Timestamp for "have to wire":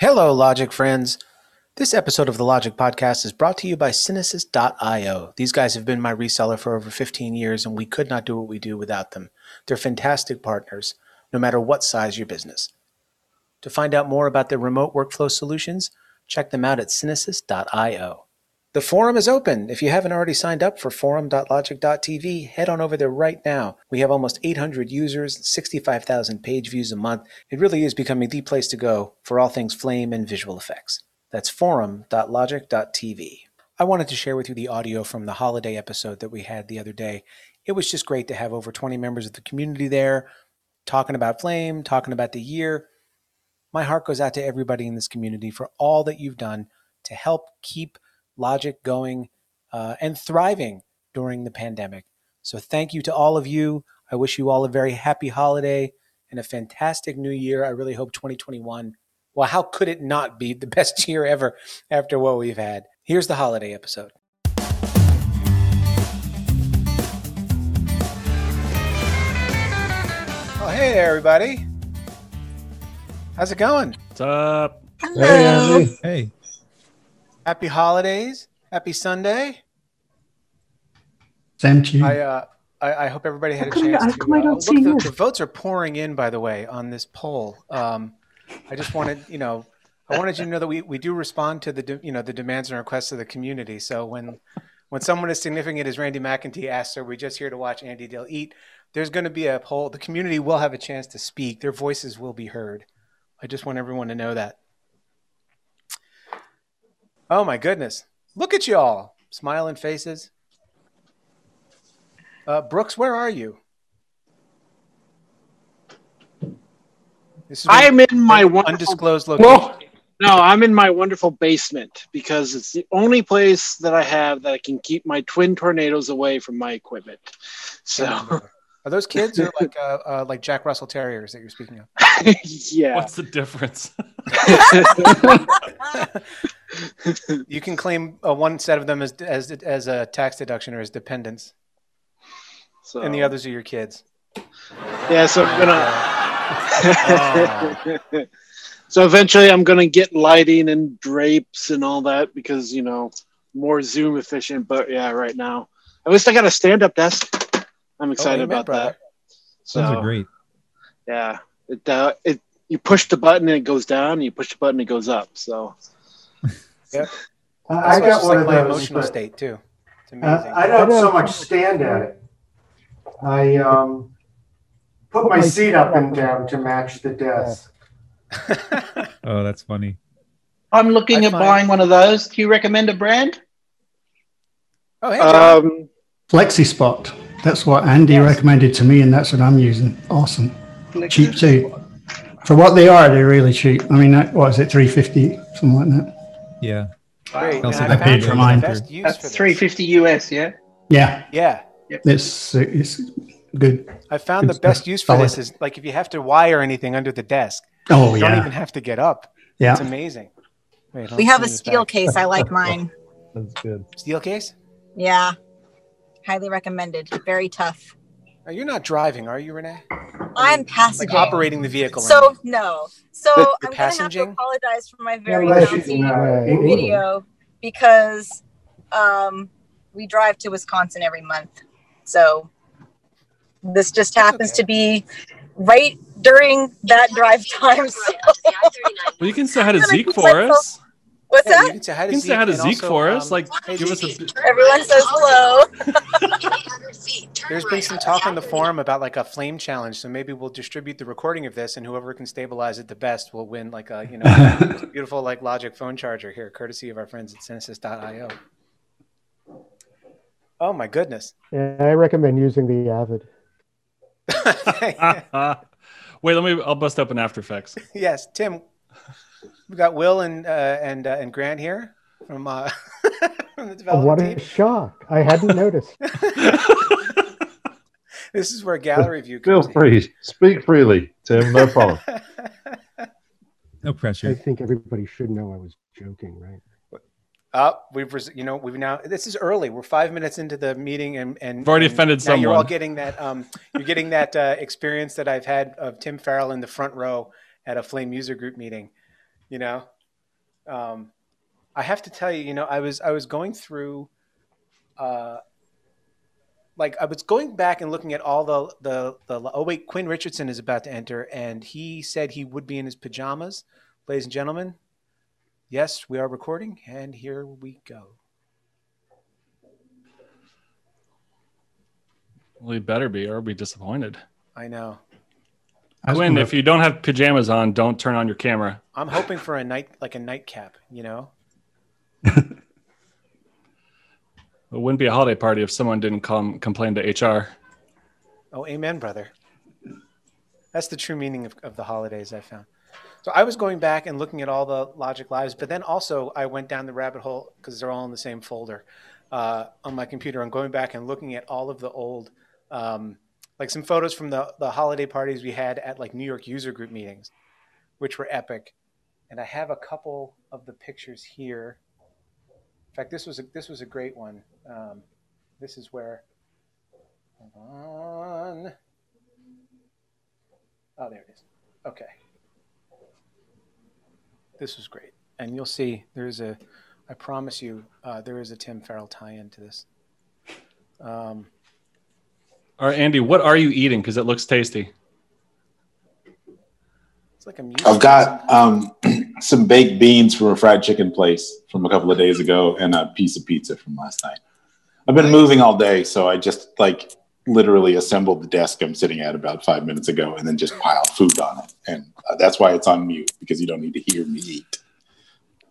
205.92-206.62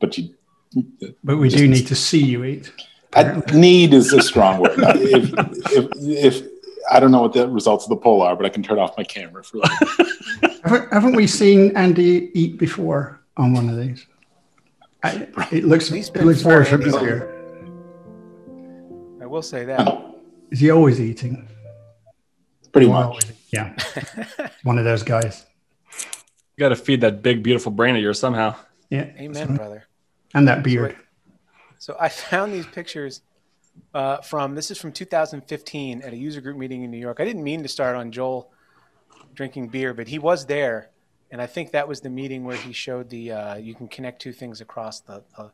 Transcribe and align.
But 0.01 0.17
you, 0.17 0.35
but 1.23 1.37
we 1.37 1.47
do 1.47 1.69
need 1.69 1.87
to 1.87 1.95
see 1.95 2.21
you 2.21 2.43
eat. 2.43 2.73
I, 3.13 3.41
need 3.53 3.93
is 3.93 4.11
a 4.11 4.21
strong 4.21 4.59
word. 4.59 4.73
if, 4.77 5.33
if, 5.71 5.89
if 5.95 6.56
I 6.89 6.99
don't 6.99 7.11
know 7.11 7.21
what 7.21 7.33
the 7.33 7.47
results 7.49 7.85
of 7.85 7.89
the 7.89 7.97
poll 7.97 8.21
are, 8.21 8.35
but 8.35 8.45
I 8.45 8.49
can 8.49 8.63
turn 8.63 8.79
off 8.79 8.97
my 8.97 9.03
camera 9.03 9.43
for 9.43 9.57
like 9.59 9.71
Haven't, 10.63 10.93
haven't 10.93 11.15
we 11.15 11.27
seen 11.27 11.75
Andy 11.75 12.31
eat 12.33 12.57
before 12.57 13.21
on 13.37 13.53
one 13.53 13.69
of 13.69 13.77
these? 13.77 14.05
I, 15.03 15.27
it 15.51 15.63
looks 15.65 15.89
He's 15.89 16.09
it 16.09 16.23
looks 16.23 16.41
very 16.41 16.65
familiar. 16.65 17.33
I 19.21 19.25
will 19.25 19.41
say 19.41 19.65
that. 19.65 19.87
Oh. 19.87 20.15
Is 20.51 20.59
he 20.59 20.71
always 20.71 20.99
eating? 20.99 21.47
pretty 22.71 22.87
Well, 22.87 23.13
much. 23.13 23.25
Yeah, 23.51 23.75
one 24.63 24.77
of 24.77 24.83
those 24.85 25.03
guys. 25.03 25.45
You 26.57 26.59
got 26.61 26.69
to 26.69 26.75
feed 26.75 27.01
that 27.01 27.21
big, 27.21 27.43
beautiful 27.43 27.71
brain 27.71 27.95
of 27.95 28.01
yours 28.01 28.19
somehow. 28.19 28.55
Yeah, 28.89 29.09
Amen, 29.17 29.55
brother. 29.55 29.85
and 30.33 30.47
that 30.47 30.63
beard. 30.63 30.95
So 31.79 31.95
I 31.99 32.09
found 32.09 32.53
these 32.53 32.65
pictures 32.67 33.21
uh, 33.93 34.17
from 34.21 34.55
this 34.55 34.71
is 34.71 34.77
from 34.77 34.91
2015 34.91 36.01
at 36.01 36.13
a 36.13 36.17
user 36.17 36.41
group 36.41 36.57
meeting 36.57 36.83
in 36.83 36.91
New 36.91 36.97
York. 36.97 37.19
I 37.19 37.25
didn't 37.25 37.43
mean 37.43 37.63
to 37.63 37.69
start 37.69 37.95
on 37.95 38.11
Joel 38.11 38.51
drinking 39.33 39.69
beer, 39.69 39.93
but 39.93 40.07
he 40.07 40.19
was 40.19 40.45
there, 40.45 40.89
and 41.31 41.41
I 41.41 41.47
think 41.47 41.71
that 41.71 41.87
was 41.87 42.01
the 42.01 42.09
meeting 42.09 42.43
where 42.43 42.57
he 42.57 42.73
showed 42.73 43.09
the 43.09 43.31
uh, 43.31 43.55
you 43.55 43.75
can 43.75 43.87
connect 43.87 44.21
two 44.21 44.33
things 44.33 44.61
across 44.61 44.99
the 45.01 45.23
uh, 45.37 45.49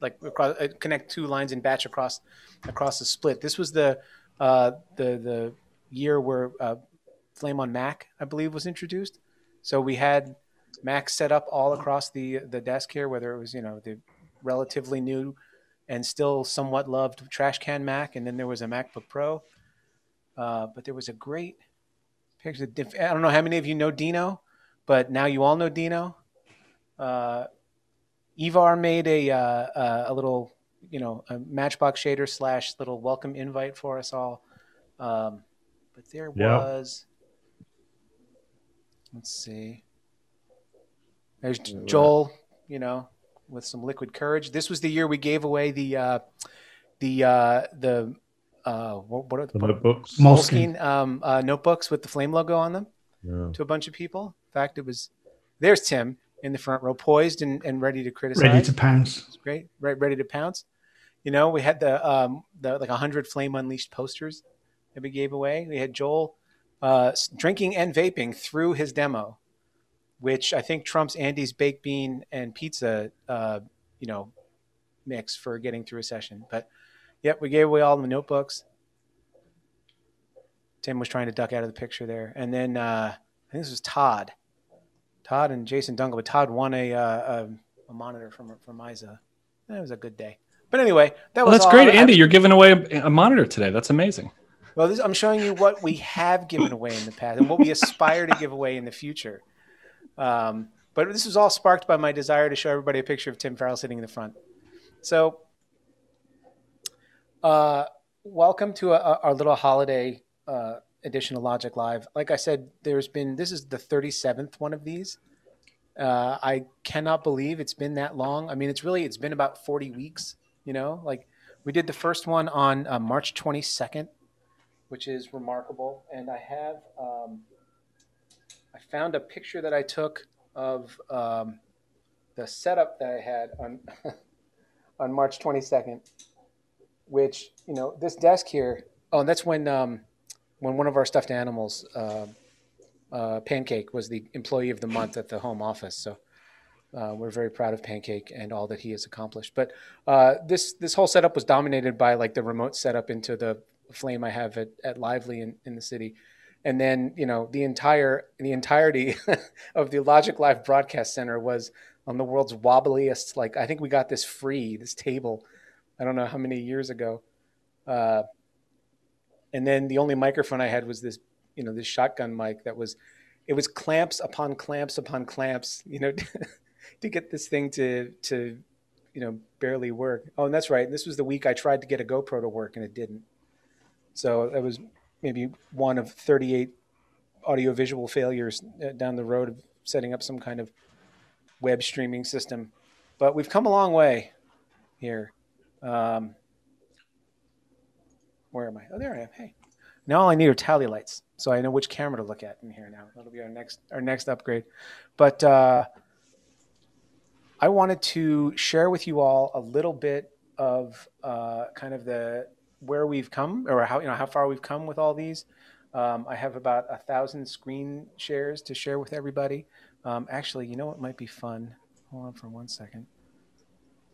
like 0.00 0.16
across, 0.22 0.56
uh, 0.56 0.68
connect 0.78 1.10
two 1.10 1.26
lines 1.26 1.52
in 1.52 1.60
batch 1.60 1.86
across 1.86 2.20
across 2.64 2.98
the 2.98 3.04
split. 3.04 3.40
This 3.40 3.58
was 3.58 3.72
the 3.72 3.98
uh, 4.38 4.72
the 4.96 5.18
the 5.18 5.52
year 5.90 6.20
where 6.20 6.52
uh, 6.60 6.76
Flame 7.34 7.60
on 7.60 7.72
Mac, 7.72 8.08
I 8.18 8.24
believe, 8.24 8.54
was 8.54 8.66
introduced. 8.66 9.18
So 9.62 9.80
we 9.80 9.96
had 9.96 10.34
Mac 10.82 11.08
set 11.10 11.32
up 11.32 11.46
all 11.50 11.72
across 11.72 12.10
the 12.10 12.38
the 12.38 12.60
desk 12.60 12.92
here, 12.92 13.08
whether 13.08 13.32
it 13.34 13.38
was 13.38 13.54
you 13.54 13.62
know 13.62 13.80
the 13.82 13.98
relatively 14.42 15.00
new 15.00 15.34
and 15.90 16.06
still 16.06 16.44
somewhat 16.44 16.88
loved 16.88 17.28
trash 17.30 17.58
can 17.58 17.84
Mac, 17.84 18.14
and 18.14 18.24
then 18.24 18.36
there 18.36 18.46
was 18.46 18.62
a 18.62 18.66
MacBook 18.66 19.08
Pro. 19.08 19.42
Uh, 20.38 20.68
but 20.72 20.84
there 20.84 20.94
was 20.94 21.08
a 21.08 21.12
great 21.12 21.58
picture. 22.42 22.68
I 22.78 23.08
don't 23.08 23.22
know 23.22 23.28
how 23.28 23.42
many 23.42 23.58
of 23.58 23.66
you 23.66 23.74
know 23.74 23.90
Dino, 23.90 24.40
but 24.86 25.10
now 25.10 25.26
you 25.26 25.42
all 25.42 25.56
know 25.56 25.68
Dino. 25.68 26.16
Uh, 26.96 27.46
Ivar 28.38 28.76
made 28.76 29.08
a 29.08 29.30
uh, 29.32 30.04
a 30.06 30.14
little, 30.14 30.52
you 30.90 31.00
know, 31.00 31.24
a 31.28 31.40
Matchbox 31.40 32.00
shader 32.00 32.28
slash 32.28 32.74
little 32.78 33.00
welcome 33.00 33.34
invite 33.34 33.76
for 33.76 33.98
us 33.98 34.12
all. 34.12 34.44
Um, 35.00 35.42
but 35.96 36.04
there 36.12 36.30
Yeah. 36.30 36.58
was. 36.58 37.04
Let's 39.12 39.30
see. 39.30 39.82
There's 41.40 41.58
Joel, 41.58 42.30
you 42.68 42.78
know, 42.78 43.08
with 43.50 43.64
some 43.64 43.82
liquid 43.82 44.12
courage. 44.14 44.50
This 44.52 44.70
was 44.70 44.80
the 44.80 44.90
year 44.90 45.06
we 45.06 45.18
gave 45.18 45.44
away 45.44 45.70
the 45.70 45.96
uh, 45.96 46.18
the 47.00 47.24
uh, 47.24 47.62
the 47.78 48.14
uh, 48.64 48.94
what, 48.94 49.30
what, 49.30 49.40
are- 49.40 49.46
The 49.46 49.58
notebooks. 49.58 50.16
Moleskine. 50.18 50.76
Moleskine 50.78 50.80
um, 50.80 51.20
uh, 51.22 51.40
notebooks 51.42 51.90
with 51.90 52.02
the 52.02 52.08
flame 52.08 52.32
logo 52.32 52.56
on 52.56 52.72
them 52.72 52.86
Yeah. 53.22 53.50
to 53.54 53.62
a 53.62 53.64
bunch 53.64 53.88
of 53.88 53.94
people. 53.94 54.34
In 54.48 54.52
fact, 54.52 54.78
it 54.78 54.84
was 54.86 55.10
there's 55.60 55.80
Tim 55.82 56.16
in 56.42 56.52
the 56.52 56.58
front 56.58 56.82
row, 56.82 56.94
poised 56.94 57.42
and, 57.42 57.62
and 57.64 57.80
ready 57.82 58.02
to 58.04 58.10
criticize. 58.10 58.42
Ready 58.44 58.64
to 58.64 58.72
pounce. 58.72 59.26
It's 59.28 59.36
great, 59.36 59.66
right, 59.80 59.98
ready 59.98 60.16
to 60.16 60.24
pounce. 60.24 60.64
You 61.24 61.30
know, 61.32 61.50
we 61.50 61.60
had 61.60 61.80
the 61.80 62.06
um, 62.08 62.44
the 62.60 62.78
like 62.78 62.88
hundred 62.90 63.26
Flame 63.26 63.54
Unleashed 63.54 63.90
posters 63.90 64.42
that 64.94 65.02
we 65.02 65.10
gave 65.10 65.32
away. 65.32 65.66
We 65.68 65.76
had 65.78 65.92
Joel 65.92 66.36
uh, 66.82 67.12
drinking 67.36 67.76
and 67.76 67.94
vaping 67.94 68.34
through 68.34 68.72
his 68.74 68.92
demo, 68.92 69.36
which 70.20 70.52
I 70.54 70.60
think 70.62 70.84
trumps 70.84 71.16
Andy's 71.16 71.52
baked 71.52 71.82
bean 71.82 72.24
and 72.30 72.54
pizza, 72.54 73.10
uh, 73.28 73.60
you 73.98 74.06
know, 74.06 74.32
mix 75.06 75.34
for 75.34 75.58
getting 75.58 75.82
through 75.84 76.00
a 76.00 76.02
session. 76.04 76.44
But 76.50 76.68
yep, 77.22 77.40
we 77.40 77.48
gave 77.48 77.66
away 77.66 77.80
all 77.80 77.96
the 77.96 78.06
notebooks. 78.06 78.64
Tim 80.82 80.98
was 80.98 81.08
trying 81.08 81.26
to 81.26 81.32
duck 81.32 81.52
out 81.52 81.62
of 81.62 81.68
the 81.68 81.78
picture 81.78 82.06
there, 82.06 82.32
and 82.36 82.52
then 82.54 82.76
uh, 82.76 83.12
I 83.14 83.52
think 83.52 83.64
this 83.64 83.70
was 83.70 83.80
Todd, 83.82 84.32
Todd 85.24 85.50
and 85.50 85.66
Jason 85.66 85.94
Dungle. 85.94 86.16
But 86.16 86.24
Todd 86.24 86.48
won 86.50 86.72
a 86.72 86.94
uh, 86.94 87.00
a, 87.00 87.48
a 87.90 87.92
monitor 87.92 88.30
from 88.30 88.54
from 88.64 88.80
Isa. 88.90 89.20
That 89.68 89.80
was 89.80 89.90
a 89.90 89.96
good 89.96 90.16
day. 90.16 90.38
But 90.70 90.80
anyway, 90.80 91.12
that 91.34 91.44
Well, 91.44 91.52
was 91.52 91.60
that's 91.62 91.70
great, 91.70 91.88
I- 91.88 91.92
Andy. 91.98 92.14
You're 92.14 92.28
giving 92.28 92.52
away 92.52 92.72
a, 92.72 93.06
a 93.06 93.10
monitor 93.10 93.44
today. 93.44 93.70
That's 93.70 93.90
amazing. 93.90 94.30
Well, 94.76 94.88
this, 94.88 95.00
I'm 95.00 95.12
showing 95.12 95.40
you 95.40 95.52
what 95.54 95.82
we 95.82 95.94
have 95.94 96.48
given 96.48 96.72
away 96.72 96.96
in 96.96 97.04
the 97.04 97.12
past 97.12 97.38
and 97.40 97.48
what 97.48 97.58
we 97.58 97.70
aspire 97.70 98.26
to 98.26 98.34
give 98.36 98.52
away 98.52 98.76
in 98.76 98.84
the 98.84 98.92
future. 98.92 99.42
Um, 100.20 100.68
but 100.92 101.10
this 101.12 101.24
was 101.24 101.36
all 101.36 101.48
sparked 101.48 101.88
by 101.88 101.96
my 101.96 102.12
desire 102.12 102.50
to 102.50 102.54
show 102.54 102.70
everybody 102.70 102.98
a 102.98 103.02
picture 103.02 103.30
of 103.30 103.38
Tim 103.38 103.56
Farrell 103.56 103.76
sitting 103.76 103.96
in 103.96 104.02
the 104.02 104.08
front. 104.08 104.34
So, 105.00 105.38
uh, 107.42 107.86
welcome 108.22 108.74
to 108.74 108.92
a, 108.92 108.96
a- 108.96 109.20
our 109.22 109.34
little 109.34 109.54
holiday 109.54 110.22
uh, 110.46 110.80
edition 111.04 111.36
of 111.38 111.42
Logik 111.42 111.74
Live. 111.74 112.06
Like 112.14 112.30
I 112.30 112.36
said, 112.36 112.68
there's 112.82 113.08
been 113.08 113.34
this 113.36 113.50
is 113.50 113.64
the 113.64 113.78
37th 113.78 114.56
one 114.58 114.74
of 114.74 114.84
these. 114.84 115.16
Uh, 115.98 116.36
I 116.42 116.64
cannot 116.84 117.24
believe 117.24 117.58
it's 117.58 117.74
been 117.74 117.94
that 117.94 118.14
long. 118.14 118.50
I 118.50 118.54
mean, 118.54 118.68
it's 118.68 118.84
really 118.84 119.04
it's 119.04 119.16
been 119.16 119.32
about 119.32 119.64
40 119.64 119.92
weeks. 119.92 120.36
You 120.66 120.74
know, 120.74 121.00
like 121.02 121.26
we 121.64 121.72
did 121.72 121.86
the 121.86 121.94
first 121.94 122.26
one 122.26 122.48
on 122.50 122.86
uh, 122.86 122.98
March 122.98 123.32
22nd 123.34 124.08
which 124.90 125.06
is 125.06 125.32
remarkable. 125.32 126.02
And 126.12 126.28
I 126.28 126.36
have, 126.36 126.82
um, 127.00 127.42
I 128.74 128.78
found 128.90 129.14
a 129.14 129.20
picture 129.20 129.60
that 129.60 129.74
I 129.74 129.82
took 129.82 130.26
of 130.54 130.98
um, 131.10 131.58
the 132.36 132.46
setup 132.46 132.98
that 132.98 133.10
I 133.10 133.20
had 133.20 133.50
on 133.58 133.80
on 135.00 135.12
March 135.12 135.38
22nd, 135.38 136.00
which 137.06 137.50
you 137.66 137.74
know 137.74 137.94
this 138.00 138.16
desk 138.16 138.46
here. 138.46 138.84
Oh, 139.12 139.20
and 139.20 139.28
that's 139.28 139.44
when 139.44 139.66
um, 139.68 140.00
when 140.60 140.76
one 140.76 140.86
of 140.86 140.96
our 140.96 141.04
stuffed 141.04 141.30
animals, 141.30 141.86
uh, 141.94 142.26
uh, 143.12 143.40
Pancake, 143.40 143.92
was 143.92 144.08
the 144.08 144.24
employee 144.34 144.70
of 144.70 144.80
the 144.80 144.86
month 144.86 145.16
at 145.16 145.28
the 145.28 145.38
home 145.38 145.62
office. 145.62 145.96
So 145.96 146.18
Uh, 146.92 147.14
we're 147.14 147.30
very 147.30 147.50
proud 147.50 147.72
of 147.72 147.80
Pancake 147.82 148.32
and 148.34 148.52
all 148.52 148.66
that 148.66 148.80
he 148.80 148.90
has 148.90 149.06
accomplished. 149.06 149.54
But 149.54 149.70
uh, 150.06 150.34
this 150.46 150.74
this 150.80 150.94
whole 150.94 151.06
setup 151.06 151.34
was 151.36 151.44
dominated 151.44 151.96
by 151.96 152.14
like 152.14 152.34
the 152.34 152.42
remote 152.42 152.74
setup 152.74 153.10
into 153.10 153.36
the 153.36 153.62
flame 153.92 154.24
I 154.24 154.30
have 154.30 154.56
at, 154.56 154.70
at 154.82 154.98
Lively 154.98 155.40
in, 155.40 155.54
in 155.64 155.74
the 155.76 155.82
city. 155.82 156.14
And 156.64 156.80
then, 156.80 157.14
you 157.16 157.26
know, 157.26 157.48
the 157.50 157.64
entire 157.64 158.26
the 158.38 158.52
entirety 158.52 159.16
of 159.74 159.90
the 159.90 159.98
Logik 159.98 160.38
Live 160.38 160.64
broadcast 160.64 161.14
center 161.14 161.38
was 161.38 161.70
on 162.06 162.18
the 162.18 162.24
world's 162.24 162.52
wobbliest. 162.52 163.36
Like 163.36 163.56
I 163.56 163.66
think 163.66 163.80
we 163.80 163.88
got 163.88 164.08
this 164.08 164.24
free, 164.24 164.76
this 164.76 164.94
table. 164.94 165.44
I 165.98 166.04
don't 166.04 166.16
know 166.16 166.26
how 166.26 166.38
many 166.38 166.58
years 166.60 166.90
ago. 166.90 167.22
Uh, 167.86 168.22
and 169.52 169.66
then 169.66 169.88
the 169.88 169.98
only 169.98 170.14
microphone 170.14 170.60
I 170.60 170.66
had 170.66 170.86
was 170.86 171.00
this, 171.00 171.18
you 171.56 171.64
know, 171.64 171.74
this 171.74 171.86
shotgun 171.86 172.36
mic 172.36 172.64
that 172.64 172.76
was, 172.76 172.96
it 173.46 173.54
was 173.54 173.66
clamps 173.66 174.20
upon 174.20 174.54
clamps 174.54 174.96
upon 174.98 175.26
clamps, 175.26 175.82
you 175.86 175.98
know, 175.98 176.12
to 177.00 177.08
get 177.08 177.30
this 177.30 177.48
thing 177.48 177.70
to 177.70 178.12
to, 178.22 178.58
you 179.14 179.20
know, 179.20 179.38
barely 179.58 179.90
work. 179.90 180.30
Oh, 180.38 180.44
and 180.44 180.54
that's 180.54 180.70
right. 180.70 180.90
This 180.90 181.06
was 181.06 181.16
the 181.16 181.24
week 181.24 181.46
I 181.46 181.52
tried 181.52 181.80
to 181.80 181.86
get 181.86 182.00
a 182.00 182.04
GoPro 182.04 182.40
to 182.40 182.48
work 182.48 182.76
and 182.76 182.84
it 182.84 182.94
didn't. 182.94 183.22
So 184.14 184.50
that 184.52 184.62
was 184.62 184.78
maybe 185.22 185.50
one 185.72 185.98
of 185.98 186.12
38 186.12 186.70
audiovisual 187.44 188.08
failures 188.08 188.62
uh, 188.84 188.92
down 188.92 189.16
the 189.16 189.24
road 189.24 189.48
of 189.48 189.62
setting 189.84 190.12
up 190.12 190.22
some 190.22 190.38
kind 190.38 190.60
of 190.60 190.70
web 191.60 191.82
streaming 191.82 192.24
system. 192.24 192.72
But 193.18 193.34
we've 193.34 193.48
come 193.48 193.66
a 193.66 193.70
long 193.70 193.92
way 193.92 194.32
here. 194.98 195.32
Um, 195.82 196.34
where 198.50 198.66
am 198.66 198.76
I? 198.76 198.82
Oh, 198.92 198.98
there 198.98 199.14
I 199.14 199.22
am. 199.22 199.28
Hey, 199.34 199.54
now 200.06 200.22
all 200.22 200.30
I 200.30 200.34
need 200.34 200.48
are 200.48 200.54
tally 200.54 200.86
lights, 200.86 201.22
so 201.36 201.52
I 201.52 201.60
know 201.60 201.70
which 201.70 201.88
camera 201.88 202.18
to 202.18 202.22
look 202.22 202.42
at 202.42 202.58
in 202.62 202.70
here. 202.70 202.88
Now 202.90 203.04
that'll 203.14 203.30
be 203.30 203.40
our 203.40 203.48
next 203.48 203.80
our 203.92 204.00
next 204.00 204.28
upgrade. 204.28 204.64
But 205.16 205.44
uh, 205.44 205.84
I 207.60 207.68
wanted 207.68 208.02
to 208.02 208.56
share 208.56 208.90
with 208.90 209.06
you 209.06 209.20
all 209.20 209.50
a 209.54 209.60
little 209.60 209.92
bit 209.92 210.30
of 210.58 211.06
uh, 211.22 211.66
kind 211.74 211.94
of 211.94 212.04
the 212.04 212.48
where 212.80 213.06
we've 213.06 213.30
come 213.30 213.66
or 213.68 213.84
how 213.84 214.00
you 214.00 214.06
know 214.06 214.14
how 214.14 214.26
far 214.26 214.48
we've 214.48 214.62
come 214.62 214.86
with 214.86 214.98
all 214.98 215.14
these. 215.14 215.44
Um, 215.92 216.26
I 216.28 216.36
have 216.36 216.56
about 216.56 216.86
a 216.90 216.96
thousand 216.96 217.46
screen 217.46 218.06
shares 218.16 218.62
to 218.62 218.74
share 218.74 218.98
with 218.98 219.12
everybody. 219.12 219.66
Um, 220.04 220.26
actually, 220.30 220.66
you 220.66 220.76
know 220.76 220.86
what 220.86 221.00
might 221.00 221.16
be 221.16 221.26
fun? 221.26 221.74
Hold 222.10 222.26
on 222.26 222.32
for 222.32 222.48
one 222.48 222.68
second. 222.68 223.06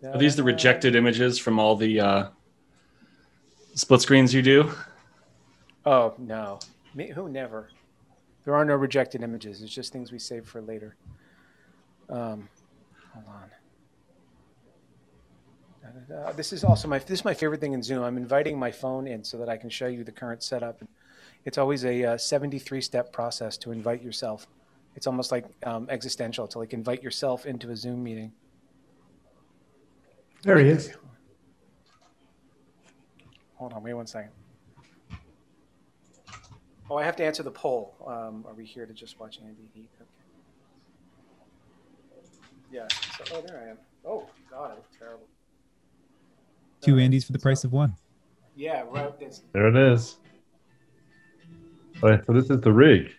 Are 0.05 0.19
these 0.19 0.37
the 0.37 0.43
rejected 0.43 0.95
images 0.95 1.39
from 1.39 1.59
all 1.59 1.75
the 1.75 2.01
uh, 2.01 2.29
split 3.75 4.03
screens 4.03 4.35
you 4.35 4.43
do? 4.43 4.71
Oh 5.85 6.15
no, 6.19 6.59
Me, 6.95 7.11
who 7.11 7.29
never? 7.29 7.71
There 8.45 8.55
are 8.55 8.65
no 8.65 8.75
rejected 8.75 9.23
images. 9.23 9.63
It's 9.63 9.73
just 9.73 9.93
things 9.93 10.13
we 10.13 10.19
save 10.19 10.47
for 10.47 10.61
later. 10.61 10.97
Um, 12.09 12.49
hold 13.13 13.27
on. 13.29 13.51
Uh, 15.97 16.33
this 16.33 16.53
is 16.53 16.63
also 16.63 16.89
my 16.89 16.99
this 16.99 17.21
is 17.21 17.25
my 17.25 17.35
favorite 17.35 17.61
thing 17.61 17.73
in 17.73 17.83
Zoom. 17.83 18.03
I'm 18.03 18.17
inviting 18.17 18.59
my 18.59 18.71
phone 18.71 19.07
in 19.07 19.25
so 19.25 19.39
that 19.39 19.49
I 19.49 19.57
can 19.57 19.71
show 19.71 19.87
you 19.87 20.05
the 20.05 20.13
current 20.13 20.43
setup. 20.43 20.83
It's 21.45 21.59
always 21.59 21.85
a 21.85 22.05
uh, 22.05 22.19
73 22.19 22.81
step 22.81 23.13
process 23.13 23.57
to 23.59 23.73
invite 23.73 24.03
yourself. 24.03 24.47
It's 24.95 25.07
almost 25.07 25.31
like 25.31 25.47
um, 25.65 25.87
existential 25.91 26.47
to 26.49 26.59
like 26.59 26.73
invite 26.73 27.03
yourself 27.03 27.47
into 27.47 27.71
a 27.71 27.77
Zoom 27.77 28.03
meeting. 28.03 28.33
There 30.43 30.59
he 30.59 30.69
is. 30.69 30.93
Hold 33.55 33.73
on, 33.73 33.83
wait 33.83 33.95
one 33.95 34.07
second. 34.07 34.33
Oh, 36.91 36.97
I 36.97 37.05
have 37.05 37.17
to 37.17 37.25
answer 37.25 37.43
the 37.43 37.51
poll. 37.51 37.95
Um, 38.07 38.45
are 38.47 38.55
we 38.55 38.65
here 38.65 38.87
to 38.87 38.93
just 38.93 39.19
watch 39.19 39.39
Andy 39.41 39.69
Heat? 39.75 39.89
Okay. 40.01 40.11
Yeah. 42.71 42.87
So, 43.17 43.37
oh, 43.37 43.41
there 43.47 43.63
I 43.67 43.71
am. 43.71 43.79
Oh 44.05 44.29
God, 44.51 44.71
I 44.71 44.75
look 44.75 44.99
terrible. 44.99 45.27
Two 46.87 46.95
Andys 46.95 47.25
for 47.25 47.33
the 47.33 47.39
price 47.41 47.65
of 47.65 47.73
one. 47.73 47.97
Yeah, 48.55 48.85
right. 48.89 49.19
This. 49.19 49.43
There 49.53 49.67
it 49.67 49.77
is. 49.77 50.19
All 52.01 52.11
right, 52.11 52.25
so 52.25 52.33
this 52.33 52.49
is 52.49 52.61
the 52.61 52.73
rig. 52.73 53.11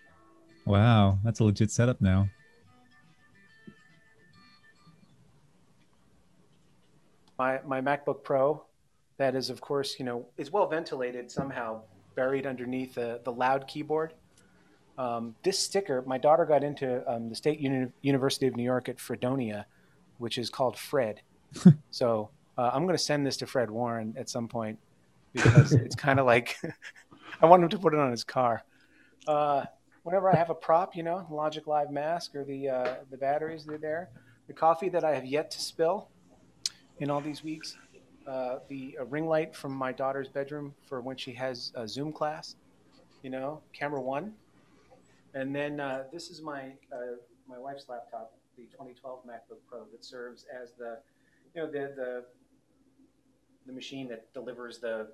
Wow, 0.66 1.20
that's 1.22 1.42
a 1.42 1.44
legit 1.44 1.70
setup 1.70 2.00
now. 2.00 2.30
My 7.38 7.60
my 7.66 7.82
MacBook 7.82 8.24
Pro, 8.24 8.64
that 9.18 9.36
is 9.36 9.50
of 9.50 9.60
course 9.60 10.00
you 10.00 10.06
know 10.06 10.26
is 10.38 10.50
well 10.50 10.70
ventilated 10.70 11.30
somehow, 11.30 11.82
buried 12.16 12.48
underneath 12.48 12.96
the 12.96 13.20
the 13.26 13.34
loud 13.34 13.68
keyboard. 13.68 14.14
Um, 14.98 15.36
this 15.44 15.60
sticker, 15.60 16.06
my 16.08 16.18
daughter 16.18 16.46
got 16.46 16.64
into 16.64 17.04
um, 17.12 17.28
the 17.28 17.36
State 17.36 17.60
Uni- 17.60 17.92
University 18.02 18.48
of 18.48 18.56
New 18.56 18.64
York 18.64 18.88
at 18.88 18.98
Fredonia, 18.98 19.66
which 20.20 20.38
is 20.38 20.50
called 20.50 20.80
Fred. 20.80 21.20
so 21.92 22.30
uh, 22.58 22.72
I'm 22.74 22.84
going 22.84 22.96
to 22.96 23.04
send 23.04 23.26
this 23.26 23.38
to 23.38 23.48
Fred 23.48 23.70
Warren 23.70 24.16
at 24.18 24.30
some 24.30 24.48
point 24.48 24.80
because 25.34 25.74
it's 25.74 25.96
kind 26.08 26.20
of 26.20 26.26
like 26.26 26.58
I 27.42 27.46
want 27.46 27.64
him 27.64 27.70
to 27.70 27.78
put 27.78 27.94
it 27.94 28.00
on 28.00 28.12
his 28.12 28.24
car. 28.24 28.64
Uh, 29.28 29.66
whenever 30.04 30.32
I 30.32 30.36
have 30.36 30.50
a 30.50 30.56
prop, 30.56 30.96
you 30.96 31.04
know, 31.04 31.28
Logik 31.32 31.68
Live 31.68 31.92
mask 31.92 32.36
or 32.36 32.44
the 32.44 32.70
uh, 32.70 32.96
the 33.12 33.18
batteries, 33.18 33.66
they're 33.66 33.78
there. 33.78 34.10
The 34.48 34.54
coffee 34.54 34.90
that 34.90 35.04
I 35.04 35.14
have 35.14 35.26
yet 35.26 35.52
to 35.52 35.62
spill 35.62 36.08
in 37.00 37.10
all 37.10 37.20
these 37.20 37.44
weeks, 37.44 37.78
uh, 38.26 38.60
the 38.70 38.98
ring 39.10 39.28
light 39.28 39.56
from 39.56 39.74
my 39.74 39.92
daughter's 39.92 40.30
bedroom 40.30 40.74
for 40.88 41.02
when 41.02 41.18
she 41.18 41.34
has 41.34 41.72
a 41.76 41.88
Zoom 41.88 42.14
class, 42.14 42.56
you 43.24 43.30
know, 43.30 43.62
camera 43.74 44.02
one, 44.02 44.34
and 45.34 45.54
then 45.54 45.80
uh, 45.80 46.04
this 46.12 46.30
is 46.30 46.42
my 46.42 46.72
uh, 46.92 47.18
my 47.48 47.60
wife's 47.60 47.88
laptop, 47.90 48.34
the 48.58 48.64
2012 48.64 49.26
MacBook 49.26 49.60
Pro 49.70 49.86
that 49.92 50.04
serves 50.04 50.46
as 50.62 50.72
the, 50.74 50.98
you 51.54 51.62
know, 51.62 51.72
the 51.72 51.94
the 51.96 52.26
the 53.68 53.74
machine 53.74 54.08
that 54.08 54.34
delivers 54.34 54.80
the 54.80 55.08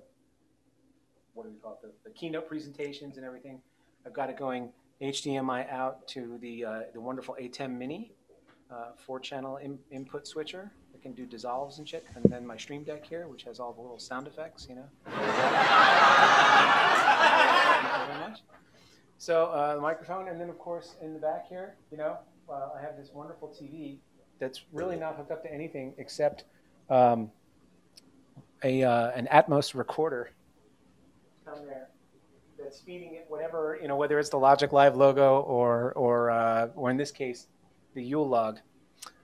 what 1.34 1.44
do 1.44 1.50
we 1.50 1.58
call 1.58 1.74
it 1.74 1.82
the, 1.82 1.92
the 2.10 2.12
keynote 2.16 2.48
presentations 2.48 3.18
and 3.18 3.26
everything. 3.26 3.60
I've 4.06 4.14
got 4.14 4.30
it 4.30 4.38
going 4.38 4.70
HDMI 5.02 5.70
out 5.72 6.08
to 6.10 6.38
the 6.40 6.64
uh, 6.64 6.82
the 6.94 7.02
wonderful 7.02 7.36
ATEM 7.40 7.72
Mini, 7.78 8.12
uh, 8.72 8.92
four 8.96 9.20
channel 9.20 9.58
in, 9.58 9.80
input 9.92 10.28
switcher 10.28 10.72
that 10.92 11.02
can 11.02 11.14
do 11.14 11.26
dissolves 11.26 11.80
and 11.80 11.90
shit, 11.90 12.06
and 12.16 12.24
then 12.32 12.46
my 12.46 12.56
Stream 12.56 12.84
Deck 12.84 13.06
here, 13.06 13.28
which 13.28 13.44
has 13.44 13.60
all 13.60 13.74
the 13.74 13.82
little 13.82 14.00
sound 14.00 14.28
effects, 14.28 14.68
you 14.70 14.76
know. 14.76 14.86
Thank 15.06 15.18
you 18.00 18.06
very 18.08 18.20
much. 18.30 18.42
So 19.18 19.48
uh, 19.48 19.76
the 19.76 19.82
microphone, 19.82 20.28
and 20.28 20.40
then 20.40 20.50
of 20.50 20.60
course 20.60 20.96
in 21.02 21.14
the 21.14 21.20
back 21.20 21.48
here, 21.50 21.76
you 21.92 21.98
know, 21.98 22.18
uh, 22.50 22.70
I 22.78 22.82
have 22.82 22.98
this 22.98 23.10
wonderful 23.14 23.48
TV 23.50 23.98
that's 24.40 24.62
really 24.72 24.96
not 24.98 25.16
hooked 25.16 25.32
up 25.32 25.42
to 25.44 25.52
anything 25.52 25.94
except 25.98 26.44
um, 26.90 27.32
a 28.64 28.84
uh, 28.84 29.12
an 29.12 29.28
Atomos 29.32 29.76
recorder 29.76 30.32
down 31.46 31.66
there 31.66 31.90
that's 32.58 32.80
feeding 32.80 33.16
it 33.16 33.26
whatever 33.28 33.78
you 33.82 33.88
know, 33.88 33.96
whether 33.96 34.20
it's 34.20 34.30
the 34.30 34.38
Logik 34.38 34.72
Live 34.72 34.96
logo 34.96 35.42
or 35.42 35.92
or 35.94 36.32
uh, 36.32 36.68
or 36.76 36.90
in 36.90 36.98
this 36.98 37.12
case, 37.12 37.48
the 37.94 38.04
Yule 38.04 38.28
log. 38.28 38.60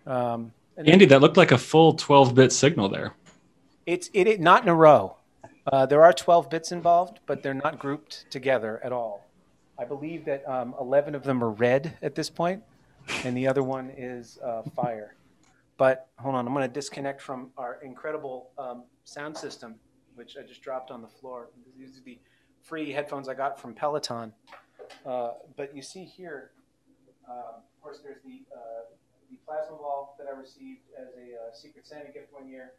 Um, 0.06 0.52
and 0.78 0.88
then 0.88 0.94
Andy, 0.94 1.06
that 1.06 1.22
looked 1.22 1.38
like 1.38 1.52
a 1.52 1.58
full 1.58 1.96
12-bit 1.96 2.54
signal 2.54 2.88
there. 2.90 3.14
it's 3.86 4.10
it, 4.14 4.28
it 4.28 4.40
not 4.40 4.64
in 4.64 4.70
a 4.70 4.76
row. 4.76 5.18
Uh, 5.72 5.86
there 5.86 6.04
are 6.04 6.14
12 6.14 6.50
bits 6.50 6.72
involved, 6.72 7.20
but 7.26 7.44
they're 7.44 7.54
not 7.54 7.78
grouped 7.78 8.26
together 8.32 8.80
at 8.84 8.92
all. 8.92 9.28
I 9.78 9.86
believe 9.86 10.26
that 10.26 10.48
um, 10.50 10.74
11 10.80 11.16
of 11.16 11.24
them 11.24 11.44
are 11.44 11.52
red 11.52 11.98
at 12.02 12.16
this 12.16 12.30
point, 12.30 12.64
and 13.24 13.36
the 13.38 13.48
other 13.48 13.62
one 13.62 13.92
is 13.96 14.40
uh, 14.44 14.64
fire. 14.76 15.16
But 15.78 16.08
hold 16.18 16.36
on, 16.36 16.48
I'm 16.48 16.54
going 16.54 16.68
to 16.68 16.74
disconnect 16.74 17.22
from 17.22 17.52
our 17.58 17.80
incredible 17.84 18.50
um, 18.58 18.84
sound 19.10 19.36
system, 19.38 19.76
which 20.16 20.38
I 20.38 20.46
just 20.46 20.62
dropped 20.62 20.92
on 20.92 21.02
the 21.02 21.08
floor. 21.08 21.50
These 21.78 21.98
are 21.98 22.04
the 22.06 22.20
free 22.62 22.92
headphones 22.92 23.28
I 23.28 23.34
got 23.34 23.60
from 23.60 23.74
Peloton. 23.74 24.34
Uh, 25.06 25.32
but 25.58 25.76
you 25.76 25.82
see 25.82 26.04
here, 26.06 26.52
uh, 27.28 27.58
of 27.58 27.82
course, 27.82 28.00
there's 28.04 28.22
the 28.24 28.42
uh, 28.56 28.60
the 29.30 29.38
plasma 29.46 29.78
ball 29.78 30.16
that 30.18 30.28
I 30.28 30.38
received 30.38 30.82
as 31.00 31.08
a 31.18 31.36
uh, 31.36 31.54
Secret 31.54 31.86
Santa 31.86 32.12
gift 32.12 32.34
one 32.34 32.50
year, 32.50 32.74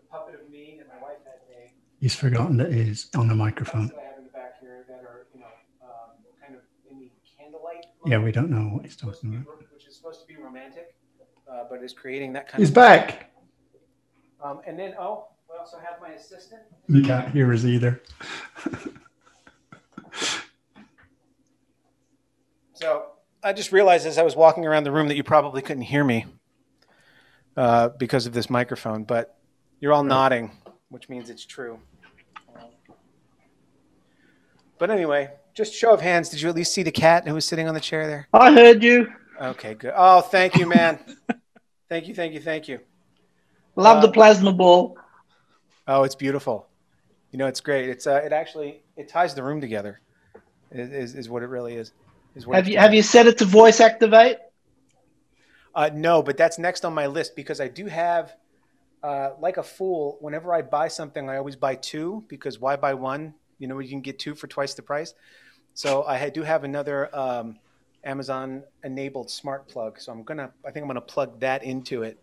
the 0.00 0.06
puppet 0.08 0.34
of 0.40 0.48
me 0.48 0.78
that 0.78 0.88
my 0.88 1.02
wife 1.02 1.18
had 1.24 1.40
made. 1.48 1.72
He's 2.00 2.14
forgotten 2.14 2.56
that 2.58 2.72
he's 2.72 3.08
on 3.16 3.26
the 3.26 3.34
microphone. 3.34 3.90
I 3.98 4.04
have 4.10 4.18
in 4.18 4.24
the 4.24 4.30
back 4.30 4.60
here 4.60 4.84
that 4.88 5.00
are, 5.02 5.26
you 5.34 5.40
know, 5.40 5.46
um, 5.82 6.10
kind 6.40 6.54
of 6.54 6.60
in 6.90 7.00
the 7.00 7.10
candlelight. 7.36 7.86
Yeah, 8.04 8.18
we 8.18 8.30
don't 8.30 8.50
know 8.50 8.68
what 8.76 8.84
he's 8.84 8.96
talking 8.96 9.34
about. 9.34 9.58
Which 9.72 9.86
is 9.88 9.96
supposed 9.96 10.20
to 10.20 10.26
be 10.26 10.36
romantic, 10.36 10.94
uh, 11.50 11.64
but 11.68 11.82
is 11.82 11.92
creating 11.92 12.32
that 12.34 12.48
kind 12.48 12.60
He's 12.60 12.68
of. 12.68 12.74
back. 12.74 13.32
Um, 14.44 14.60
and 14.66 14.78
then, 14.78 14.94
oh, 15.00 15.26
we 15.56 15.60
also 15.60 15.78
have 15.78 16.00
my 16.02 16.10
assistant. 16.10 16.60
You 16.88 17.02
can't 17.02 17.30
hear 17.30 17.50
us 17.52 17.64
either. 17.64 18.02
So 22.74 23.06
I 23.42 23.54
just 23.54 23.72
realized 23.72 24.06
as 24.06 24.18
I 24.18 24.22
was 24.22 24.36
walking 24.36 24.66
around 24.66 24.84
the 24.84 24.92
room 24.92 25.08
that 25.08 25.16
you 25.16 25.24
probably 25.24 25.62
couldn't 25.62 25.84
hear 25.84 26.04
me 26.04 26.26
uh, 27.56 27.88
because 27.90 28.26
of 28.26 28.34
this 28.34 28.50
microphone, 28.50 29.04
but 29.04 29.38
you're 29.80 29.94
all 29.94 30.04
nodding, 30.04 30.50
which 30.90 31.08
means 31.08 31.30
it's 31.30 31.46
true. 31.46 31.80
But 34.78 34.90
anyway, 34.90 35.30
just 35.54 35.72
show 35.72 35.94
of 35.94 36.02
hands. 36.02 36.28
Did 36.28 36.42
you 36.42 36.50
at 36.50 36.54
least 36.54 36.74
see 36.74 36.82
the 36.82 36.92
cat 36.92 37.26
who 37.26 37.32
was 37.32 37.46
sitting 37.46 37.66
on 37.66 37.72
the 37.72 37.80
chair 37.80 38.06
there? 38.06 38.28
I 38.34 38.52
heard 38.52 38.82
you. 38.82 39.10
Okay, 39.40 39.72
good. 39.72 39.94
Oh, 39.96 40.20
thank 40.20 40.56
you, 40.56 40.66
man. 40.66 40.98
Thank 41.88 42.08
you, 42.08 42.16
thank 42.16 42.32
you, 42.34 42.40
thank 42.40 42.66
you. 42.66 42.80
Love 43.76 44.02
the 44.02 44.08
Uh, 44.08 44.12
plasma 44.12 44.52
ball. 44.52 44.98
Oh, 45.88 46.02
it's 46.02 46.14
beautiful. 46.14 46.68
You 47.30 47.38
know, 47.38 47.46
it's 47.46 47.60
great. 47.60 47.88
It's 47.88 48.06
uh, 48.06 48.20
it 48.24 48.32
actually 48.32 48.82
it 48.96 49.08
ties 49.08 49.34
the 49.34 49.42
room 49.42 49.60
together. 49.60 50.00
Is 50.70 51.14
is, 51.14 51.28
what 51.28 51.42
it 51.42 51.46
really 51.46 51.74
is. 51.74 51.92
Is 52.34 52.46
what 52.46 52.56
Have 52.56 52.68
you 52.68 52.78
have 52.78 52.92
you 52.92 53.02
set 53.02 53.26
it 53.26 53.38
to 53.38 53.44
voice 53.44 53.80
activate? 53.80 54.38
Uh, 55.74 55.90
no, 55.92 56.22
but 56.22 56.36
that's 56.36 56.58
next 56.58 56.84
on 56.84 56.94
my 56.94 57.06
list 57.06 57.36
because 57.36 57.60
I 57.60 57.68
do 57.68 57.84
have, 57.84 58.34
uh, 59.02 59.32
like 59.38 59.58
a 59.58 59.62
fool, 59.62 60.16
whenever 60.20 60.54
I 60.54 60.62
buy 60.62 60.88
something, 60.88 61.28
I 61.28 61.36
always 61.36 61.54
buy 61.54 61.74
two 61.74 62.24
because 62.28 62.58
why 62.58 62.76
buy 62.76 62.94
one? 62.94 63.34
You 63.58 63.68
know, 63.68 63.78
you 63.78 63.90
can 63.90 64.00
get 64.00 64.18
two 64.18 64.34
for 64.34 64.46
twice 64.46 64.72
the 64.72 64.80
price. 64.80 65.12
So 65.74 66.04
I 66.04 66.30
do 66.30 66.42
have 66.42 66.64
another 66.64 67.14
um, 67.14 67.58
Amazon 68.02 68.64
enabled 68.82 69.30
smart 69.30 69.68
plug. 69.68 70.00
So 70.00 70.10
I'm 70.12 70.22
gonna, 70.22 70.50
I 70.66 70.70
think 70.70 70.84
I'm 70.84 70.88
gonna 70.88 71.02
plug 71.02 71.40
that 71.40 71.62
into 71.62 72.02
it, 72.02 72.18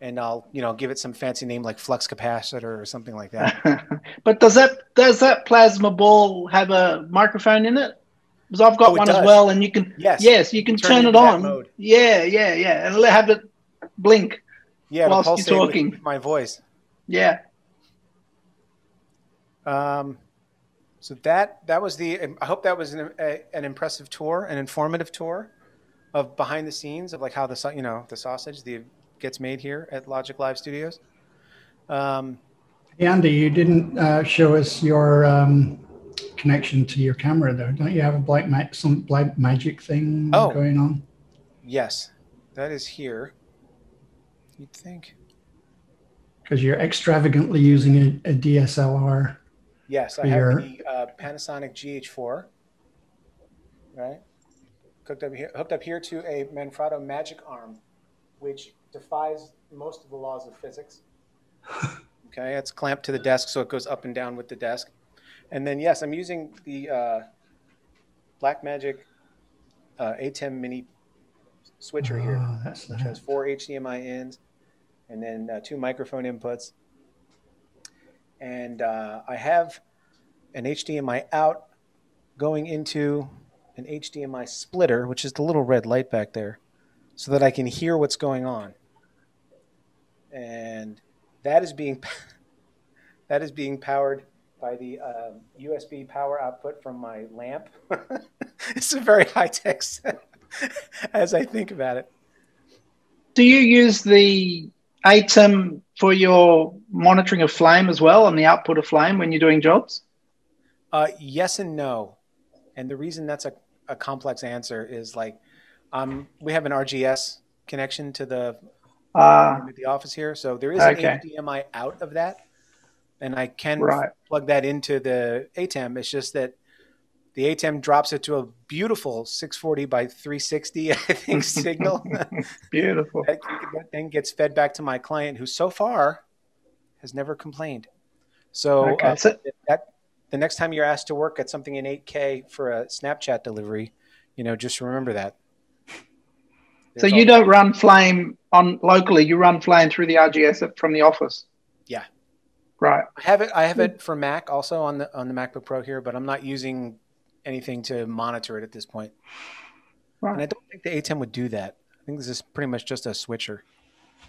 and 0.00 0.18
I'll, 0.18 0.48
you 0.52 0.62
know, 0.62 0.72
give 0.72 0.90
it 0.90 0.98
some 0.98 1.12
fancy 1.12 1.44
name 1.46 1.62
like 1.62 1.78
flux 1.78 2.06
capacitor 2.06 2.80
or 2.80 2.84
something 2.86 3.14
like 3.14 3.32
that. 3.32 3.86
but 4.24 4.40
does 4.40 4.54
that 4.54 4.78
does 4.94 5.20
that 5.20 5.46
plasma 5.46 5.90
ball 5.90 6.46
have 6.46 6.70
a 6.70 7.06
microphone 7.10 7.66
in 7.66 7.76
it? 7.76 7.96
Because 8.48 8.60
I've 8.62 8.78
got 8.78 8.90
Oh, 8.90 8.94
one 8.94 9.08
as 9.08 9.24
well, 9.24 9.50
and 9.50 9.62
you 9.62 9.70
can 9.70 9.94
Yes. 9.98 10.22
yes, 10.22 10.52
you 10.52 10.64
can 10.64 10.76
Turn 10.76 11.02
turn, 11.02 11.06
it 11.06 11.16
on. 11.16 11.42
mode. 11.42 11.68
Yeah, 11.76 12.24
yeah, 12.24 12.54
yeah, 12.54 12.86
and 12.86 12.96
let- 12.96 13.12
have 13.12 13.30
it 13.30 13.42
blink. 13.98 14.42
Yeah, 14.88 15.06
Whilst 15.06 15.26
you're 15.28 15.36
pulsate 15.36 15.52
with 15.60 15.68
talking. 15.68 16.00
my 16.02 16.18
voice. 16.18 16.60
Yeah. 17.06 17.40
Um, 19.66 20.18
so 21.00 21.14
that 21.22 21.64
that 21.66 21.80
was 21.80 21.96
the. 21.96 22.20
I 22.40 22.46
hope 22.46 22.62
that 22.64 22.76
was 22.76 22.94
an, 22.94 23.10
a, 23.18 23.40
an 23.54 23.64
impressive 23.64 24.10
tour, 24.10 24.44
an 24.44 24.58
informative 24.58 25.12
tour 25.12 25.50
of 26.12 26.36
behind 26.36 26.66
the 26.66 26.72
scenes 26.72 27.12
of 27.12 27.20
like 27.20 27.32
how 27.32 27.46
the 27.46 27.72
you 27.74 27.82
know 27.82 28.04
the 28.08 28.16
sausage 28.16 28.62
the 28.64 28.80
gets 29.20 29.38
made 29.38 29.60
here 29.60 29.88
at 29.92 30.06
Logik 30.06 30.38
Live 30.38 30.58
Studios. 30.58 30.98
Um, 31.88 32.38
Andy, 32.98 33.30
you 33.30 33.50
didn't 33.50 33.96
uh, 33.98 34.24
show 34.24 34.56
us 34.56 34.82
your 34.82 35.24
um, 35.24 35.78
connection 36.36 36.84
to 36.86 37.00
your 37.00 37.14
camera, 37.14 37.54
though. 37.54 37.70
Don't 37.72 37.92
you 37.92 38.02
have 38.02 38.14
a 38.14 38.18
black 38.18 38.48
ma- 38.48 38.64
some 38.72 39.00
black 39.00 39.38
magic 39.38 39.80
thing 39.80 40.30
Oh. 40.32 40.50
going 40.50 40.78
on? 40.78 41.02
yes, 41.62 42.10
that 42.54 42.72
is 42.72 42.86
here. 42.86 43.32
You'd 44.58 44.72
think. 44.72 45.14
Because 46.42 46.62
you're 46.64 46.76
extravagantly 46.78 47.60
using 47.60 47.96
a, 48.24 48.30
a 48.30 48.34
DSLR. 48.34 49.36
Yes, 49.88 50.18
I 50.18 50.26
have 50.26 50.36
your- 50.36 50.60
the 50.62 50.82
uh, 50.86 51.06
Panasonic 51.18 51.72
GH4. 51.74 52.44
Right, 53.96 54.20
hooked 55.06 55.22
up 55.24 55.34
here, 55.34 55.50
hooked 55.54 55.72
up 55.72 55.82
here 55.82 56.00
to 56.00 56.18
a 56.20 56.44
Manfrotto 56.54 57.04
Magic 57.04 57.38
Arm, 57.46 57.78
which 58.38 58.74
defies 58.92 59.52
most 59.72 60.04
of 60.04 60.10
the 60.10 60.16
laws 60.16 60.46
of 60.46 60.56
physics. 60.56 61.00
Okay, 62.32 62.54
it's 62.54 62.70
clamped 62.70 63.02
to 63.06 63.10
the 63.10 63.18
desk, 63.18 63.48
so 63.48 63.60
it 63.60 63.68
goes 63.68 63.88
up 63.88 64.04
and 64.04 64.14
down 64.14 64.36
with 64.36 64.46
the 64.46 64.54
desk. 64.54 64.88
And 65.50 65.66
then 65.66 65.80
yes, 65.80 66.00
I'm 66.02 66.12
using 66.12 66.54
the 66.64 66.88
uh, 66.88 67.20
Blackmagic 68.40 68.98
uh, 69.98 70.12
ATEM 70.22 70.52
Mini 70.52 70.84
switcher 71.80 72.20
here, 72.20 72.38
Oh, 72.40 72.60
that's 72.62 72.88
which 72.88 72.98
that. 72.98 73.04
has 73.04 73.18
four 73.18 73.46
HDMI 73.46 74.04
ins 74.06 74.38
and 75.08 75.20
then 75.20 75.50
uh, 75.50 75.58
two 75.58 75.76
microphone 75.76 76.22
inputs. 76.22 76.70
And 78.40 78.80
uh, 78.80 79.22
I 79.28 79.34
have 79.34 79.80
an 80.54 80.66
HDMI 80.66 81.24
out 81.32 81.64
going 82.38 82.66
into 82.68 83.28
an 83.76 83.86
HDMI 83.86 84.48
splitter, 84.48 85.04
which 85.08 85.24
is 85.24 85.32
the 85.32 85.42
little 85.42 85.62
red 85.64 85.84
light 85.84 86.12
back 86.12 86.32
there, 86.32 86.60
so 87.16 87.32
that 87.32 87.42
I 87.42 87.50
can 87.50 87.66
hear 87.66 87.98
what's 87.98 88.16
going 88.16 88.46
on. 88.46 88.74
And 90.32 91.00
that 91.42 91.62
is 91.62 91.72
being 91.72 92.02
that 93.28 93.42
is 93.42 93.50
being 93.50 93.78
powered 93.78 94.24
by 94.60 94.76
the 94.76 95.00
uh, 95.00 95.30
USB 95.60 96.06
power 96.06 96.40
output 96.40 96.82
from 96.82 96.96
my 96.96 97.24
lamp. 97.32 97.68
it's 98.76 98.92
a 98.92 99.00
very 99.00 99.24
high 99.24 99.46
tech 99.46 99.82
setup 99.82 100.22
as 101.12 101.34
I 101.34 101.44
think 101.44 101.70
about 101.70 101.96
it. 101.96 102.10
Do 103.34 103.42
you 103.42 103.58
use 103.58 104.02
the 104.02 104.68
ATEM 105.06 105.80
for 105.98 106.12
your 106.12 106.74
monitoring 106.90 107.42
of 107.42 107.50
flame 107.50 107.88
as 107.88 108.00
well 108.00 108.26
and 108.26 108.38
the 108.38 108.44
output 108.44 108.76
of 108.76 108.86
flame 108.86 109.18
when 109.18 109.32
you're 109.32 109.40
doing 109.40 109.60
jobs? 109.60 110.02
Uh, 110.92 111.08
yes 111.18 111.58
and 111.58 111.76
no. 111.76 112.16
And 112.76 112.90
the 112.90 112.96
reason 112.96 113.26
that's 113.26 113.44
a, 113.44 113.52
a 113.88 113.96
complex 113.96 114.42
answer 114.42 114.84
is 114.84 115.16
like 115.16 115.38
um, 115.92 116.28
we 116.40 116.52
have 116.52 116.66
an 116.66 116.72
RGS 116.72 117.38
connection 117.66 118.12
to 118.14 118.26
the 118.26 118.56
Ah, 119.14 119.60
to 119.66 119.72
the 119.72 119.86
office 119.86 120.12
here, 120.12 120.34
so 120.34 120.56
there 120.56 120.72
is 120.72 120.80
Okay. 120.82 121.04
an 121.04 121.20
HDMI 121.20 121.64
out 121.74 122.00
of 122.00 122.12
that, 122.14 122.40
and 123.20 123.34
I 123.34 123.48
can 123.48 123.80
Right. 123.80 124.10
plug 124.28 124.46
that 124.46 124.64
into 124.64 125.00
the 125.00 125.48
ATEM. 125.56 125.98
It's 125.98 126.10
just 126.10 126.32
that 126.34 126.54
the 127.34 127.44
ATEM 127.46 127.80
drops 127.80 128.12
it 128.12 128.22
to 128.24 128.36
a 128.36 128.46
beautiful 128.68 129.24
640 129.24 129.84
by 129.86 130.06
360, 130.06 130.92
I 130.92 130.94
think, 130.96 131.44
signal. 131.44 132.04
beautiful. 132.70 133.24
that 133.24 133.40
then 133.92 134.08
gets 134.10 134.30
fed 134.30 134.54
back 134.54 134.74
to 134.74 134.82
my 134.82 134.98
client, 134.98 135.38
who 135.38 135.46
so 135.46 135.70
far 135.70 136.24
has 136.98 137.14
never 137.14 137.34
complained. 137.34 137.88
So, 138.52 138.90
Okay, 138.90 139.06
uh, 139.08 139.16
so- 139.16 139.36
that 139.68 139.80
the 140.30 140.38
next 140.38 140.56
time 140.56 140.72
you're 140.72 140.84
asked 140.84 141.08
to 141.08 141.14
work 141.14 141.40
at 141.40 141.50
something 141.50 141.74
in 141.74 141.84
8K 141.86 142.44
for 142.48 142.70
a 142.70 142.86
Snapchat 142.86 143.42
delivery, 143.42 143.92
you 144.36 144.44
know, 144.44 144.54
just 144.54 144.80
remember 144.80 145.12
that. 145.14 145.36
So 146.98 147.06
you 147.06 147.24
don't 147.24 147.46
run 147.46 147.72
flame 147.72 148.36
on 148.52 148.78
locally, 148.82 149.24
you 149.24 149.36
run 149.36 149.60
flame 149.60 149.90
through 149.90 150.06
the 150.06 150.16
RGS 150.16 150.76
from 150.76 150.92
the 150.92 151.02
office. 151.02 151.46
Yeah. 151.86 152.04
Right. 152.80 153.04
I 153.16 153.22
have 153.22 153.40
it. 153.40 153.50
I 153.54 153.66
have 153.66 153.78
it 153.78 154.02
for 154.02 154.16
Mac 154.16 154.50
also 154.50 154.82
on 154.82 154.98
the 154.98 155.16
on 155.16 155.28
the 155.28 155.34
MacBook 155.34 155.64
Pro 155.64 155.82
here, 155.82 156.00
but 156.00 156.16
I'm 156.16 156.26
not 156.26 156.42
using 156.44 156.96
anything 157.44 157.82
to 157.82 158.06
monitor 158.06 158.58
it 158.58 158.64
at 158.64 158.72
this 158.72 158.86
point. 158.86 159.12
Right. 160.20 160.32
And 160.32 160.42
I 160.42 160.46
don't 160.46 160.64
think 160.70 160.82
the 160.82 160.90
ATEM 160.90 161.18
would 161.18 161.32
do 161.32 161.48
that. 161.48 161.76
I 162.00 162.04
think 162.04 162.18
this 162.18 162.28
is 162.28 162.42
pretty 162.42 162.68
much 162.68 162.86
just 162.86 163.06
a 163.06 163.14
switcher. 163.14 163.64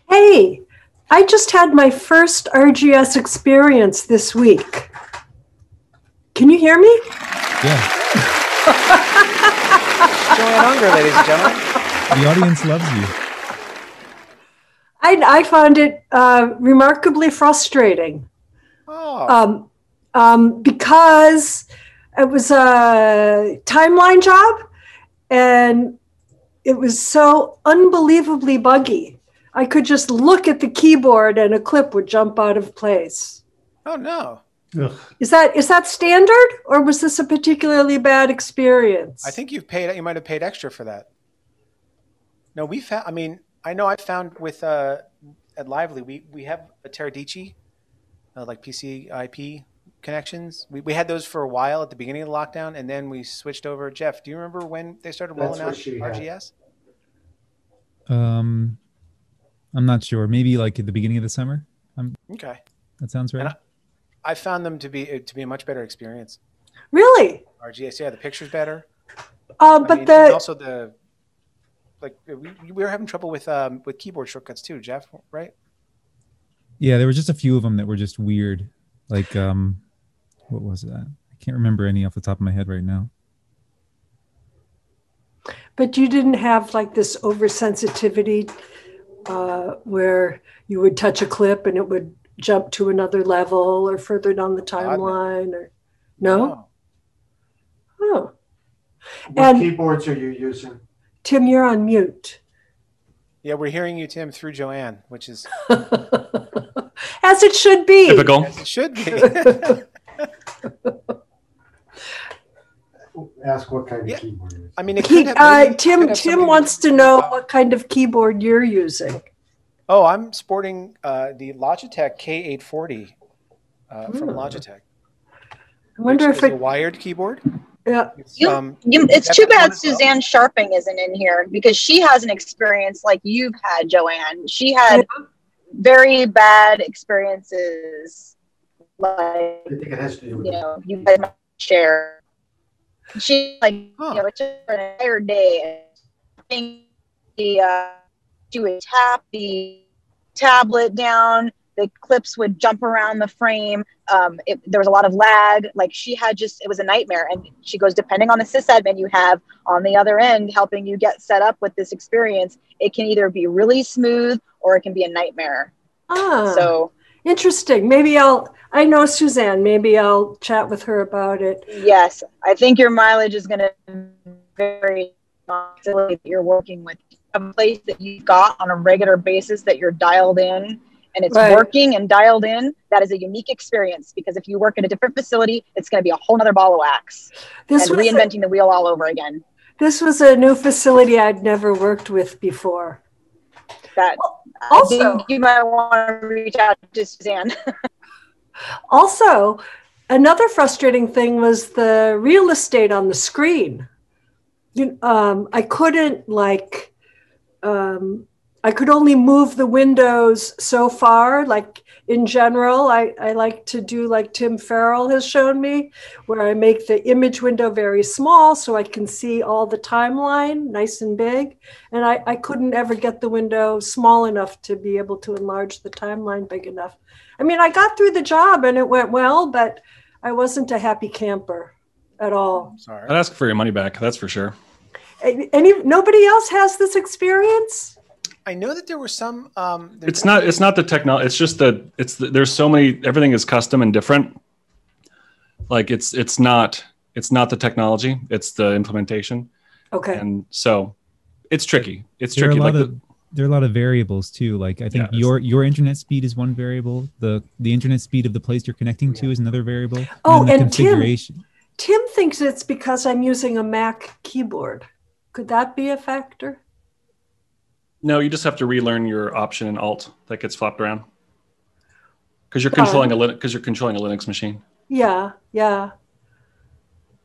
Hey, 0.10 0.62
I 1.10 1.24
just 1.26 1.52
had 1.52 1.74
my 1.74 1.90
first 1.90 2.48
RGS 2.54 3.18
experience 3.18 4.04
this 4.04 4.36
week. 4.36 4.90
Can 6.34 6.50
you 6.50 6.58
hear 6.58 6.80
me? 6.80 7.00
Yeah. 7.64 7.98
Joanne 10.38 10.66
Unger, 10.66 10.90
ladies 10.90 11.14
and 11.14 11.26
gentlemen. 11.26 11.81
The 12.16 12.28
audience 12.30 12.66
loves 12.66 12.84
you. 12.94 13.06
I, 15.02 15.40
I 15.40 15.44
found 15.44 15.78
it 15.78 16.04
uh, 16.12 16.50
remarkably 16.60 17.30
frustrating 17.30 18.30
Oh, 18.88 19.28
um, 19.30 19.70
um, 20.14 20.62
because 20.62 21.66
it 22.18 22.30
was 22.30 22.52
a 22.52 23.62
timeline 23.66 24.22
job 24.22 24.60
and 25.30 25.98
it 26.66 26.74
was 26.78 27.02
so 27.02 27.60
unbelievably 27.66 28.58
buggy. 28.58 29.20
I 29.54 29.66
could 29.66 29.86
just 29.86 30.12
look 30.12 30.48
at 30.50 30.60
the 30.60 30.70
keyboard 30.70 31.38
and 31.38 31.54
a 31.54 31.60
clip 31.60 31.94
would 31.94 32.08
jump 32.08 32.38
out 32.38 32.58
of 32.58 32.76
place. 32.76 33.44
oh 33.86 33.96
no. 33.96 34.42
Ugh. 34.80 34.92
Is 35.20 35.30
that 35.30 35.56
is 35.56 35.68
that 35.70 35.88
standard 35.88 36.50
or 36.66 36.82
was 36.82 37.00
this 37.02 37.20
a 37.20 37.24
particularly 37.24 37.98
bad 37.98 38.30
experience? 38.30 39.26
I 39.26 39.32
think 39.32 39.52
you've 39.52 39.68
paid. 39.68 39.94
You 39.96 40.04
might 40.04 40.18
have 40.18 40.26
paid 40.26 40.44
extra 40.44 40.70
for 40.70 40.84
that. 40.84 41.08
No, 42.56 42.66
we 42.66 42.80
found. 42.80 43.04
I 43.08 43.12
mean, 43.12 43.40
I 43.64 43.74
know 43.74 43.86
I 43.88 43.96
found 43.96 44.40
with 44.40 44.64
uh, 44.64 44.98
at 45.58 45.68
Lively, 45.68 46.02
we 46.02 46.24
we 46.32 46.44
have 46.46 46.70
a 46.84 46.90
Teradici, 46.90 47.54
uh, 48.36 48.46
like 48.46 48.62
PCoIP 48.64 49.64
connections. 50.02 50.68
We 50.70 50.82
we 50.82 50.94
had 50.94 51.08
those 51.08 51.26
for 51.26 51.42
a 51.42 51.48
while 51.48 51.82
at 51.82 51.90
the 51.90 51.96
beginning 51.96 52.24
of 52.24 52.28
the 52.28 52.34
lockdown, 52.34 52.76
and 52.76 52.90
then 52.90 53.10
we 53.10 53.24
switched 53.24 53.66
over. 53.66 53.90
Jeff, 53.92 54.24
do 54.24 54.32
you 54.32 54.38
remember 54.38 54.66
when 54.66 54.98
they 55.04 55.12
started 55.12 55.36
That's 55.38 55.46
rolling 55.46 55.62
out 55.62 55.76
she 55.76 56.00
had. 56.00 56.14
RGS? 56.16 56.52
Um, 58.10 58.78
I'm 59.74 59.86
not 59.86 60.04
sure. 60.04 60.28
Maybe 60.28 60.58
like 60.58 60.80
at 60.80 60.86
the 60.86 60.92
beginning 60.92 61.18
of 61.18 61.24
the 61.24 61.30
summer. 61.30 61.66
Um, 61.98 62.16
Okay, 62.34 62.60
that 63.00 63.12
sounds 63.12 63.34
right. 63.34 63.46
And 63.46 63.56
I 64.26 64.34
found 64.34 64.66
them 64.66 64.80
to 64.80 64.90
be 64.90 65.06
to 65.20 65.36
be 65.36 65.42
a 65.42 65.48
much 65.48 65.66
better 65.66 65.84
experience. 65.84 66.40
really, 66.92 67.44
RGS, 67.66 68.00
yeah, 68.00 68.10
the 68.10 68.18
picture's 68.18 68.50
better. 68.50 68.88
uh, 69.60 69.80
I 69.84 69.88
but 69.88 69.96
mean, 69.98 70.06
the 70.06 70.34
also 70.34 70.54
the 70.54 70.94
like 72.02 72.18
we, 72.28 72.36
we 72.72 72.84
were 72.84 72.90
having 72.90 73.06
trouble 73.08 73.30
with 73.30 73.48
um 73.48 73.82
with 73.86 73.98
keyboard 74.00 74.30
shortcuts 74.30 74.62
too, 74.62 74.80
Jeff. 74.80 75.06
Right? 75.32 75.52
Yeah, 76.80 76.98
there 76.98 77.06
were 77.08 77.14
just 77.14 77.30
a 77.30 77.34
few 77.34 77.56
of 77.58 77.64
them 77.64 77.78
that 77.78 77.86
were 77.88 77.96
just 77.96 78.18
weird. 78.18 78.68
Like, 79.10 79.36
um, 79.36 79.82
what 80.50 80.62
was 80.64 80.82
that? 80.82 81.06
I 81.32 81.36
can't 81.44 81.56
remember 81.56 81.86
any 81.86 82.06
off 82.06 82.14
the 82.16 82.22
top 82.22 82.38
of 82.38 82.42
my 82.42 82.52
head 82.52 82.68
right 82.68 82.84
now. 82.84 83.10
but 85.76 85.98
you 85.98 86.08
didn't 86.08 86.36
have 86.36 86.74
like 86.74 86.94
this 86.96 87.18
oversensitivity 87.22 88.52
uh, 89.28 89.76
where 89.84 90.42
you 90.68 90.80
would 90.82 90.98
touch 90.98 91.22
a 91.22 91.26
clip 91.26 91.66
and 91.66 91.78
it 91.78 91.88
would 91.88 92.16
jump 92.40 92.72
to 92.72 92.90
another 92.90 93.24
level 93.24 93.90
or 93.90 93.98
further 93.98 94.34
down 94.34 94.56
the 94.56 94.62
timeline 94.62 95.54
or 95.54 95.72
no? 96.20 96.68
Oh, 98.02 98.32
What 99.34 99.46
And- 99.56 99.60
keyboards 99.60 100.08
are 100.08 100.18
you 100.18 100.30
using? 100.30 100.80
Tim, 101.24 101.48
you're 101.48 101.64
on 101.64 101.86
mute. 101.86 102.40
Yeah, 103.44 103.54
we're 103.56 103.72
hearing 103.72 103.98
you, 103.98 104.06
Tim, 104.08 104.32
through 104.32 104.52
Joanne, 104.54 105.00
which 105.10 105.28
is 105.30 105.46
As 107.24 107.42
it 107.44 107.56
should 107.56 107.86
be. 107.88 108.08
Typical. 108.08 108.46
as 108.46 108.58
it 108.60 108.68
should 108.68 108.94
be. 108.94 109.12
Ask 113.46 113.72
what 113.72 113.88
kind 113.88 114.10
of 114.10 114.20
keyboard 114.20 114.54
it 114.54 114.60
is. 114.62 114.72
I 114.78 114.84
mean, 114.84 114.98
it 114.98 115.08
He, 115.08 115.26
have, 115.26 115.38
uh, 115.38 115.58
maybe 115.60 115.70
could 115.72 115.80
Tim 115.80 116.14
Tim 116.14 116.48
wants 116.48 116.78
to 116.78 116.92
know 116.92 117.18
what 117.30 117.48
kind 117.48 117.74
of 117.74 117.90
keyboard 117.90 118.42
you're 118.42 118.64
using. 118.64 119.22
Oh, 119.90 120.06
I'm 120.06 120.32
sporting 120.32 120.96
uh, 121.04 121.30
the 121.38 121.54
Logitech 121.54 122.18
K840 122.20 123.10
uh, 123.90 124.06
from 124.12 124.30
Hmm. 124.30 124.30
Logitech. 124.30 124.80
I 125.52 126.02
wonder 126.02 126.30
which 126.30 126.38
if 126.38 126.44
it's 126.44 126.54
a 126.54 126.56
wired 126.56 127.00
keyboard. 127.00 127.42
Yeah. 127.88 128.12
It's, 128.18 128.40
You- 128.40 128.50
um, 128.50 128.78
You, 128.84 129.08
it's 129.10 129.30
too 129.36 129.46
bad 129.48 129.72
as 129.72 129.82
well. 129.84 129.94
Suzanne 129.94 130.22
Sharping 130.22 130.74
isn't 130.74 131.00
in 131.00 131.14
here 131.16 131.48
because 131.50 131.78
she 131.78 132.00
has 132.02 132.24
an 132.24 132.30
experience 132.30 133.04
like 133.04 133.20
you've 133.24 133.54
had, 133.64 133.90
Joanne. 133.90 134.48
She 134.48 134.74
had 134.74 135.06
very 135.74 136.26
bad 136.26 136.80
experiences, 136.82 138.36
like 139.00 139.18
I 139.20 139.62
think 139.70 139.84
it 139.84 139.94
has 140.00 140.20
to 140.20 140.26
do 140.30 140.38
with 140.38 140.46
you 140.46 140.52
know, 140.52 140.82
you 140.86 140.98
guys 140.98 141.20
might 141.20 141.34
share. 141.58 142.22
She 143.20 143.58
like 143.62 143.74
Huh. 143.98 144.14
you 144.16 144.22
know, 144.22 144.28
it 144.28 144.36
took 144.36 144.48
her 144.68 144.74
an 144.76 144.94
entire 144.94 145.20
day. 145.20 145.86
I 146.38 146.42
think 146.50 146.82
the 147.38 147.60
uh, 147.62 147.88
she 148.52 148.60
would 148.60 148.82
tap 148.82 149.24
the 149.32 149.82
tablet 150.36 150.96
down. 150.96 151.52
The 151.78 151.90
clips 152.02 152.38
would 152.38 152.60
jump 152.60 152.84
around 152.84 153.20
the 153.20 153.28
frame. 153.28 153.84
Um, 154.12 154.40
it, 154.46 154.60
there 154.70 154.80
was 154.80 154.88
a 154.88 154.92
lot 154.92 155.06
of 155.06 155.14
lag. 155.14 155.68
Like 155.74 155.92
she 155.94 156.16
had 156.16 156.38
just, 156.38 156.62
it 156.62 156.68
was 156.68 156.80
a 156.80 156.84
nightmare. 156.84 157.28
And 157.32 157.48
she 157.62 157.78
goes, 157.78 157.94
depending 157.94 158.30
on 158.30 158.40
the 158.40 158.46
sysadmin 158.46 159.00
you 159.00 159.08
have 159.12 159.42
on 159.66 159.84
the 159.84 159.96
other 159.96 160.20
end, 160.20 160.52
helping 160.54 160.86
you 160.86 160.98
get 160.98 161.22
set 161.22 161.42
up 161.42 161.58
with 161.62 161.74
this 161.76 161.92
experience, 161.92 162.58
it 162.80 162.94
can 162.94 163.06
either 163.06 163.30
be 163.30 163.48
really 163.48 163.84
smooth 163.84 164.40
or 164.60 164.76
it 164.76 164.82
can 164.82 164.94
be 164.94 165.04
a 165.04 165.10
nightmare. 165.10 165.74
Ah, 166.10 166.52
So 166.56 166.92
interesting. 167.24 167.88
Maybe 167.88 168.18
I'll. 168.18 168.54
I 168.74 168.86
know 168.86 169.06
Suzanne. 169.06 169.64
Maybe 169.64 169.98
I'll 169.98 170.38
chat 170.38 170.70
with 170.70 170.84
her 170.84 171.02
about 171.02 171.42
it. 171.42 171.64
yes, 171.68 172.24
I 172.46 172.54
think 172.56 172.80
your 172.80 172.90
mileage 172.90 173.36
is 173.36 173.46
going 173.46 173.60
to 173.60 173.74
vary 174.58 175.12
that 175.48 176.20
you're 176.24 176.44
working 176.44 176.84
with. 176.84 176.98
A 177.34 177.40
place 177.40 177.80
that 177.88 178.02
you've 178.02 178.26
got 178.26 178.58
on 178.60 178.72
a 178.72 178.76
regular 178.76 179.16
basis 179.16 179.62
that 179.64 179.78
you're 179.78 179.92
dialed 179.92 180.38
in 180.40 180.82
and 181.16 181.26
it's 181.26 181.36
Right. 181.36 181.54
working 181.56 181.96
and 181.96 182.08
dialed 182.08 182.46
in, 182.46 182.74
that 182.90 183.02
is 183.04 183.12
a 183.12 183.20
unique 183.20 183.50
experience 183.50 184.14
because 184.16 184.38
if 184.38 184.48
you 184.48 184.58
work 184.60 184.78
at 184.78 184.86
a 184.86 184.88
different 184.88 185.16
facility, 185.16 185.66
it's 185.76 185.90
going 185.90 186.00
to 186.00 186.04
be 186.04 186.10
a 186.12 186.16
whole 186.18 186.38
nother 186.38 186.54
ball 186.54 186.74
of 186.74 186.80
wax 186.80 187.32
This 187.68 187.88
and 187.90 187.98
was 187.98 188.08
a, 188.08 188.10
reinventing 188.12 188.42
the 188.42 188.48
wheel 188.48 188.68
all 188.70 188.88
over 188.88 189.06
again. 189.06 189.44
this 189.80 190.00
was 190.02 190.22
a 190.22 190.36
new 190.36 190.56
facility 190.56 191.20
I'd 191.20 191.44
never 191.44 191.74
worked 191.74 192.10
with 192.10 192.40
before. 192.40 193.02
That 193.96 194.16
Also- 194.70 194.96
I 194.96 195.18
think 195.18 195.30
you 195.30 195.40
might 195.40 195.64
want 195.64 196.22
to 196.22 196.28
reach 196.28 196.56
out 196.56 196.78
to 196.94 197.06
Suzanne. 197.06 197.52
Also, 198.90 199.60
another 200.10 200.48
frustrating 200.50 201.08
thing 201.08 201.38
was 201.38 201.70
the 201.70 202.18
real 202.20 202.50
estate 202.50 202.92
on 202.92 203.08
the 203.08 203.14
screen. 203.14 203.88
You, 204.74 204.98
um, 205.02 205.48
I 205.52 205.62
couldn't 205.64 206.30
like, 206.30 206.94
um, 207.64 208.28
I 208.64 208.72
could 208.72 208.90
only 208.90 209.16
move 209.16 209.56
the 209.56 209.66
windows 209.66 210.54
so 210.64 210.88
far. 210.88 211.46
Like 211.46 211.84
in 212.08 212.26
general, 212.26 212.88
I, 212.90 213.14
I 213.20 213.32
like 213.34 213.66
to 213.68 213.82
do 213.82 214.08
like 214.08 214.34
Tim 214.34 214.58
Farrell 214.58 215.10
has 215.10 215.26
shown 215.26 215.60
me, 215.60 215.92
where 216.28 216.42
I 216.42 216.54
make 216.54 216.86
the 216.88 217.04
image 217.08 217.42
window 217.42 217.72
very 217.72 218.04
small 218.04 218.56
so 218.56 218.76
I 218.76 218.84
can 218.84 219.08
see 219.08 219.42
all 219.42 219.66
the 219.66 219.78
timeline 219.80 220.66
nice 220.70 221.02
and 221.02 221.18
big. 221.18 221.58
And 221.92 222.06
I, 222.06 222.22
I 222.28 222.36
couldn't 222.36 222.74
ever 222.76 222.94
get 222.94 223.20
the 223.22 223.30
window 223.30 223.80
small 223.80 224.26
enough 224.26 224.62
to 224.64 224.76
be 224.76 224.98
able 224.98 225.18
to 225.18 225.36
enlarge 225.36 225.82
the 225.82 225.90
timeline 225.90 226.48
big 226.48 226.68
enough. 226.68 226.96
I 227.40 227.44
mean, 227.44 227.60
I 227.60 227.70
got 227.72 227.98
through 227.98 228.12
the 228.12 228.22
job 228.22 228.64
and 228.64 228.78
it 228.78 228.88
went 228.88 229.10
well, 229.12 229.48
but 229.48 229.80
I 230.22 230.34
wasn't 230.34 230.70
a 230.70 230.78
happy 230.78 231.10
camper 231.10 231.74
at 232.20 232.32
all. 232.34 232.76
sorry. 232.78 233.10
I'd 233.10 233.18
ask 233.18 233.34
for 233.34 233.48
your 233.48 233.56
money 233.56 233.72
back. 233.72 233.98
That's 234.00 234.18
for 234.18 234.28
sure. 234.28 234.54
A- 235.24 235.50
Any 235.52 235.82
nobody 235.84 236.24
else 236.26 236.50
has 236.50 236.78
this 236.78 236.96
experience? 236.96 237.98
I 238.46 238.54
know 238.54 238.74
that 238.74 238.88
there 238.88 238.98
were 238.98 239.08
some. 239.08 239.52
Um, 239.56 239.92
there 240.00 240.10
It's 240.10 240.26
not. 240.26 240.44
It's 240.44 240.60
not 240.60 240.76
the 240.76 240.84
technology. 240.84 241.26
It's 241.26 241.38
just 241.38 241.58
that 241.60 241.84
it's 241.98 242.16
the, 242.16 242.28
there's 242.28 242.52
so 242.52 242.68
many. 242.68 243.00
Everything 243.06 243.34
is 243.34 243.46
custom 243.46 243.82
and 243.82 243.94
different. 243.94 244.40
Like 245.70 245.92
it's 245.92 246.14
it's 246.14 246.40
not 246.40 246.84
it's 247.16 247.32
not 247.32 247.50
the 247.50 247.58
technology. 247.58 248.20
It's 248.30 248.52
the 248.54 248.74
implementation. 248.74 249.50
Okay. 249.94 250.18
And 250.18 250.46
so 250.50 250.96
it's 251.50 251.66
tricky. 251.66 252.06
It's 252.20 252.36
there 252.36 252.46
a 252.46 252.48
tricky. 252.48 252.60
lot 252.60 252.74
Like 252.74 252.84
of 252.84 252.92
the, 252.92 253.02
there 253.34 253.46
are 253.46 253.48
a 253.48 253.52
lot 253.52 253.64
of 253.64 253.72
variables 253.72 254.32
too. 254.32 254.58
Like 254.58 254.82
I 254.82 254.90
think 254.90 255.10
Yeah, 255.12 255.20
your 255.20 255.40
your 255.40 255.64
internet 255.64 255.98
speed 255.98 256.24
is 256.26 256.36
one 256.36 256.56
variable. 256.56 257.08
The 257.20 257.44
the 257.60 257.74
internet 257.74 258.02
speed 258.02 258.26
of 258.26 258.34
the 258.34 258.40
place 258.40 258.66
you're 258.66 258.74
connecting 258.74 259.14
to 259.16 259.32
is 259.32 259.40
another 259.40 259.64
variable. 259.64 260.06
Oh, 260.26 260.40
then 260.40 260.46
the 260.46 260.54
and 260.54 260.74
Tim- 260.74 260.86
configuration. 260.86 261.46
Tim 261.78 262.02
thinks 262.10 262.42
it's 262.42 262.64
because 262.64 263.06
I'm 263.06 263.24
using 263.24 263.58
a 263.58 263.64
Mac 263.64 264.18
keyboard. 264.24 264.86
Could 265.34 265.48
that 265.48 265.76
be 265.76 265.90
a 265.90 265.98
factor? 265.98 266.60
No, 268.04 268.20
you 268.20 268.30
just 268.30 268.44
have 268.44 268.56
to 268.58 268.66
relearn 268.66 269.06
your 269.06 269.36
option 269.36 269.68
and 269.68 269.78
alt 269.78 270.12
that 270.28 270.40
gets 270.40 270.56
flopped 270.56 270.82
around. 270.82 271.04
Because 272.50 272.64
you're 272.64 272.72
Fun. 272.72 272.86
controlling 272.86 273.12
a 273.12 273.16
Linux. 273.16 273.34
Because 273.34 273.54
you're 273.54 273.62
controlling 273.62 273.96
a 273.96 274.00
Linux 274.00 274.28
machine. 274.28 274.62
Yeah, 274.88 275.32
yeah. 275.52 275.92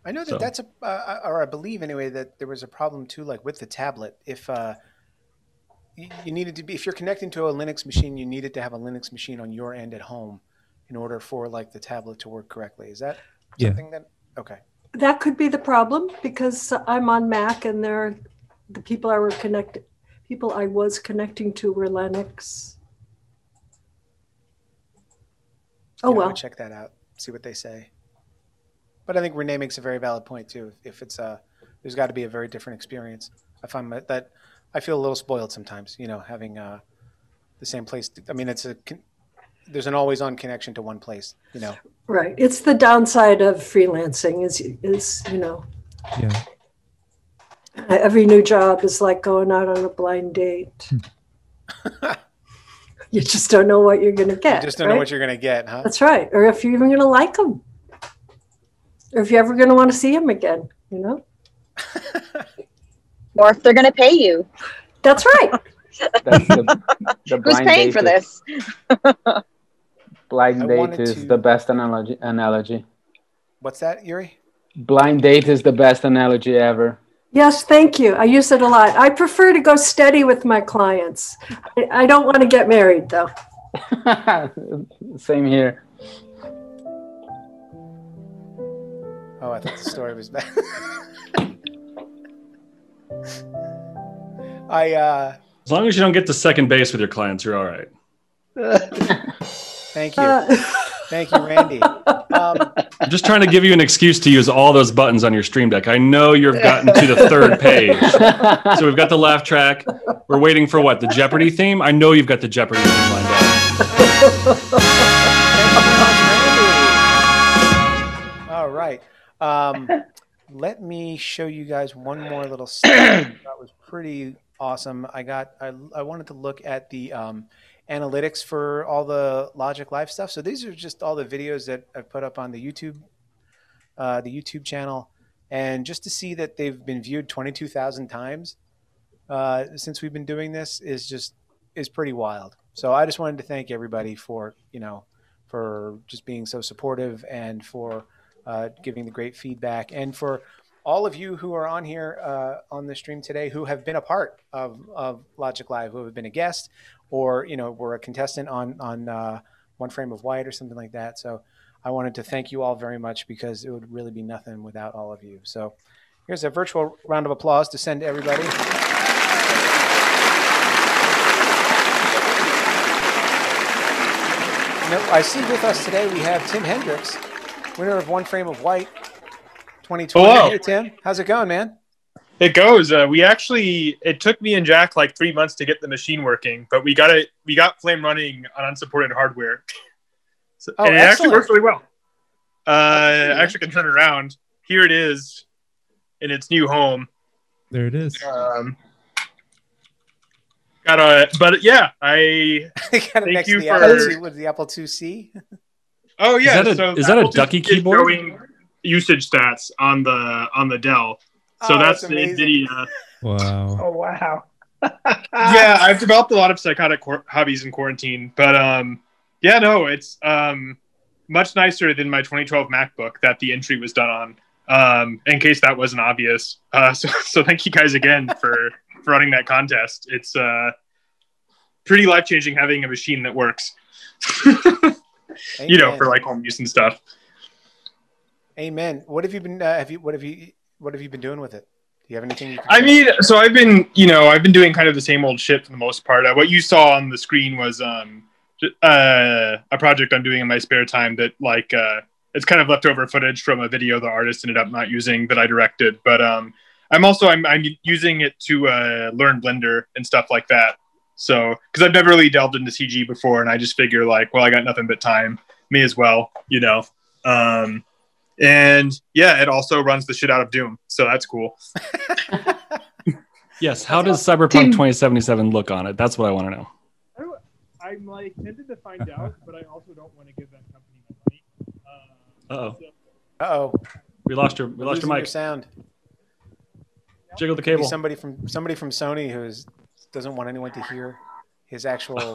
I 0.05 0.13
know 0.13 0.21
that 0.21 0.29
So- 0.29 0.39
that's 0.39 0.61
a, 0.61 0.67
uh, 0.83 1.19
or 1.25 1.43
I 1.43 1.47
believe 1.47 1.83
anyway 1.83 2.09
that 2.11 2.39
there 2.39 2.47
was 2.47 2.63
a 2.63 2.69
problem 2.69 3.07
too, 3.07 3.25
like 3.25 3.45
with 3.45 3.59
the 3.59 3.67
tablet. 3.67 4.17
If 4.25 4.49
uh, 4.49 4.75
you, 5.97 6.09
you 6.25 6.31
needed 6.31 6.55
to 6.57 6.63
be, 6.63 6.75
if 6.75 6.87
you're 6.87 6.93
connecting 6.93 7.31
to 7.31 7.49
a 7.49 7.53
Linux 7.53 7.85
machine, 7.85 8.17
you 8.17 8.25
needed 8.27 8.55
to 8.55 8.63
have 8.63 8.73
a 8.73 8.79
Linux 8.79 9.11
machine 9.11 9.41
on 9.41 9.53
your 9.53 9.75
end 9.75 9.95
at 9.95 10.03
home 10.03 10.41
in 10.91 10.95
order 10.95 11.19
for 11.19 11.49
like 11.49 11.73
the 11.73 11.81
tablet 11.81 12.21
to 12.21 12.29
work 12.29 12.49
correctly. 12.49 12.89
Is 12.91 13.01
that 13.01 13.19
Yeah. 13.59 13.71
something 13.71 13.91
that? 13.91 14.09
Okay. 14.39 14.59
That 14.93 15.19
could 15.19 15.37
be 15.37 15.49
the 15.49 15.59
problem 15.59 16.09
because 16.23 16.73
I'm 16.87 17.09
on 17.09 17.29
Mac 17.29 17.65
and 17.65 17.83
there 17.83 18.17
the 18.71 18.81
people 18.83 19.11
I 19.11 19.19
were 19.19 19.31
connected 19.31 19.85
people 20.29 20.53
I 20.53 20.67
was 20.67 20.99
connecting 20.99 21.53
to 21.55 21.73
were 21.73 21.89
Linux. 21.89 22.77
Oh 26.03 26.11
Yeah, 26.11 26.17
well. 26.17 26.33
check 26.33 26.57
that 26.57 26.73
out, 26.73 26.93
see 27.17 27.33
what 27.33 27.43
they 27.43 27.55
say. 27.55 27.91
But 29.07 29.17
I 29.17 29.21
think 29.21 29.35
Renee 29.35 29.57
makes 29.57 29.79
a 29.79 29.81
very 29.81 29.99
valid 29.99 30.25
point 30.25 30.49
too. 30.49 30.73
If 30.85 31.01
it's 31.03 31.19
a, 31.19 31.41
there's 31.83 31.95
got 31.95 32.09
to 32.09 32.13
be 32.13 32.25
a 32.25 32.29
very 32.29 32.49
different 32.49 32.77
experience. 32.77 33.31
I 33.63 33.67
find 33.67 33.91
that- 33.93 34.09
that 34.09 34.31
I 34.75 34.81
feel 34.81 34.99
a 34.99 35.01
little 35.01 35.15
spoiled 35.17 35.53
sometimes. 35.53 35.97
You 35.99 36.09
know, 36.09 36.19
having 36.19 36.59
uh, 36.59 36.81
the 37.61 37.67
same 37.67 37.85
place. 37.85 38.11
I 38.29 38.33
mean, 38.35 38.49
it's 38.49 38.65
a 38.67 38.75
con- 38.75 39.03
there's 39.69 39.87
an 39.87 39.95
always-on 39.95 40.37
connection 40.37 40.75
to 40.75 40.83
one 40.83 40.99
place. 40.99 41.35
You 41.55 41.61
know, 41.61 41.77
Right. 42.09 42.35
It's 42.39 42.61
the 42.61 42.75
downside 42.75 43.41
of 43.41 43.57
freelancing 43.57 44.45
is 44.45 44.61
is, 44.83 45.23
you 45.31 45.39
know, 45.39 45.65
Yeah. 46.21 46.45
Uh, 47.77 47.99
every 48.01 48.27
new 48.27 48.43
job 48.43 48.83
is 48.85 49.01
like 49.01 49.23
going 49.23 49.53
out 49.53 49.69
on 49.69 49.85
a 49.85 49.89
blind 49.89 50.35
date. 50.35 50.91
Hmm. 50.91 50.99
you 53.11 53.21
just 53.21 53.51
don't 53.51 53.69
know 53.69 53.81
what 53.81 54.03
you're 54.03 54.13
going 54.13 54.29
to 54.29 54.37
get. 54.37 54.63
you 54.63 54.67
just 54.67 54.79
don't 54.79 54.89
know 54.89 54.97
what 54.97 55.11
you're 55.11 55.21
gonna 55.21 55.37
get, 55.37 55.69
huh? 55.69 55.83
That's 55.83 56.01
right. 56.01 56.29
Or 56.33 56.47
if 56.47 56.65
you're 56.65 56.73
even 56.75 56.89
going 56.89 57.01
to 57.01 57.07
like 57.07 57.35
them. 57.35 57.63
Or 59.13 59.23
if 59.23 59.31
you're 59.31 59.41
ever 59.41 59.55
going 59.55 59.69
to 59.69 59.75
want 59.75 59.91
to 59.91 59.97
see 59.97 60.13
them 60.13 60.29
again, 60.29 60.69
you 60.91 60.99
know? 60.99 61.25
or 63.37 63.51
if 63.51 63.63
they're 63.63 63.75
going 63.75 63.87
to 63.87 63.93
pay 63.93 64.13
you. 64.13 64.47
That's 65.03 65.25
right. 65.25 65.51
That's 66.25 66.49
the, 66.49 66.83
the 67.27 67.39
Who's 67.45 67.61
paying 67.61 67.93
for 67.93 68.01
is- 68.01 68.43
this? 68.43 69.43
Blind 70.29 70.69
date 70.69 71.01
is 71.01 71.15
to- 71.15 71.27
the 71.27 71.39
best 71.39 71.71
analogy. 71.71 72.19
Analogy. 72.21 72.85
What's 73.61 73.81
that, 73.81 74.05
Yuri? 74.05 74.39
Blind 74.75 75.23
date 75.23 75.49
is 75.49 75.63
the 75.63 75.73
best 75.73 76.05
analogy 76.05 76.57
ever. 76.57 76.99
Yes, 77.37 77.65
thank 77.65 77.99
you. 77.99 78.15
I 78.15 78.25
use 78.25 78.51
it 78.51 78.63
a 78.63 78.67
lot. 78.67 78.97
I 78.97 79.11
prefer 79.11 79.53
to 79.53 79.61
go 79.61 79.77
steady 79.77 80.25
with 80.25 80.47
my 80.47 80.63
clients. 80.63 81.37
I, 81.77 81.87
I 81.91 82.07
don't 82.07 82.25
want 82.25 82.41
to 82.41 82.47
get 82.47 82.67
married 82.67 83.11
though. 83.11 83.29
Same 85.19 85.45
here. 85.45 85.85
Oh, 89.43 89.51
I 89.53 89.61
thought 89.61 89.77
the 89.77 89.85
story 89.85 90.15
was 90.15 90.31
bad. 90.31 90.47
I 94.71 94.93
uh, 94.95 95.37
As 95.67 95.71
long 95.71 95.87
as 95.87 95.95
you 95.95 96.01
don't 96.01 96.13
get 96.13 96.25
to 96.29 96.33
second 96.33 96.69
base 96.69 96.93
with 96.93 97.03
your 97.03 97.09
clients, 97.09 97.45
you're 97.45 97.59
all 97.59 97.67
right. 97.67 97.89
thank 99.93 100.17
you, 100.17 100.23
Uh, 100.23 100.57
thank 101.09 101.31
you, 101.33 101.39
Randy. 101.39 101.83
Um, 101.83 102.73
I'm 103.01 103.11
just 103.11 103.25
trying 103.25 103.41
to 103.41 103.47
give 103.47 103.65
you 103.65 103.73
an 103.73 103.81
excuse 103.81 104.21
to 104.21 104.31
use 104.31 104.49
all 104.49 104.73
those 104.73 104.91
buttons 104.91 105.25
on 105.25 105.33
your 105.33 105.43
Stream 105.43 105.71
Deck. 105.71 105.89
I 105.89 105.99
know 105.99 106.33
you've 106.33 106.63
gotten 106.63 106.93
to 106.95 107.07
the 107.07 107.29
third 107.29 107.61
page. 107.61 107.97
So 108.79 108.87
we've 108.87 108.97
got 108.97 109.09
the 109.09 109.19
laugh 109.19 109.43
track. 109.43 109.85
We're 110.29 110.39
waiting 110.39 110.67
for 110.67 110.81
what? 110.81 111.01
The 111.01 111.07
Jeopardy 111.09 111.51
theme? 111.51 111.81
I 111.81 111.93
know 111.93 112.13
you've 112.13 112.27
got 112.27 112.41
the 112.41 112.49
Jeopardy 112.49 112.81
theme 112.81 113.13
lined 113.13 113.27
up. 113.27 114.67
all 118.51 118.69
right. 118.69 119.01
Um, 119.41 119.89
let 120.51 120.83
me 120.83 121.17
show 121.17 121.47
you 121.47 121.65
guys 121.65 121.95
one 121.95 122.21
more 122.21 122.45
little 122.45 122.69
that 122.83 123.37
was 123.59 123.73
pretty 123.87 124.37
awesome. 124.59 125.07
I 125.13 125.23
got 125.23 125.53
I, 125.61 125.73
I 125.95 126.03
wanted 126.03 126.29
to 126.29 126.35
look 126.35 126.65
at 126.65 126.91
the 126.91 127.13
um, 127.13 127.47
analytics 127.91 128.45
for 128.45 128.85
all 128.87 129.05
the 129.05 129.51
Logik 129.57 129.93
Live 129.93 130.11
stuff. 130.11 130.31
So 130.31 130.43
these 130.43 130.65
are 130.65 130.73
just 130.73 131.03
all 131.03 131.15
the 131.15 131.25
videos 131.25 131.67
that 131.67 131.87
I've 131.95 132.11
put 132.11 132.25
up 132.25 132.39
on 132.39 132.51
the 132.51 132.65
YouTube 132.65 133.01
uh, 133.99 134.21
the 134.21 134.31
YouTube 134.31 134.65
channel, 134.65 135.11
and 135.51 135.87
just 135.87 136.03
to 136.05 136.11
see 136.11 136.35
that 136.35 136.57
they've 136.57 136.85
been 136.85 137.03
viewed 137.03 137.29
twenty 137.29 137.53
two 137.53 137.69
thousand 137.69 138.09
times 138.09 138.57
uh, 139.29 139.65
since 139.77 140.03
we've 140.03 140.13
been 140.13 140.25
doing 140.25 140.53
this 140.53 140.81
is 140.81 141.09
just 141.09 141.35
is 141.75 141.89
pretty 141.89 142.13
wild. 142.13 142.57
So 142.75 142.93
I 142.93 143.07
just 143.07 143.19
wanted 143.19 143.39
to 143.39 143.45
thank 143.45 143.71
everybody 143.71 144.15
for 144.15 144.55
you 144.73 144.81
know 144.81 145.05
for 145.47 145.99
just 146.07 146.27
being 146.27 146.45
so 146.45 146.61
supportive 146.61 147.25
and 147.31 147.65
for 147.65 148.05
uh, 148.47 148.69
giving 148.83 149.05
the 149.05 149.11
great 149.11 149.37
feedback 149.37 149.91
and 149.93 150.15
for 150.15 150.43
all 150.87 151.05
of 151.05 151.17
you 151.17 151.35
who 151.35 151.53
are 151.53 151.67
on 151.67 151.85
here 151.85 152.17
uh, 152.23 152.59
on 152.71 152.87
the 152.87 152.95
stream 152.95 153.21
today 153.21 153.49
who 153.49 153.65
have 153.65 153.85
been 153.85 153.97
a 153.97 154.01
part 154.01 154.39
of, 154.53 154.79
of 154.95 155.25
Logik 155.37 155.69
Live, 155.69 155.91
who 155.91 156.05
have 156.05 156.15
been 156.15 156.27
a 156.27 156.31
guest 156.31 156.71
or 157.11 157.45
you 157.45 157.57
know 157.57 157.73
were 157.73 157.95
a 157.95 157.99
contestant 157.99 158.49
on 158.49 158.77
on 158.79 159.09
uh, 159.09 159.41
One 159.79 159.91
Frame 159.91 160.13
of 160.13 160.23
White 160.23 160.47
or 160.47 160.53
something 160.53 160.77
like 160.77 160.93
that. 160.93 161.19
So 161.19 161.43
I 161.85 161.91
wanted 161.91 162.15
to 162.15 162.23
thank 162.23 162.53
you 162.53 162.63
all 162.63 162.77
very 162.77 162.99
much 163.01 163.27
because 163.27 163.65
it 163.65 163.71
would 163.71 163.93
really 163.93 164.13
be 164.13 164.23
nothing 164.23 164.63
without 164.63 164.95
all 164.95 165.13
of 165.13 165.25
you. 165.25 165.41
So 165.43 165.75
here's 166.29 166.45
a 166.45 166.51
virtual 166.51 166.97
round 167.05 167.27
of 167.27 167.33
applause 167.33 167.69
to 167.71 167.79
send 167.79 168.01
to 168.01 168.07
everybody. 168.07 168.45
I 175.11 175.21
see 175.21 175.41
with 175.51 175.65
us 175.65 175.85
today 175.85 176.07
we 176.13 176.21
have 176.21 176.49
Tim 176.49 176.63
Hendricks, 176.63 177.17
winner 177.77 177.97
of 177.97 178.09
One 178.09 178.25
Frame 178.25 178.47
of 178.47 178.63
White 178.63 178.89
2020. 179.87 180.29
Hello. 180.29 180.51
Hey, 180.51 180.59
Tim. 180.59 180.91
How's 181.05 181.21
it 181.21 181.25
going, 181.29 181.47
man? 181.47 181.77
It 182.41 182.55
goes. 182.55 182.91
Uh, 182.93 183.07
we 183.09 183.23
actually 183.23 183.97
it 184.03 184.21
took 184.21 184.41
me 184.43 184.55
and 184.55 184.67
Jack 184.67 184.97
like 184.97 185.17
three 185.17 185.33
months 185.33 185.55
to 185.55 185.65
get 185.65 185.81
the 185.81 185.87
machine 185.89 186.23
working, 186.25 186.67
but 186.71 186.83
we 186.83 186.93
got 186.95 187.11
it. 187.11 187.29
We 187.45 187.55
got 187.55 187.81
Flame 187.81 188.05
running 188.05 188.45
on 188.59 188.65
unsupported 188.65 189.13
hardware, 189.13 189.63
so, 190.59 190.73
Oh, 190.79 190.85
and 190.87 190.95
it 190.97 190.99
actually 190.99 191.29
works 191.29 191.49
really 191.49 191.63
well. 191.63 191.83
Uh, 192.67 192.71
I 193.37 193.43
actually 193.43 193.61
can 193.61 193.71
turn 193.71 193.87
it 193.87 193.91
around. 193.91 194.37
Here 194.67 194.83
it 194.83 194.91
is 194.91 195.45
in 196.21 196.31
its 196.33 196.51
new 196.51 196.67
home. 196.67 197.09
There 197.71 197.87
it 197.87 197.95
is. 197.95 198.21
Um, 198.25 198.77
got 200.85 200.99
a, 200.99 201.29
but 201.39 201.63
yeah, 201.63 201.91
I 202.03 202.71
thank 202.91 203.47
you 203.47 203.61
to 203.61 203.61
the 203.61 203.69
for. 203.69 203.75
Apple 203.85 204.11
II, 204.11 204.17
with 204.17 204.35
the 204.35 204.47
Apple 204.49 204.67
IIc. 204.67 205.31
Oh 206.19 206.39
yeah, 206.39 206.59
Is 206.61 206.65
that 206.65 206.67
a- 206.67 206.75
so 206.75 206.97
is 206.97 207.07
that 207.07 207.19
a 207.19 207.29
ducky 207.31 207.61
just 207.61 207.71
is 207.73 207.77
keyboard? 207.79 208.46
Showing 208.87 208.91
usage 208.91 209.31
stats 209.31 209.71
on 209.79 210.03
the 210.03 210.47
on 210.55 210.69
the 210.69 210.79
Dell. 210.79 211.19
So 211.67 211.75
Oh, 211.75 211.79
that's 211.79 212.01
that's 212.03 212.13
the 212.13 212.23
amazing. 212.23 212.67
NVIDIA. 212.67 212.87
Wow. 213.23 213.77
Oh 213.83 213.91
wow. 213.91 214.45
yeah, 215.33 215.79
I've 215.81 215.99
developed 215.99 216.31
a 216.33 216.37
lot 216.37 216.51
of 216.51 216.61
psychotic 216.61 217.01
qu- 217.01 217.23
hobbies 217.27 217.65
in 217.65 217.73
quarantine, 217.73 218.31
but 218.37 218.55
um, 218.55 219.01
yeah, 219.41 219.59
no, 219.59 219.87
it's 219.87 220.19
um, 220.23 220.77
much 221.29 221.57
nicer 221.57 221.95
than 221.95 222.11
my 222.11 222.21
2012 222.21 222.69
MacBook 222.69 223.13
that 223.23 223.39
the 223.41 223.53
entry 223.53 223.79
was 223.79 223.93
done 223.95 224.11
on. 224.11 224.37
Um, 224.69 225.21
in 225.27 225.41
case 225.41 225.61
that 225.63 225.77
wasn't 225.77 226.01
obvious, 226.03 226.59
uh, 226.73 226.93
so 227.01 227.09
so 227.25 227.43
thank 227.43 227.65
you 227.67 227.73
guys 227.73 227.95
again 227.95 228.29
for 228.41 228.71
for 229.03 229.11
running 229.13 229.31
that 229.31 229.47
contest. 229.47 230.09
It's 230.11 230.37
uh, 230.37 230.73
pretty 231.85 232.07
life 232.07 232.27
changing 232.27 232.55
having 232.57 232.85
a 232.85 232.89
machine 232.89 233.23
that 233.23 233.35
works. 233.35 233.75
you 235.67 235.79
know, 235.79 235.97
for 235.97 236.07
like 236.07 236.23
home 236.23 236.45
use 236.45 236.59
and 236.59 236.69
stuff. 236.69 237.01
Amen. 238.59 239.03
What 239.07 239.25
have 239.25 239.35
you 239.35 239.41
been? 239.41 239.61
Uh, 239.61 239.79
have 239.79 239.91
you? 239.91 240.01
What 240.01 240.15
have 240.15 240.25
you? 240.25 240.53
What 240.79 240.95
have 240.95 241.03
you 241.03 241.09
been 241.09 241.21
doing 241.21 241.41
with 241.41 241.55
it? 241.55 241.69
Do 242.07 242.15
you 242.15 242.17
have 242.17 242.25
anything? 242.25 242.53
You 242.53 242.59
can 242.59 242.67
I 242.69 242.81
mean, 242.81 243.09
so 243.21 243.37
I've 243.37 243.53
been, 243.53 243.89
you 243.95 244.07
know, 244.07 244.29
I've 244.29 244.43
been 244.43 244.53
doing 244.53 244.73
kind 244.73 244.89
of 244.89 244.95
the 244.95 245.01
same 245.01 245.25
old 245.25 245.41
shit 245.41 245.65
for 245.65 245.73
the 245.73 245.79
most 245.79 246.05
part. 246.05 246.25
Uh, 246.25 246.35
what 246.35 246.49
you 246.49 246.61
saw 246.61 246.95
on 246.95 247.11
the 247.11 247.19
screen 247.19 247.57
was 247.57 247.81
um, 247.81 248.23
uh, 248.83 249.57
a 249.71 249.79
project 249.79 250.13
I'm 250.13 250.23
doing 250.23 250.41
in 250.41 250.47
my 250.47 250.59
spare 250.59 250.85
time 250.85 251.17
that, 251.17 251.33
like, 251.41 251.75
uh, 251.75 252.03
it's 252.35 252.45
kind 252.45 252.61
of 252.61 252.69
leftover 252.69 253.07
footage 253.07 253.43
from 253.43 253.61
a 253.61 253.69
video 253.69 253.99
the 253.99 254.07
artist 254.07 254.45
ended 254.45 254.57
up 254.57 254.71
not 254.71 254.89
using 254.89 255.27
that 255.29 255.39
I 255.39 255.47
directed. 255.47 255.99
But 256.05 256.23
um, 256.23 256.55
I'm 256.91 257.05
also 257.05 257.29
I'm, 257.29 257.45
I'm 257.45 257.65
using 257.83 258.21
it 258.21 258.39
to 258.41 258.69
uh, 258.69 259.11
learn 259.13 259.41
Blender 259.41 259.85
and 259.97 260.07
stuff 260.07 260.27
like 260.31 260.47
that. 260.49 260.77
So, 261.17 261.57
because 261.73 261.87
I've 261.87 261.95
never 261.95 262.11
really 262.11 262.29
delved 262.29 262.57
into 262.57 262.71
CG 262.71 263.07
before, 263.07 263.41
and 263.41 263.51
I 263.51 263.57
just 263.57 263.75
figure 263.75 264.05
like, 264.05 264.33
well, 264.33 264.45
I 264.45 264.51
got 264.51 264.65
nothing 264.65 264.87
but 264.87 265.01
time, 265.01 265.39
me 265.71 265.83
as 265.83 265.97
well, 265.97 266.31
you 266.49 266.61
know. 266.61 266.85
Um, 267.25 267.85
and 268.41 268.93
yeah, 269.15 269.41
it 269.43 269.49
also 269.49 269.81
runs 269.81 270.07
the 270.07 270.15
shit 270.15 270.31
out 270.31 270.41
of 270.41 270.51
Doom, 270.51 270.79
so 270.89 271.05
that's 271.05 271.27
cool. 271.27 271.57
Yes. 273.59 273.85
How 273.85 274.03
does 274.03 274.23
Cyberpunk 274.23 274.51
Tim- 274.51 274.73
2077 274.73 275.51
look 275.51 275.71
on 275.71 275.87
it? 275.87 275.97
That's 275.97 276.19
what 276.19 276.29
I 276.29 276.33
want 276.33 276.49
to 276.49 276.57
know. 276.59 276.69
I'm 277.83 278.05
like 278.05 278.35
tempted 278.45 278.69
to 278.69 278.77
find 278.77 279.09
out, 279.19 279.35
but 279.47 279.55
I 279.55 279.63
also 279.63 279.95
don't 279.95 280.15
want 280.15 280.29
to 280.29 280.35
give 280.35 280.51
that 280.51 280.61
company 280.71 281.01
my 281.09 281.17
money. 281.31 281.43
Uh 282.51 282.55
oh. 282.55 282.77
Uh 283.41 283.45
oh. 283.59 283.73
We 284.25 284.35
lost 284.35 284.59
your 284.59 284.69
we 284.69 284.85
lost 284.85 285.01
your 285.01 285.15
mic. 285.15 285.27
sound. 285.27 285.67
Jiggle 287.39 287.57
the 287.57 287.63
Maybe 287.63 287.77
cable. 287.77 287.89
somebody 287.89 288.15
from 288.15 288.47
somebody 288.47 288.75
from 288.75 288.91
Sony 288.91 289.31
who 289.31 289.51
doesn't 290.13 290.37
want 290.37 290.51
anyone 290.51 290.73
to 290.73 290.83
hear 290.85 291.17
his 291.67 291.87
actual 291.87 292.19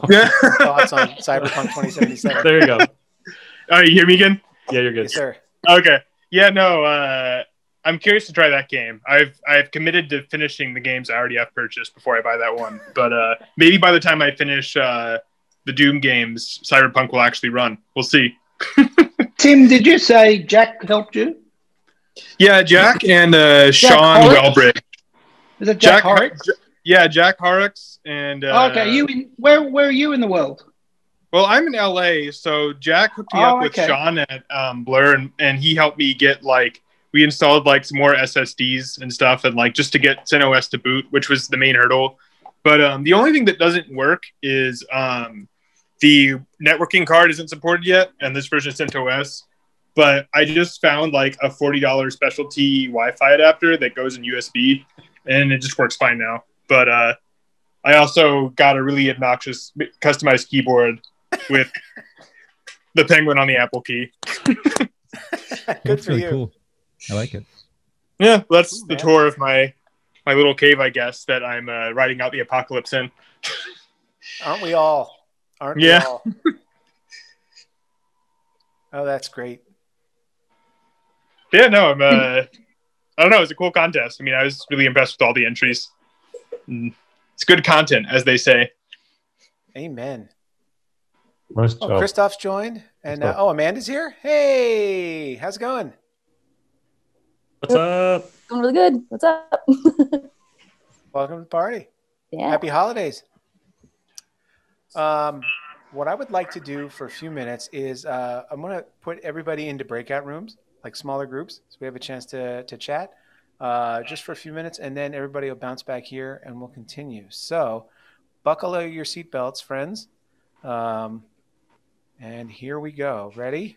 thoughts 0.58 0.92
on 0.92 1.08
Cyberpunk 1.18 1.72
2077. 1.74 2.42
There 2.42 2.60
you 2.60 2.66
go. 2.66 2.78
Oh, 3.70 3.80
you 3.80 3.92
hear 3.92 4.06
me 4.06 4.14
again? 4.14 4.40
Yeah, 4.72 4.80
you're 4.80 4.92
good. 4.92 5.02
Yes, 5.04 5.14
sir. 5.14 5.36
Okay. 5.68 5.98
Yeah, 6.30 6.50
no. 6.50 6.84
Uh, 6.84 7.44
I'm 7.84 7.98
curious 7.98 8.26
to 8.26 8.32
try 8.32 8.48
that 8.48 8.68
game. 8.68 9.00
I've 9.06 9.38
I've 9.46 9.70
committed 9.70 10.08
to 10.10 10.22
finishing 10.24 10.72
the 10.74 10.80
games 10.80 11.10
I 11.10 11.14
already 11.14 11.36
have 11.36 11.54
purchased 11.54 11.94
before 11.94 12.16
I 12.16 12.20
buy 12.20 12.36
that 12.36 12.54
one. 12.54 12.80
But 12.94 13.12
uh, 13.12 13.34
maybe 13.56 13.76
by 13.76 13.92
the 13.92 14.00
time 14.00 14.22
I 14.22 14.30
finish 14.30 14.76
uh, 14.76 15.18
the 15.66 15.72
Doom 15.72 16.00
games, 16.00 16.60
Cyberpunk 16.64 17.12
will 17.12 17.20
actually 17.20 17.50
run. 17.50 17.78
We'll 17.94 18.04
see. 18.04 18.36
Tim, 19.38 19.68
did 19.68 19.86
you 19.86 19.98
say 19.98 20.38
Jack 20.38 20.82
helped 20.84 21.16
you? 21.16 21.36
Yeah, 22.38 22.62
Jack 22.62 23.04
and 23.04 23.34
uh, 23.34 23.72
Sean 23.72 24.22
Horrocks? 24.22 24.38
Wellbridge. 24.38 24.80
Is 25.60 25.68
it 25.68 25.78
Jack, 25.78 26.02
Horrocks? 26.02 26.46
J- 26.46 26.52
yeah, 26.84 27.06
Jack 27.06 27.38
Horrocks 27.38 27.98
and 28.04 28.44
uh, 28.44 28.68
okay, 28.70 28.92
you 28.92 29.06
in 29.06 29.30
where 29.36 29.62
where 29.62 29.86
are 29.86 29.92
you 29.92 30.12
in 30.12 30.20
the 30.20 30.26
world? 30.26 30.64
Well, 31.32 31.46
I'm 31.46 31.66
in 31.66 31.72
LA, 31.72 32.30
so 32.30 32.74
Jack 32.74 33.14
hooked 33.14 33.32
me 33.32 33.40
Oh, 33.40 33.56
up 33.56 33.62
with 33.62 33.72
okay. 33.72 33.86
Sean 33.86 34.18
at 34.18 34.44
um, 34.50 34.84
Blur, 34.84 35.14
and, 35.14 35.32
and 35.38 35.58
he 35.58 35.74
helped 35.74 35.96
me 35.96 36.12
get 36.12 36.42
like 36.42 36.82
we 37.12 37.24
installed 37.24 37.64
like 37.64 37.84
some 37.84 37.98
more 37.98 38.14
SSDs 38.14 39.00
and 39.00 39.10
stuff, 39.12 39.44
and 39.44 39.54
like 39.54 39.72
just 39.72 39.92
to 39.92 39.98
get 39.98 40.26
CentOS 40.26 40.68
to 40.70 40.78
boot, 40.78 41.06
which 41.10 41.30
was 41.30 41.48
the 41.48 41.56
main 41.56 41.74
hurdle. 41.74 42.18
But 42.62 42.82
um, 42.82 43.02
the 43.02 43.14
only 43.14 43.32
thing 43.32 43.46
that 43.46 43.58
doesn't 43.58 43.94
work 43.94 44.24
is 44.42 44.84
um, 44.92 45.48
the 46.00 46.34
networking 46.64 47.06
card 47.06 47.30
isn't 47.30 47.48
supported 47.48 47.86
yet, 47.86 48.12
and 48.20 48.36
this 48.36 48.46
version 48.48 48.70
of 48.70 48.76
CentOS. 48.76 49.44
But 49.94 50.26
I 50.34 50.44
just 50.44 50.82
found 50.82 51.12
like 51.14 51.38
a 51.42 51.50
forty 51.50 51.80
dollars 51.80 52.12
specialty 52.12 52.88
Wi-Fi 52.88 53.32
adapter 53.32 53.78
that 53.78 53.94
goes 53.94 54.18
in 54.18 54.22
USB, 54.22 54.84
and 55.26 55.50
it 55.50 55.62
just 55.62 55.78
works 55.78 55.96
fine 55.96 56.18
now. 56.18 56.44
But 56.68 56.90
uh, 56.90 57.14
I 57.84 57.94
also 57.94 58.50
got 58.50 58.76
a 58.76 58.82
really 58.82 59.10
obnoxious 59.10 59.72
customized 60.02 60.48
keyboard 60.48 61.00
with 61.50 61.70
the 62.94 63.04
penguin 63.04 63.38
on 63.38 63.46
the 63.48 63.56
Apple 63.56 63.80
key. 63.82 64.10
Good 64.44 64.88
That's 65.84 66.04
for 66.04 66.10
really 66.12 66.22
you. 66.22 66.30
cool. 66.30 66.52
I 67.10 67.14
like 67.14 67.34
it. 67.34 67.44
Yeah, 68.18 68.42
that's 68.50 68.74
Ooh, 68.82 68.86
the 68.86 68.94
man. 68.94 68.98
tour 69.04 69.26
of 69.26 69.36
my 69.38 69.72
my 70.24 70.34
little 70.34 70.54
cave, 70.54 70.78
I 70.78 70.88
guess, 70.90 71.24
that 71.24 71.42
I'm 71.44 71.68
uh, 71.68 71.90
riding 71.90 72.20
out 72.20 72.30
the 72.32 72.40
apocalypse 72.40 72.92
in. 72.92 73.10
Aren't 74.44 74.62
we 74.62 74.72
all? 74.74 75.26
Aren't 75.60 75.80
Yeah. 75.80 76.00
we 76.00 76.04
all? 76.06 76.24
Oh, 78.94 79.06
that's 79.06 79.28
great. 79.28 79.62
Yeah, 81.50 81.68
no, 81.68 81.92
I'm. 81.92 82.02
Uh, 82.02 82.42
I 83.16 83.22
don't 83.22 83.30
know. 83.30 83.38
It 83.38 83.40
was 83.40 83.50
a 83.50 83.54
cool 83.54 83.70
contest. 83.72 84.18
I 84.20 84.24
mean, 84.24 84.34
I 84.34 84.42
was 84.44 84.66
really 84.70 84.84
impressed 84.84 85.18
with 85.18 85.26
all 85.26 85.32
the 85.32 85.46
entries. 85.46 85.90
Mm, 86.68 86.92
It's 87.34 87.44
good 87.44 87.64
content, 87.64 88.04
as 88.10 88.24
they 88.24 88.36
say. 88.36 88.70
Amen. 89.76 90.28
Nice 91.54 91.76
Oh. 91.80 91.88
Christoph's 91.98 92.36
joined, 92.36 92.82
and 93.04 93.22
uh, 93.22 93.34
oh, 93.36 93.50
Amanda's 93.50 93.86
here. 93.86 94.14
Hey, 94.22 95.34
how's 95.34 95.56
it 95.56 95.60
going? 95.60 95.92
What's 97.60 97.74
up? 97.74 98.30
Going 98.48 98.62
really 98.62 98.72
good. 98.72 99.02
What's 99.08 99.24
up? 99.24 99.62
Welcome 101.12 101.36
to 101.36 101.40
the 101.40 101.46
party. 101.46 101.88
yeah. 102.30 102.48
Happy 102.48 102.68
holidays. 102.68 103.22
Um, 104.94 105.42
what 105.92 106.08
I 106.08 106.14
would 106.14 106.30
like 106.30 106.50
to 106.52 106.60
do 106.60 106.88
for 106.88 107.06
a 107.06 107.10
few 107.10 107.30
minutes 107.30 107.68
is 107.72 108.06
uh, 108.06 108.44
I'm 108.50 108.62
going 108.62 108.78
to 108.78 108.84
put 109.02 109.18
everybody 109.20 109.68
into 109.68 109.84
breakout 109.84 110.24
rooms, 110.24 110.56
like 110.84 110.96
smaller 110.96 111.26
groups, 111.26 111.60
so 111.68 111.76
we 111.80 111.84
have 111.84 111.96
a 111.96 112.00
chance 112.00 112.24
to 112.26 112.62
to 112.64 112.76
chat 112.78 113.12
uh, 113.60 114.02
just 114.04 114.22
for 114.22 114.32
a 114.32 114.36
few 114.36 114.52
minutes, 114.54 114.78
and 114.78 114.96
then 114.96 115.12
everybody 115.14 115.48
will 115.48 115.56
bounce 115.56 115.82
back 115.82 116.04
here, 116.04 116.40
and 116.46 116.58
we'll 116.58 116.68
continue. 116.70 117.26
So, 117.28 117.86
buckle 118.42 118.80
your 118.82 119.04
seatbelts, 119.04 119.62
friends. 119.62 120.08
Um, 120.64 121.24
and 122.20 122.50
here 122.50 122.78
we 122.78 122.92
go. 122.92 123.32
Ready? 123.34 123.76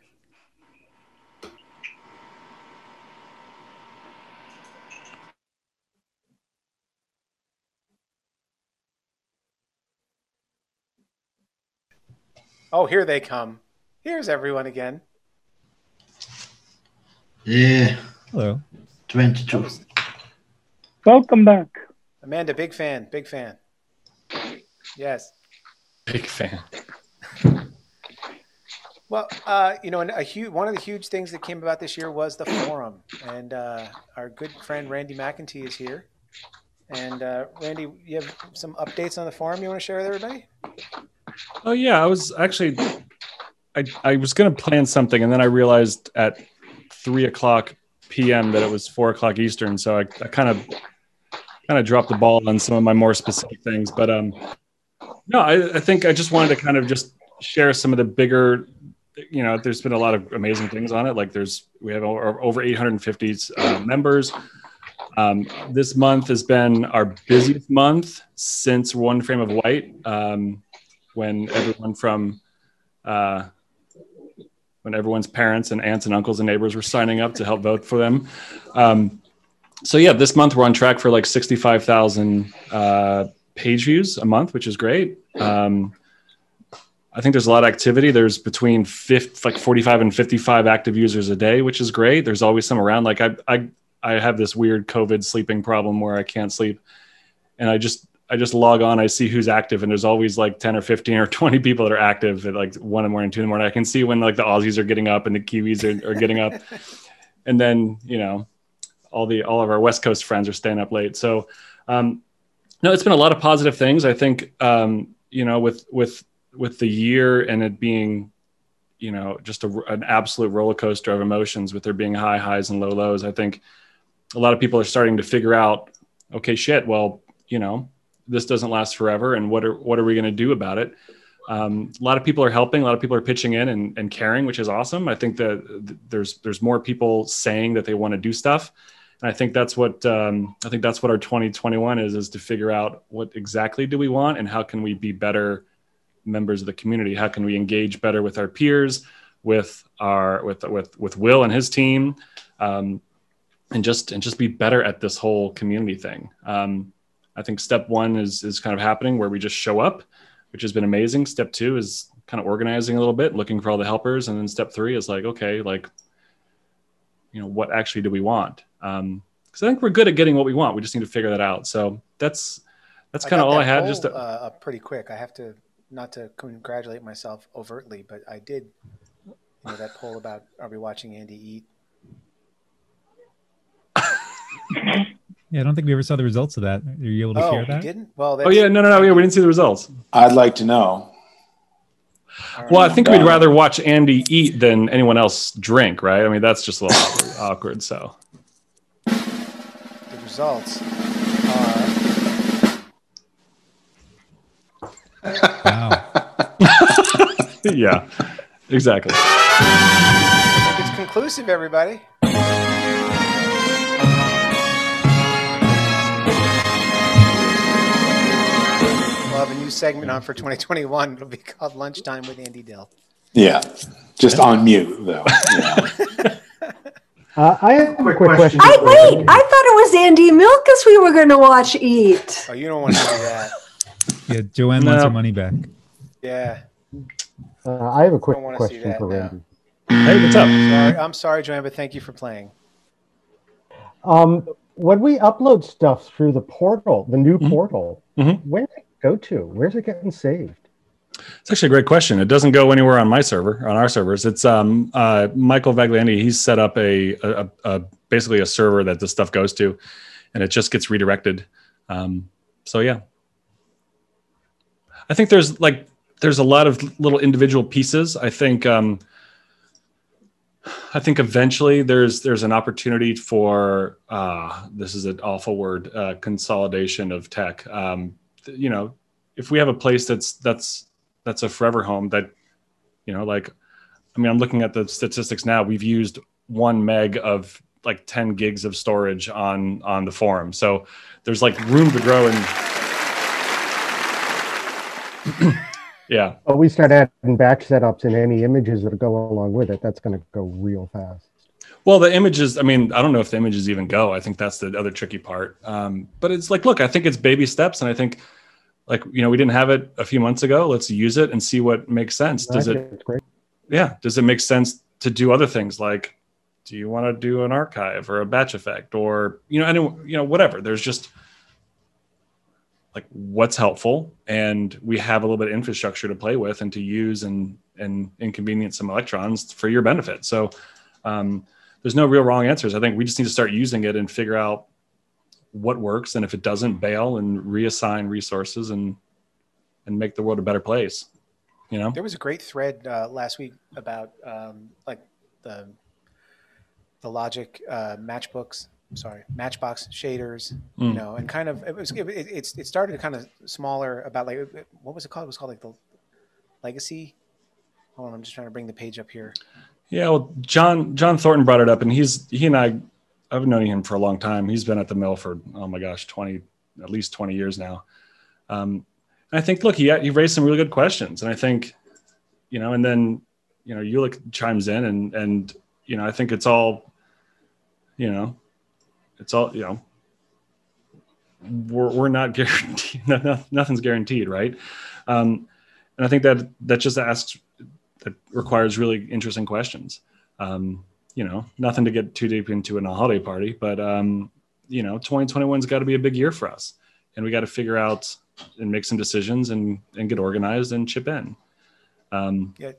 Oh, 12.72 12.86
here 12.86 13.06
they 13.06 13.22
come. 13.22 13.62
Here's 14.02 14.28
everyone 14.28 14.66
again. 14.66 15.00
Yeah. 17.46 17.96
Hello. 18.32 18.60
22. 19.08 19.66
Welcome 21.06 21.46
back. 21.46 21.68
Amanda, 22.22 22.54
big 22.54 22.74
fan, 22.74 23.08
big 23.10 23.28
fan. 23.28 23.58
Yes. 24.98 25.32
Big 26.06 26.26
fan. 26.26 26.60
Well, 29.08 29.28
uh, 29.46 29.76
you 29.84 29.92
know, 29.92 30.02
a 30.02 30.24
huge 30.24 30.50
one 30.50 30.68
of 30.68 30.76
the 30.76 30.82
huge 30.82 31.10
things 31.10 31.32
that 31.32 31.44
came 31.44 31.60
about 31.60 31.80
this 31.80 31.96
year 31.96 32.12
was 32.12 32.38
the 32.38 32.46
forum, 32.46 33.02
and 33.28 33.54
uh, 33.54 33.88
our 34.18 34.30
good 34.30 34.52
friend 34.64 34.90
Randy 34.90 35.16
McEntee 35.16 35.66
is 35.68 35.76
here. 35.76 36.08
And 36.90 37.22
uh, 37.22 37.46
Randy, 37.62 37.88
you 38.04 38.16
have 38.20 38.36
some 38.54 38.74
updates 38.76 39.18
on 39.18 39.26
the 39.26 39.32
forum 39.32 39.62
you 39.62 39.70
want 39.70 39.80
to 39.80 39.86
share 39.86 39.98
with 39.98 40.08
everybody? 40.08 40.46
Oh 41.64 41.72
yeah, 41.72 42.02
I 42.02 42.06
was 42.08 42.32
actually, 42.38 42.78
I 43.76 43.84
I 44.04 44.16
was 44.16 44.34
gonna 44.34 44.52
plan 44.52 44.86
something, 44.86 45.24
and 45.24 45.32
then 45.32 45.42
I 45.42 45.46
realized 45.46 46.10
at 46.16 46.40
three 46.92 47.26
o'clock 47.26 47.76
p.m. 48.10 48.52
that 48.54 48.64
it 48.64 48.72
was 48.72 48.88
four 48.88 49.10
o'clock 49.12 49.38
Eastern, 49.40 49.78
so 49.78 49.98
I, 49.98 50.02
I 50.02 50.28
kind 50.28 50.50
of 50.50 50.68
kind 51.68 51.80
of 51.80 51.86
dropped 51.86 52.10
the 52.10 52.18
ball 52.18 52.48
on 52.48 52.60
some 52.60 52.76
of 52.76 52.84
my 52.84 52.94
more 52.94 53.14
specific 53.14 53.62
things. 53.64 53.92
But 53.92 54.10
um, 54.10 54.34
no, 55.28 55.40
I, 55.40 55.76
I 55.76 55.80
think 55.80 56.06
I 56.06 56.14
just 56.14 56.32
wanted 56.32 56.50
to 56.50 56.56
kind 56.56 56.78
of 56.78 56.88
just 56.88 57.14
share 57.42 57.74
some 57.74 57.92
of 57.92 57.98
the 57.98 58.04
bigger, 58.04 58.68
you 59.30 59.44
know, 59.44 59.58
there's 59.58 59.82
been 59.82 59.94
a 59.94 59.98
lot 59.98 60.14
of 60.14 60.34
amazing 60.34 60.70
things 60.70 60.92
on 60.92 61.08
it. 61.08 61.16
Like 61.16 61.32
there's 61.32 61.68
we 61.80 61.94
have 61.94 62.04
over, 62.04 62.42
over 62.42 62.62
850 62.62 63.36
uh, 63.58 63.80
members. 63.80 64.34
Um, 65.18 65.48
this 65.70 65.96
month 65.96 66.28
has 66.28 66.44
been 66.44 66.86
our 66.86 67.16
busiest 67.28 67.70
month 67.70 68.22
since 68.36 68.94
One 68.94 69.22
Frame 69.22 69.40
of 69.40 69.52
White, 69.52 69.96
um, 70.06 70.62
when 71.14 71.50
everyone 71.50 71.96
from 71.96 72.42
uh, 73.06 73.46
when 74.82 74.94
everyone's 74.94 75.28
parents 75.28 75.72
and 75.72 75.82
aunts 75.84 76.06
and 76.06 76.14
uncles 76.14 76.40
and 76.40 76.48
neighbors 76.48 76.76
were 76.76 76.82
signing 76.82 77.22
up 77.22 77.34
to 77.36 77.46
help 77.46 77.62
vote 77.62 77.84
for 77.84 77.98
them. 77.98 78.28
Um, 78.74 79.22
so 79.84 79.98
yeah, 79.98 80.14
this 80.14 80.36
month 80.36 80.56
we're 80.56 80.66
on 80.66 80.74
track 80.74 81.00
for 81.00 81.10
like 81.10 81.26
65,000 81.26 82.54
uh, 82.72 83.26
page 83.56 83.86
views 83.86 84.18
a 84.18 84.26
month, 84.26 84.54
which 84.54 84.68
is 84.68 84.78
great. 84.78 85.20
Um, 85.40 85.94
I 87.16 87.22
think 87.22 87.32
there's 87.32 87.48
a 87.48 87.52
lot 87.52 87.64
of 87.64 87.70
activity. 87.70 88.12
There's 88.12 88.38
between 88.38 88.84
50, 88.84 89.50
like 89.50 89.58
45 89.58 90.02
and 90.02 90.14
55 90.14 90.68
active 90.68 90.98
users 90.98 91.30
a 91.30 91.36
day, 91.36 91.62
which 91.62 91.80
is 91.80 91.90
great. 91.90 92.26
There's 92.26 92.42
always 92.42 92.66
some 92.66 92.78
around. 92.78 93.06
Like 93.06 93.22
I, 93.22 93.38
I, 93.48 93.70
I 94.04 94.20
have 94.20 94.38
this 94.38 94.54
weird 94.54 94.86
COVID 94.90 95.24
sleeping 95.24 95.64
problem 95.64 96.02
where 96.02 96.18
I 96.18 96.24
can't 96.24 96.52
sleep, 96.52 96.82
and 97.58 97.70
I 97.70 97.78
just, 97.78 98.06
I 98.30 98.36
just 98.36 98.54
log 98.54 98.82
on. 98.82 99.00
I 99.00 99.08
see 99.08 99.30
who's 99.30 99.48
active, 99.48 99.82
and 99.82 99.90
there's 99.90 100.04
always 100.04 100.38
like 100.38 100.60
10 100.60 100.76
or 100.76 100.82
15 100.82 101.16
or 101.16 101.26
20 101.28 101.60
people 101.60 101.86
that 101.86 101.94
are 101.94 101.98
active 101.98 102.46
at 102.46 102.54
like 102.54 102.76
one 102.76 103.06
in 103.06 103.10
the 103.10 103.14
morning, 103.14 103.32
two 103.32 103.40
in 103.40 103.46
the 103.46 103.48
morning. 103.48 103.66
I 103.66 103.72
can 103.72 103.86
see 103.86 104.04
when 104.04 104.20
like 104.20 104.36
the 104.36 104.44
Aussies 104.44 104.78
are 104.78 104.84
getting 104.84 105.08
up 105.08 105.26
and 105.26 105.36
the 105.36 105.40
Kiwis 105.40 106.04
are, 106.04 106.10
are 106.10 106.16
getting 106.16 106.40
up, 106.40 106.54
and 107.46 107.58
then 107.58 107.98
you 108.04 108.18
know, 108.18 108.46
all 109.10 109.26
the 109.26 109.44
all 109.44 109.62
of 109.62 109.70
our 109.70 109.80
West 109.80 110.04
Coast 110.04 110.26
friends 110.26 110.50
are 110.50 110.54
staying 110.54 110.80
up 110.80 110.92
late. 110.92 111.16
So, 111.16 111.48
um, 111.88 112.24
no, 112.84 112.92
it's 112.92 113.04
been 113.04 113.14
a 113.14 113.18
lot 113.18 113.32
of 113.32 113.40
positive 113.40 113.78
things. 113.78 114.04
I 114.04 114.14
think, 114.14 114.52
um, 114.62 115.16
you 115.32 115.46
know, 115.46 115.62
with 115.62 115.86
with 115.90 116.22
with 116.58 116.80
the 116.80 116.88
year 116.88 117.42
and 117.42 117.64
it 117.64 117.80
being 117.80 118.32
you 118.98 119.12
know 119.12 119.38
just 119.44 119.64
a, 119.64 119.84
an 119.88 120.04
absolute 120.04 120.50
roller 120.50 120.74
coaster 120.74 121.12
of 121.12 121.22
emotions 121.22 121.74
with 121.74 121.84
there 121.84 121.94
being 121.94 122.14
high 122.14 122.38
highs 122.38 122.70
and 122.70 122.80
low 122.80 122.90
lows 122.90 123.24
i 123.24 123.32
think 123.32 123.62
a 124.36 124.40
lot 124.40 124.54
of 124.54 124.60
people 124.60 124.80
are 124.80 124.86
starting 124.86 125.18
to 125.18 125.24
figure 125.24 125.54
out 125.54 125.92
okay 126.34 126.56
shit 126.56 126.88
well 126.88 127.22
you 127.48 127.60
know 127.60 127.90
this 128.28 128.46
doesn't 128.46 128.70
last 128.70 128.98
forever 128.98 129.36
and 129.36 129.50
what 129.50 129.64
are 129.66 129.74
what 129.74 130.00
are 130.00 130.04
we 130.04 130.14
going 130.14 130.26
to 130.26 130.32
do 130.32 130.52
about 130.52 130.78
it? 130.78 130.96
Um, 131.48 131.92
a 132.00 132.04
lot 132.04 132.18
of 132.18 132.24
people 132.24 132.44
are 132.44 132.50
helping 132.50 132.82
a 132.82 132.86
lot 132.86 132.96
of 132.96 133.02
people 133.02 133.16
are 133.16 133.22
pitching 133.22 133.54
in 133.54 133.70
and, 133.70 133.98
and 133.98 134.10
caring 134.10 134.46
which 134.46 134.60
is 134.60 134.68
awesome. 134.68 135.08
I 135.08 135.16
think 135.16 135.38
that 135.38 135.64
th- 135.88 136.00
there's 136.10 136.38
there's 136.40 136.62
more 136.62 136.80
people 136.80 137.28
saying 137.28 137.76
that 137.76 137.86
they 137.86 137.94
want 137.94 138.14
to 138.14 138.18
do 138.18 138.34
stuff. 138.34 138.72
And 139.22 139.30
i 139.30 139.34
think 139.34 139.54
that's 139.54 139.78
what 139.78 140.06
um, 140.06 140.56
i 140.66 140.70
think 140.70 140.82
that's 140.82 141.02
what 141.02 141.12
our 141.12 141.18
2021 141.18 142.00
is 142.00 142.16
is 142.16 142.30
to 142.30 142.40
figure 142.40 142.72
out 142.72 143.04
what 143.10 143.32
exactly 143.36 143.86
do 143.86 143.98
we 143.98 144.08
want 144.08 144.38
and 144.38 144.48
how 144.48 144.64
can 144.64 144.82
we 144.82 144.94
be 144.94 145.12
better 145.12 145.66
members 146.26 146.62
of 146.62 146.66
the 146.66 146.74
community? 146.74 147.16
How 147.16 147.28
can 147.28 147.46
we 147.46 147.56
engage 147.56 148.02
better 148.02 148.22
with 148.22 148.38
our 148.38 148.48
peers 148.48 149.06
with 149.44 149.84
our 150.00 150.44
with 150.44 150.64
with 150.64 151.00
with 151.00 151.18
will 151.18 151.44
and 151.44 151.54
his 151.54 151.70
team 151.70 152.16
um, 152.60 153.00
and 153.72 153.84
just 153.84 154.12
and 154.12 154.22
just 154.22 154.38
be 154.38 154.48
better 154.48 154.84
at 154.84 155.00
this 155.00 155.18
whole 155.18 155.52
community 155.54 155.96
thing? 155.96 156.30
Um, 156.46 156.92
i 157.38 157.42
think 157.42 157.60
step 157.60 157.90
one 157.90 158.16
is 158.16 158.46
is 158.46 158.62
kind 158.62 158.74
of 158.74 158.80
happening 158.80 159.18
where 159.18 159.28
we 159.28 159.38
just 159.38 159.56
show 159.56 159.82
up 159.82 160.04
which 160.56 160.62
has 160.62 160.72
been 160.72 160.86
amazing. 160.86 161.26
Step 161.26 161.52
two 161.52 161.76
is 161.76 162.10
kind 162.28 162.40
of 162.40 162.48
organizing 162.48 162.96
a 162.96 163.00
little 163.00 163.14
bit 163.14 163.36
looking 163.36 163.60
for 163.60 163.70
all 163.70 163.78
the 163.78 163.84
helpers. 163.84 164.30
And 164.30 164.38
then 164.38 164.48
step 164.48 164.72
three 164.72 164.96
is 164.96 165.10
like 165.10 165.26
okay 165.26 165.62
like 165.62 165.90
you 167.34 167.42
know 167.42 167.48
what 167.48 167.74
actually 167.74 168.04
do 168.04 168.10
we 168.10 168.22
want? 168.22 168.64
Um 168.82 169.22
because 169.48 169.64
i 169.64 169.68
think 169.68 169.82
we're 169.82 169.90
good 169.90 170.08
at 170.08 170.16
getting 170.16 170.34
what 170.34 170.46
we 170.46 170.54
want. 170.54 170.74
We 170.74 170.82
just 170.82 170.96
need 170.96 171.02
to 171.02 171.12
figure 171.12 171.30
that 171.32 171.42
out. 171.42 171.68
So 171.68 172.02
that's 172.20 172.62
that's 173.12 173.26
kind 173.26 173.42
of 173.42 173.50
all 173.50 173.58
i 173.58 173.66
had 173.66 173.86
just 173.86 174.04
to, 174.04 174.16
uh, 174.16 174.50
pretty 174.50 174.80
quick. 174.80 175.12
I 175.12 175.18
have 175.18 175.34
to 175.34 175.56
not 175.96 176.12
to 176.14 176.30
congratulate 176.38 177.02
myself 177.02 177.48
overtly, 177.56 178.04
but 178.08 178.22
I 178.30 178.40
did. 178.40 178.68
You 179.26 179.34
know 179.72 179.78
that 179.78 179.96
poll 179.96 180.18
about 180.18 180.44
are 180.60 180.68
we 180.70 180.78
watching 180.78 181.16
Andy 181.16 181.36
eat? 181.36 181.64
Yeah, 185.52 185.62
I 185.62 185.64
don't 185.64 185.74
think 185.76 185.86
we 185.88 185.94
ever 185.94 186.04
saw 186.04 186.16
the 186.18 186.24
results 186.24 186.58
of 186.58 186.64
that. 186.64 186.82
Are 186.82 187.04
you 187.04 187.24
able 187.26 187.36
to 187.36 187.44
Oh, 187.46 187.52
share 187.52 187.62
you 187.62 187.68
that? 187.68 187.82
didn't? 187.82 188.10
Well, 188.16 188.42
oh 188.44 188.50
yeah 188.50 188.68
no 188.68 188.82
no 188.82 188.90
no 188.90 189.02
yeah 189.02 189.12
we 189.14 189.22
didn't 189.22 189.34
see 189.34 189.42
the 189.42 189.48
results 189.48 189.90
I'd 190.12 190.34
like 190.34 190.56
to 190.56 190.66
know. 190.66 191.12
Well, 192.70 192.82
I 192.82 192.90
think 192.90 193.08
we'd 193.08 193.24
rather 193.24 193.50
watch 193.50 193.80
Andy 193.80 194.26
eat 194.28 194.60
than 194.60 194.90
anyone 194.90 195.18
else 195.18 195.52
drink, 195.54 196.04
right? 196.04 196.26
I 196.26 196.28
mean, 196.30 196.42
that's 196.42 196.64
just 196.64 196.82
a 196.82 196.86
little 196.86 197.00
awkward, 197.02 197.34
awkward. 197.40 197.84
So, 197.84 198.16
The 199.06 200.18
results 200.22 200.82
yeah, 207.64 208.08
exactly. 208.70 209.12
it's 210.78 210.96
conclusive, 210.96 211.50
everybody. 211.50 212.02
We'll 212.22 212.32
have 219.44 219.50
a 219.50 219.56
new 219.56 219.72
segment 219.72 220.12
on 220.12 220.22
for 220.22 220.36
2021. 220.36 221.14
It'll 221.14 221.28
be 221.28 221.38
called 221.38 221.76
Lunchtime 221.76 222.28
with 222.28 222.38
Andy 222.38 222.62
Dill. 222.62 222.88
Yeah, 223.34 223.62
just 224.20 224.38
on 224.38 224.64
mute 224.64 225.04
though. 225.04 225.26
Yeah. 225.58 226.40
Uh, 227.38 227.58
I 227.62 227.74
have 227.74 228.00
a 228.00 228.14
quick, 228.14 228.18
question. 228.18 228.62
I 228.64 228.78
wait. 228.82 229.26
I 229.28 229.38
thought 229.38 229.66
it 229.66 229.76
was 229.76 229.94
Andy 229.96 230.32
Milkis 230.32 230.86
we 230.86 230.98
were 231.00 231.12
going 231.12 231.28
to 231.28 231.38
watch 231.38 231.76
eat. 231.76 232.46
Oh, 232.50 232.54
you 232.54 232.70
don't 232.70 232.82
want 232.82 232.96
to 232.96 233.02
do 233.02 233.08
that. 233.10 233.52
Yeah, 234.28 234.42
Joanne 234.54 234.86
wants 234.86 235.04
No. 235.04 235.10
her 235.10 235.14
money 235.14 235.32
back. 235.32 235.54
Yeah. 236.22 236.60
Uh, 237.66 237.90
I 237.92 238.04
have 238.04 238.14
a 238.14 238.20
quick 238.20 238.38
Don't 238.38 238.44
wanna 238.44 238.58
see 238.58 238.66
question 238.80 238.90
that 238.90 238.98
for 239.00 239.10
now. 239.10 239.16
Randy. 239.20 239.42
Hey, 239.90 240.24
what's 240.24 240.36
up? 240.36 240.48
Sorry, 240.48 240.98
I'm 240.98 241.14
sorry, 241.14 241.44
Joanne, 241.44 241.64
but 241.64 241.74
thank 241.76 241.94
you 241.94 242.02
for 242.02 242.12
playing. 242.12 242.52
Um, 244.04 244.48
when 244.76 245.00
we 245.00 245.18
upload 245.20 245.64
stuff 245.64 246.08
through 246.16 246.32
the 246.34 246.42
portal, 246.42 247.06
the 247.10 247.18
new 247.18 247.38
portal, 247.40 248.02
Mhm. 248.18 248.42
where 248.46 248.66
does 248.66 248.78
it 248.78 248.86
go 249.02 249.16
to? 249.16 249.46
Where's 249.46 249.76
it 249.76 249.86
getting 249.86 250.12
saved? 250.12 250.54
It's 251.42 251.50
actually 251.50 251.68
a 251.68 251.70
great 251.70 251.86
question. 251.86 252.20
It 252.20 252.28
doesn't 252.28 252.52
go 252.52 252.72
anywhere 252.72 253.00
on 253.00 253.08
my 253.08 253.22
server, 253.22 253.68
on 253.68 253.78
our 253.78 253.88
servers. 253.88 254.26
It's 254.26 254.44
um, 254.44 254.92
uh, 254.94 255.30
Michael 255.34 255.74
Vaglienty. 255.74 256.22
He's 256.22 256.40
set 256.40 256.60
up 256.60 256.78
a, 256.78 257.16
a, 257.24 257.50
a 257.64 257.82
basically 258.10 258.42
a 258.42 258.46
server 258.46 258.84
that 258.84 259.00
this 259.00 259.12
stuff 259.12 259.32
goes 259.32 259.54
to, 259.54 259.78
and 260.34 260.44
it 260.44 260.50
just 260.50 260.72
gets 260.72 260.90
redirected. 260.90 261.46
Um, 261.88 262.30
so 262.66 262.80
yeah, 262.82 263.00
I 265.10 265.14
think 265.14 265.30
there's 265.30 265.60
like 265.60 265.88
there's 266.22 266.40
a 266.40 266.44
lot 266.44 266.68
of 266.68 267.00
little 267.00 267.20
individual 267.20 267.64
pieces. 267.64 268.16
I 268.16 268.30
think 268.30 268.66
um, 268.66 269.00
I 270.94 271.00
think 271.00 271.20
eventually 271.20 271.82
there's 271.84 272.22
there's 272.22 272.44
an 272.44 272.52
opportunity 272.52 273.16
for 273.16 274.00
uh, 274.10 274.68
this 274.72 274.96
is 274.96 275.06
an 275.06 275.20
awful 275.22 275.58
word 275.58 275.94
uh, 275.96 276.16
consolidation 276.16 277.12
of 277.12 277.30
tech. 277.30 277.68
Um, 277.68 278.16
you 278.46 278.70
know, 278.70 278.96
if 279.36 279.52
we 279.52 279.60
have 279.60 279.68
a 279.68 279.74
place 279.74 280.06
that's 280.06 280.34
that's 280.34 280.88
that's 281.24 281.44
a 281.44 281.50
forever 281.50 281.84
home 281.84 282.10
that 282.10 282.32
you 283.06 283.14
know 283.14 283.24
like 283.24 283.50
i 284.16 284.20
mean 284.20 284.30
i'm 284.30 284.38
looking 284.38 284.62
at 284.62 284.74
the 284.74 284.88
statistics 284.88 285.46
now 285.46 285.62
we've 285.64 285.84
used 285.84 286.20
one 286.48 286.84
meg 286.84 287.18
of 287.22 287.62
like 287.84 288.06
10 288.06 288.36
gigs 288.36 288.66
of 288.66 288.76
storage 288.76 289.30
on 289.30 289.82
on 289.84 290.06
the 290.06 290.12
forum 290.12 290.54
so 290.54 290.86
there's 291.24 291.42
like 291.42 291.60
room 291.68 291.92
to 291.92 292.00
grow 292.00 292.28
and 292.28 292.75
yeah. 296.10 296.36
Oh, 296.46 296.56
we 296.56 296.70
start 296.70 296.92
adding 296.92 297.38
batch 297.38 297.68
setups 297.68 298.04
and 298.04 298.16
any 298.16 298.44
images 298.44 298.84
that 298.84 298.98
go 299.00 299.16
along 299.30 299.54
with 299.54 299.70
it. 299.70 299.82
That's 299.82 300.00
going 300.00 300.18
to 300.18 300.26
go 300.32 300.44
real 300.44 300.90
fast. 300.94 301.28
well 301.86 302.00
the 302.00 302.14
images 302.14 302.58
i 302.58 302.62
mean 302.62 302.92
i 302.94 303.02
don't 303.02 303.12
know 303.12 303.20
if 303.20 303.32
the 303.32 303.38
images 303.38 303.70
even 303.70 303.88
go. 303.88 304.14
I 304.14 304.20
think 304.20 304.38
that's 304.38 304.60
the 304.60 304.78
other 304.78 304.92
tricky 304.92 305.18
part. 305.18 305.58
Um, 305.64 306.08
but 306.20 306.32
it's 306.32 306.50
like 306.50 306.66
look 306.66 306.80
i 306.82 306.88
think 306.88 307.06
it's 307.06 307.18
baby 307.18 307.46
steps 307.46 307.82
and 307.82 307.90
i 307.90 307.94
think 307.94 308.20
like 308.88 309.04
you 309.12 309.22
know 309.22 309.30
we 309.30 309.38
didn't 309.38 309.52
have 309.52 309.70
it 309.70 309.94
a 309.98 310.06
few 310.06 310.20
months 310.20 310.44
ago. 310.44 310.68
Let's 310.68 310.90
use 310.90 311.18
it 311.18 311.32
and 311.32 311.42
see 311.42 311.62
what 311.62 311.90
makes 311.90 312.16
sense. 312.16 312.46
Does 312.46 312.68
it 312.68 313.02
yeah. 313.70 313.96
Does 314.02 314.18
it 314.18 314.22
make 314.22 314.40
sense 314.40 314.84
to 315.00 315.10
do 315.10 315.32
other 315.32 315.48
things 315.48 315.80
like 315.80 316.16
do 316.66 316.76
you 316.76 316.90
want 316.90 317.06
to 317.06 317.14
do 317.20 317.44
an 317.44 317.52
archive 317.52 318.10
or 318.10 318.22
a 318.22 318.26
batch 318.26 318.54
effect 318.54 318.96
or 318.96 319.40
you 319.50 319.60
know 319.60 319.68
any 319.68 319.80
you 320.10 320.18
know 320.18 320.24
whatever? 320.24 320.62
There's 320.62 320.82
just 320.82 321.10
like 322.96 323.06
what's 323.10 323.58
helpful 323.58 324.14
and 324.28 324.80
we 324.82 324.98
have 324.98 325.22
a 325.22 325.26
little 325.26 325.38
bit 325.38 325.50
of 325.50 325.54
infrastructure 325.54 326.08
to 326.08 326.16
play 326.16 326.38
with 326.38 326.62
and 326.62 326.72
to 326.74 326.82
use 326.82 327.24
and 327.24 327.58
and 327.78 328.10
inconvenience 328.20 328.78
some 328.78 328.90
electrons 328.90 329.52
for 329.52 329.68
your 329.68 329.82
benefit 329.82 330.24
so 330.24 330.50
um, 331.04 331.46
there's 331.84 331.96
no 331.96 332.06
real 332.06 332.24
wrong 332.24 332.48
answers 332.48 332.74
i 332.74 332.80
think 332.80 332.98
we 332.98 333.04
just 333.04 333.20
need 333.20 333.26
to 333.26 333.32
start 333.32 333.52
using 333.52 333.84
it 333.84 333.96
and 333.96 334.10
figure 334.10 334.38
out 334.38 334.68
what 335.52 335.78
works 335.78 336.16
and 336.16 336.24
if 336.26 336.34
it 336.34 336.42
doesn't 336.42 336.78
bail 336.78 337.18
and 337.18 337.42
reassign 337.44 338.10
resources 338.10 338.72
and 338.72 338.96
and 339.86 340.00
make 340.00 340.16
the 340.16 340.24
world 340.24 340.40
a 340.40 340.42
better 340.42 340.60
place 340.60 341.06
you 341.70 341.80
know 341.80 341.92
There 341.92 342.04
was 342.04 342.14
a 342.14 342.18
great 342.18 342.42
thread 342.42 342.88
uh, 342.88 343.08
last 343.10 343.40
week 343.40 343.54
about 343.76 344.12
um, 344.26 344.70
like 344.88 345.02
the 345.44 345.68
the 347.02 347.12
Logik 347.12 347.62
uh, 347.70 347.98
matchbooks. 347.98 348.68
Sorry, 348.94 349.24
Matchbox 349.36 349.88
shaders. 349.92 350.52
You 350.78 350.90
Mm. 350.90 350.96
know, 350.96 351.16
and 351.16 351.28
kind 351.28 351.50
of 351.50 351.64
it 351.68 351.76
was 351.76 351.92
it, 351.92 352.08
it, 352.08 352.54
it 352.58 352.68
started 352.68 353.00
kind 353.00 353.16
of 353.16 353.28
smaller 353.46 354.02
about 354.04 354.28
like 354.28 354.40
what 354.84 354.96
was 354.96 355.04
it 355.06 355.10
called? 355.10 355.26
It 355.26 355.28
was 355.28 355.38
called 355.38 355.50
like 355.50 355.62
the 355.62 355.74
legacy. 356.64 357.16
Hold 357.96 358.10
on, 358.10 358.14
I'm 358.14 358.22
just 358.22 358.34
trying 358.36 358.48
to 358.48 358.52
bring 358.52 358.68
the 358.68 358.74
page 358.74 359.00
up 359.00 359.10
here. 359.10 359.34
Yeah, 359.90 360.10
well, 360.10 360.34
John 360.42 360.96
John 360.96 361.18
Thornton 361.18 361.46
brought 361.46 361.62
it 361.62 361.70
up, 361.70 361.82
and 361.82 361.92
he's 361.92 362.30
he 362.30 362.46
and 362.46 362.56
I, 362.58 362.78
I've 363.32 363.48
known 363.48 363.66
him 363.66 363.84
for 363.84 363.96
a 363.96 364.00
long 364.00 364.20
time. 364.20 364.48
He's 364.48 364.64
been 364.64 364.78
at 364.80 364.88
the 364.88 364.96
mill 364.96 365.16
for 365.16 365.40
oh 365.56 365.68
my 365.68 365.80
gosh, 365.80 366.06
twenty 366.08 366.42
at 366.84 366.90
least 366.90 367.12
twenty 367.14 367.34
years 367.36 367.58
now. 367.58 367.84
Um, 368.50 368.86
and 369.32 369.40
I 369.40 369.42
think 369.42 369.64
look, 369.64 369.76
he 369.76 369.92
he 370.00 370.10
raised 370.12 370.36
some 370.36 370.44
really 370.44 370.58
good 370.58 370.72
questions, 370.72 371.22
and 371.24 371.32
I 371.32 371.36
think, 371.36 371.74
you 372.50 372.60
know, 372.60 372.74
and 372.74 372.84
then 372.86 373.22
you 373.66 373.74
know, 373.76 373.82
Ulick 373.82 374.20
chimes 374.32 374.68
in, 374.68 374.86
and 374.86 375.14
and 375.16 375.54
you 375.86 375.98
know, 375.98 376.06
I 376.06 376.12
think 376.12 376.32
it's 376.32 376.46
all, 376.46 376.92
you 377.98 378.12
know, 378.12 378.36
it's 379.20 379.34
all 379.34 379.56
you 379.56 379.62
know. 379.62 379.82
We're, 381.68 381.92
we're 381.92 382.10
not 382.10 382.34
guaranteed. 382.36 383.08
no- 383.08 383.18
no- 383.18 383.44
Nothing's 383.52 383.82
guaranteed, 383.82 384.28
right? 384.28 384.58
Um, 385.08 385.48
and 385.98 386.06
I 386.06 386.08
think 386.10 386.24
that 386.24 386.50
that 386.62 386.78
just 386.80 386.98
asks 386.98 387.38
that 388.00 388.14
requires 388.32 388.78
really 388.78 389.06
interesting 389.06 389.46
questions. 389.46 390.02
Um, 390.40 390.84
you 391.14 391.24
know, 391.24 391.46
nothing 391.58 391.86
to 391.86 391.92
get 391.92 392.14
too 392.16 392.28
deep 392.28 392.50
into 392.50 392.78
in 392.78 392.86
a 392.86 392.94
holiday 392.94 393.24
party, 393.24 393.56
but 393.60 393.80
um, 393.80 394.32
you 394.68 394.84
know, 394.84 394.98
2021's 395.00 395.66
got 395.66 395.80
to 395.80 395.86
be 395.86 395.94
a 395.94 396.00
big 396.00 396.16
year 396.16 396.32
for 396.32 396.50
us, 396.50 396.74
and 397.16 397.24
we 397.24 397.32
got 397.32 397.42
to 397.42 397.48
figure 397.48 397.78
out 397.78 398.14
and 398.60 398.70
make 398.70 398.84
some 398.84 398.98
decisions 398.98 399.50
and 399.52 399.80
and 399.98 400.10
get 400.10 400.20
organized 400.20 400.74
and 400.74 400.88
chip 400.90 401.08
in. 401.08 401.36
Um, 402.12 402.54
Yeah. 402.58 402.72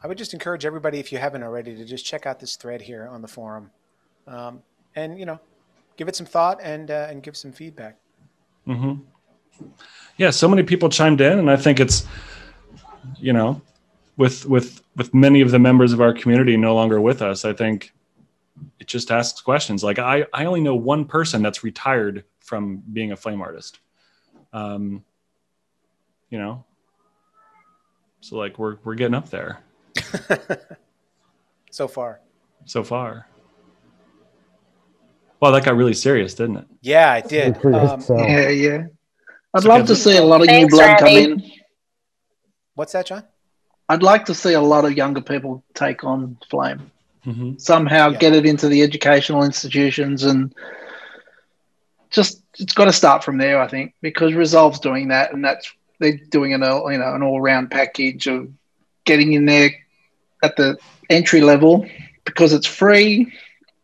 I 0.00 0.06
would 0.06 0.16
just 0.16 0.32
encourage 0.32 0.64
everybody, 0.64 1.00
if 1.00 1.10
you 1.10 1.18
haven't 1.18 1.42
already, 1.42 1.74
to 1.74 1.84
just 1.84 2.06
check 2.06 2.24
out 2.24 2.38
this 2.38 2.54
thread 2.54 2.80
here 2.82 3.08
on 3.08 3.20
the 3.20 3.26
forum, 3.26 3.72
um, 4.28 4.62
and 4.94 5.18
you 5.18 5.26
know, 5.26 5.40
give 5.96 6.08
it 6.08 6.16
some 6.16 6.26
thought 6.26 6.60
and 6.62 6.90
uh, 6.90 7.06
and 7.10 7.22
give 7.22 7.36
some 7.36 7.52
feedback. 7.52 7.96
Mm-hmm. 8.66 9.02
Yeah, 10.16 10.30
so 10.30 10.48
many 10.48 10.62
people 10.62 10.88
chimed 10.88 11.20
in, 11.20 11.38
and 11.38 11.50
I 11.50 11.56
think 11.56 11.80
it's, 11.80 12.06
you 13.18 13.32
know, 13.32 13.60
with 14.16 14.46
with 14.46 14.82
with 14.96 15.14
many 15.14 15.40
of 15.40 15.50
the 15.50 15.58
members 15.58 15.92
of 15.92 16.00
our 16.00 16.12
community 16.12 16.56
no 16.56 16.74
longer 16.74 17.00
with 17.00 17.22
us, 17.22 17.44
I 17.44 17.52
think 17.52 17.92
it 18.80 18.86
just 18.86 19.10
asks 19.10 19.40
questions. 19.40 19.82
Like 19.82 19.98
I 19.98 20.26
I 20.32 20.44
only 20.44 20.60
know 20.60 20.74
one 20.74 21.04
person 21.04 21.42
that's 21.42 21.64
retired 21.64 22.24
from 22.40 22.82
being 22.92 23.12
a 23.12 23.16
flame 23.16 23.40
artist. 23.40 23.80
Um, 24.52 25.04
you 26.30 26.38
know, 26.38 26.64
so 28.20 28.36
like 28.36 28.58
we're 28.58 28.76
we're 28.84 28.94
getting 28.94 29.14
up 29.14 29.30
there 29.30 29.60
So 31.70 31.86
far, 31.86 32.20
so 32.64 32.82
far. 32.82 33.26
Well, 35.40 35.52
that 35.52 35.64
got 35.64 35.76
really 35.76 35.94
serious, 35.94 36.34
didn't 36.34 36.56
it? 36.58 36.64
yeah, 36.80 37.16
it 37.16 37.28
did. 37.28 37.56
Um, 37.64 38.04
yeah, 38.08 38.48
yeah. 38.48 38.86
I'd 39.54 39.62
So 39.62 39.68
love 39.68 39.86
to 39.86 39.96
see 39.96 40.16
a 40.16 40.22
lot 40.22 40.40
of 40.40 40.46
Thanks, 40.46 40.72
new 40.74 40.78
blood 40.78 40.98
come 40.98 41.08
in. 41.16 41.42
what's 42.74 42.92
that, 42.92 43.06
John? 43.06 43.24
I'd 43.88 44.02
like 44.02 44.26
to 44.26 44.34
see 44.34 44.52
a 44.52 44.60
lot 44.60 44.84
of 44.84 44.92
younger 44.92 45.20
people 45.22 45.64
take 45.74 46.04
on 46.04 46.36
flame. 46.50 46.90
hmm 47.24 47.54
Somehow 47.56 48.10
Yeah. 48.10 48.18
get 48.18 48.34
it 48.34 48.46
into 48.46 48.68
the 48.68 48.82
educational 48.82 49.44
institutions 49.44 50.24
and 50.24 50.52
just 52.10 52.42
it's 52.58 52.72
got 52.74 52.86
to 52.86 52.92
start 52.92 53.22
from 53.24 53.38
there, 53.38 53.60
I 53.60 53.68
think, 53.68 53.94
because 54.00 54.34
Resolve's 54.34 54.80
doing 54.80 55.08
that, 55.08 55.32
and 55.32 55.44
that's 55.44 55.72
they're 56.00 56.18
doing 56.30 56.52
an 56.54 56.62
all 56.62 56.90
you 56.92 56.98
know 56.98 57.14
an 57.14 57.22
all 57.22 57.40
round 57.40 57.70
package 57.70 58.26
of 58.26 58.48
getting 59.04 59.32
in 59.32 59.46
there 59.46 59.70
at 60.42 60.56
the 60.56 60.76
entry 61.10 61.40
level 61.40 61.86
because 62.24 62.52
it's 62.52 62.66
free. 62.66 63.32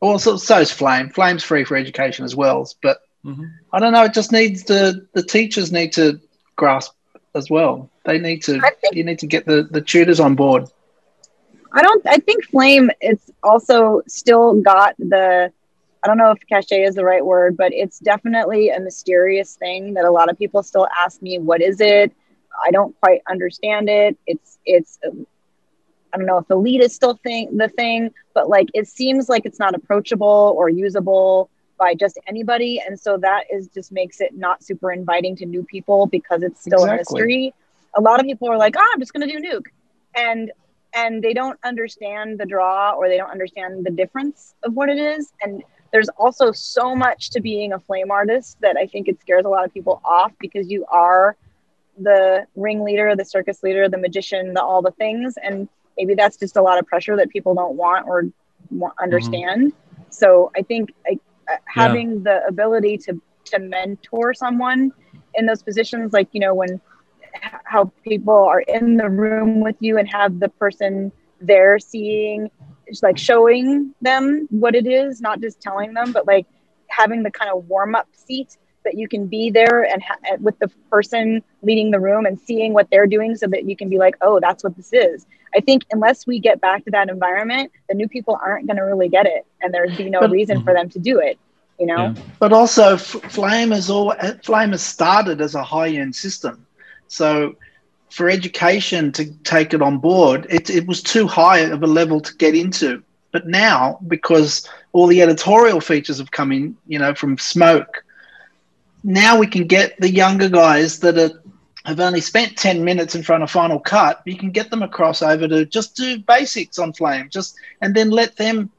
Also, 0.04 0.36
so 0.36 0.58
is 0.60 0.70
Flame. 0.70 1.08
Flame's 1.08 1.42
free 1.42 1.64
for 1.64 1.76
education 1.76 2.26
as 2.26 2.36
well, 2.36 2.68
but 2.82 2.98
hmm 3.22 3.44
I 3.72 3.80
don't 3.80 3.92
know. 3.94 4.04
It 4.04 4.12
just 4.12 4.32
needs 4.32 4.64
the 4.64 5.06
the 5.14 5.22
teachers 5.22 5.72
need 5.72 5.92
to 5.94 6.20
grasp 6.56 6.92
as 7.34 7.48
well. 7.48 7.90
They 8.04 8.18
need 8.18 8.42
to. 8.42 8.60
Think- 8.60 8.94
you 8.94 9.02
need 9.02 9.18
to 9.20 9.26
get 9.26 9.46
the 9.46 9.62
the 9.62 9.80
tutors 9.80 10.20
on 10.20 10.34
board. 10.34 10.68
I 11.72 11.82
don't. 11.82 12.06
I 12.06 12.18
think 12.18 12.44
flame. 12.44 12.90
It's 13.00 13.30
also 13.42 14.02
still 14.06 14.60
got 14.60 14.94
the. 14.98 15.50
I 16.02 16.06
don't 16.06 16.18
know 16.18 16.32
if 16.32 16.38
cachet 16.50 16.82
is 16.82 16.94
the 16.94 17.04
right 17.04 17.24
word, 17.24 17.56
but 17.56 17.72
it's 17.72 17.98
definitely 17.98 18.68
a 18.68 18.78
mysterious 18.78 19.56
thing 19.56 19.94
that 19.94 20.04
a 20.04 20.10
lot 20.10 20.28
of 20.30 20.38
people 20.38 20.62
still 20.62 20.86
ask 21.02 21.22
me, 21.22 21.38
"What 21.38 21.62
is 21.62 21.80
it?" 21.80 22.12
I 22.66 22.70
don't 22.70 22.94
quite 23.00 23.22
understand 23.28 23.88
it. 23.88 24.18
It's 24.26 24.58
it's. 24.66 24.98
I 26.14 26.16
don't 26.16 26.26
know 26.26 26.38
if 26.38 26.48
elite 26.50 26.80
is 26.80 26.94
still 26.94 27.14
thing 27.22 27.56
the 27.56 27.68
thing, 27.68 28.10
but 28.34 28.48
like 28.48 28.68
it 28.72 28.86
seems 28.86 29.28
like 29.28 29.44
it's 29.44 29.58
not 29.58 29.74
approachable 29.74 30.54
or 30.56 30.68
usable 30.68 31.50
by 31.76 31.94
just 31.94 32.18
anybody, 32.28 32.80
and 32.86 32.98
so 32.98 33.18
that 33.18 33.44
is 33.52 33.66
just 33.68 33.90
makes 33.90 34.20
it 34.20 34.36
not 34.36 34.62
super 34.62 34.92
inviting 34.92 35.34
to 35.36 35.46
new 35.46 35.64
people 35.64 36.06
because 36.06 36.42
it's 36.42 36.60
still 36.60 36.84
a 36.84 36.96
mystery. 36.96 37.52
A 37.96 38.00
lot 38.00 38.20
of 38.20 38.26
people 38.26 38.48
are 38.48 38.56
like, 38.56 38.76
"Ah, 38.78 38.88
I'm 38.94 39.00
just 39.00 39.12
gonna 39.12 39.26
do 39.26 39.40
nuke," 39.40 39.66
and 40.14 40.52
and 40.94 41.20
they 41.20 41.34
don't 41.34 41.58
understand 41.64 42.38
the 42.38 42.46
draw 42.46 42.92
or 42.92 43.08
they 43.08 43.16
don't 43.16 43.30
understand 43.30 43.84
the 43.84 43.90
difference 43.90 44.54
of 44.62 44.74
what 44.74 44.88
it 44.88 44.98
is. 44.98 45.32
And 45.42 45.64
there's 45.90 46.08
also 46.10 46.52
so 46.52 46.94
much 46.94 47.30
to 47.30 47.40
being 47.40 47.72
a 47.72 47.78
flame 47.78 48.10
artist 48.10 48.56
that 48.60 48.76
i 48.76 48.84
think 48.84 49.06
it 49.06 49.20
scares 49.20 49.44
a 49.44 49.48
lot 49.48 49.64
of 49.64 49.72
people 49.72 50.00
off 50.04 50.32
because 50.40 50.68
you 50.68 50.84
are 50.88 51.36
the 51.98 52.44
ringleader 52.56 53.14
the 53.14 53.24
circus 53.24 53.62
leader 53.62 53.88
the 53.88 53.96
magician 53.96 54.54
the 54.54 54.62
all 54.62 54.82
the 54.82 54.90
things. 54.92 55.36
And 55.42 55.68
maybe 55.96 56.14
that's 56.14 56.36
just 56.36 56.56
a 56.56 56.62
lot 56.62 56.78
of 56.78 56.86
pressure 56.86 57.16
that 57.16 57.28
people 57.30 57.54
don't 57.54 57.74
want 57.74 58.06
or 58.06 58.24
want, 58.70 58.94
understand. 59.02 59.72
So 60.10 60.52
i 60.56 60.62
think 60.62 60.92
like, 61.08 61.18
uh, 61.50 61.56
having 61.66 62.22
the 62.22 62.44
ability 62.46 62.98
to 62.98 63.20
to 63.46 63.58
mentor 63.58 64.32
someone 64.32 64.92
in 65.34 65.46
those 65.46 65.62
positions 65.62 66.12
like 66.12 66.28
you 66.32 66.40
know 66.40 66.54
when 66.54 66.80
how 67.64 67.92
people 68.02 68.34
are 68.34 68.60
in 68.60 68.96
the 68.96 69.08
room 69.08 69.60
with 69.60 69.76
you 69.80 69.98
and 69.98 70.08
have 70.08 70.38
the 70.40 70.48
person 70.48 71.10
there 71.40 71.78
seeing 71.78 72.50
just 72.88 73.02
like 73.02 73.18
showing 73.18 73.94
them 74.00 74.46
what 74.50 74.74
it 74.74 74.86
is 74.86 75.20
not 75.20 75.40
just 75.40 75.60
telling 75.60 75.92
them 75.92 76.12
but 76.12 76.26
like 76.26 76.46
having 76.88 77.22
the 77.22 77.30
kind 77.30 77.50
of 77.50 77.64
warm 77.68 77.94
up 77.94 78.06
seat 78.14 78.56
that 78.84 78.96
you 78.96 79.08
can 79.08 79.26
be 79.26 79.50
there 79.50 79.84
and 79.84 80.02
ha- 80.02 80.36
with 80.40 80.58
the 80.58 80.68
person 80.90 81.42
leading 81.62 81.90
the 81.90 82.00
room 82.00 82.26
and 82.26 82.38
seeing 82.40 82.72
what 82.72 82.88
they're 82.90 83.06
doing 83.06 83.34
so 83.36 83.46
that 83.46 83.64
you 83.68 83.76
can 83.76 83.88
be 83.88 83.98
like 83.98 84.16
oh 84.22 84.38
that's 84.40 84.62
what 84.64 84.76
this 84.76 84.92
is 84.92 85.26
i 85.56 85.60
think 85.60 85.84
unless 85.90 86.26
we 86.26 86.38
get 86.38 86.60
back 86.60 86.84
to 86.84 86.90
that 86.90 87.08
environment 87.08 87.70
the 87.88 87.94
new 87.94 88.08
people 88.08 88.38
aren't 88.44 88.66
going 88.66 88.76
to 88.76 88.82
really 88.82 89.08
get 89.08 89.26
it 89.26 89.44
and 89.62 89.72
there'd 89.74 89.96
be 89.96 90.10
no 90.10 90.20
But- 90.20 90.30
reason 90.30 90.62
for 90.62 90.72
them 90.74 90.88
to 90.90 90.98
do 90.98 91.18
it 91.18 91.38
you 91.78 91.86
know 91.86 91.96
Yeah. 91.96 92.14
But 92.38 92.52
also, 92.52 92.94
F- 92.94 93.22
Flame 93.36 93.70
has 93.72 93.90
all 93.90 94.14
Flame 94.42 94.70
has 94.70 94.82
started 94.82 95.40
as 95.40 95.54
a 95.56 95.62
high 95.62 95.88
end 95.88 96.14
system, 96.14 96.66
so 97.08 97.56
for 98.10 98.30
education 98.30 99.10
to 99.12 99.24
take 99.42 99.74
it 99.74 99.82
on 99.82 99.98
board, 99.98 100.46
it 100.50 100.70
it 100.70 100.86
was 100.86 101.02
too 101.02 101.26
high 101.26 101.58
of 101.58 101.82
a 101.82 101.86
level 101.86 102.20
to 102.20 102.32
get 102.36 102.54
into. 102.54 103.02
But 103.32 103.48
now, 103.48 103.98
because 104.06 104.68
all 104.92 105.08
the 105.08 105.20
editorial 105.20 105.80
features 105.80 106.18
have 106.18 106.30
come 106.30 106.52
in, 106.52 106.76
you 106.86 107.00
know, 107.00 107.12
from 107.12 107.36
Smoke, 107.38 108.04
now 109.04 109.38
we 109.38 109.46
can 109.46 109.66
get 109.66 110.00
the 110.00 110.10
younger 110.10 110.48
guys 110.48 110.98
that 111.00 111.18
are 111.18 111.40
have 111.84 112.00
only 112.00 112.20
spent 112.20 112.56
10 112.56 112.82
minutes 112.82 113.14
in 113.14 113.22
front 113.22 113.42
of 113.42 113.50
Final 113.50 113.78
Cut, 113.78 114.22
you 114.24 114.36
can 114.36 114.50
get 114.50 114.70
them 114.70 114.82
across 114.82 115.20
over 115.20 115.46
to 115.46 115.66
just 115.66 115.94
do 115.94 116.18
basics 116.18 116.78
on 116.78 116.94
Flame, 116.94 117.28
just 117.28 117.56
and 117.82 117.94
then 117.94 118.10
let 118.10 118.36
them 118.36 118.70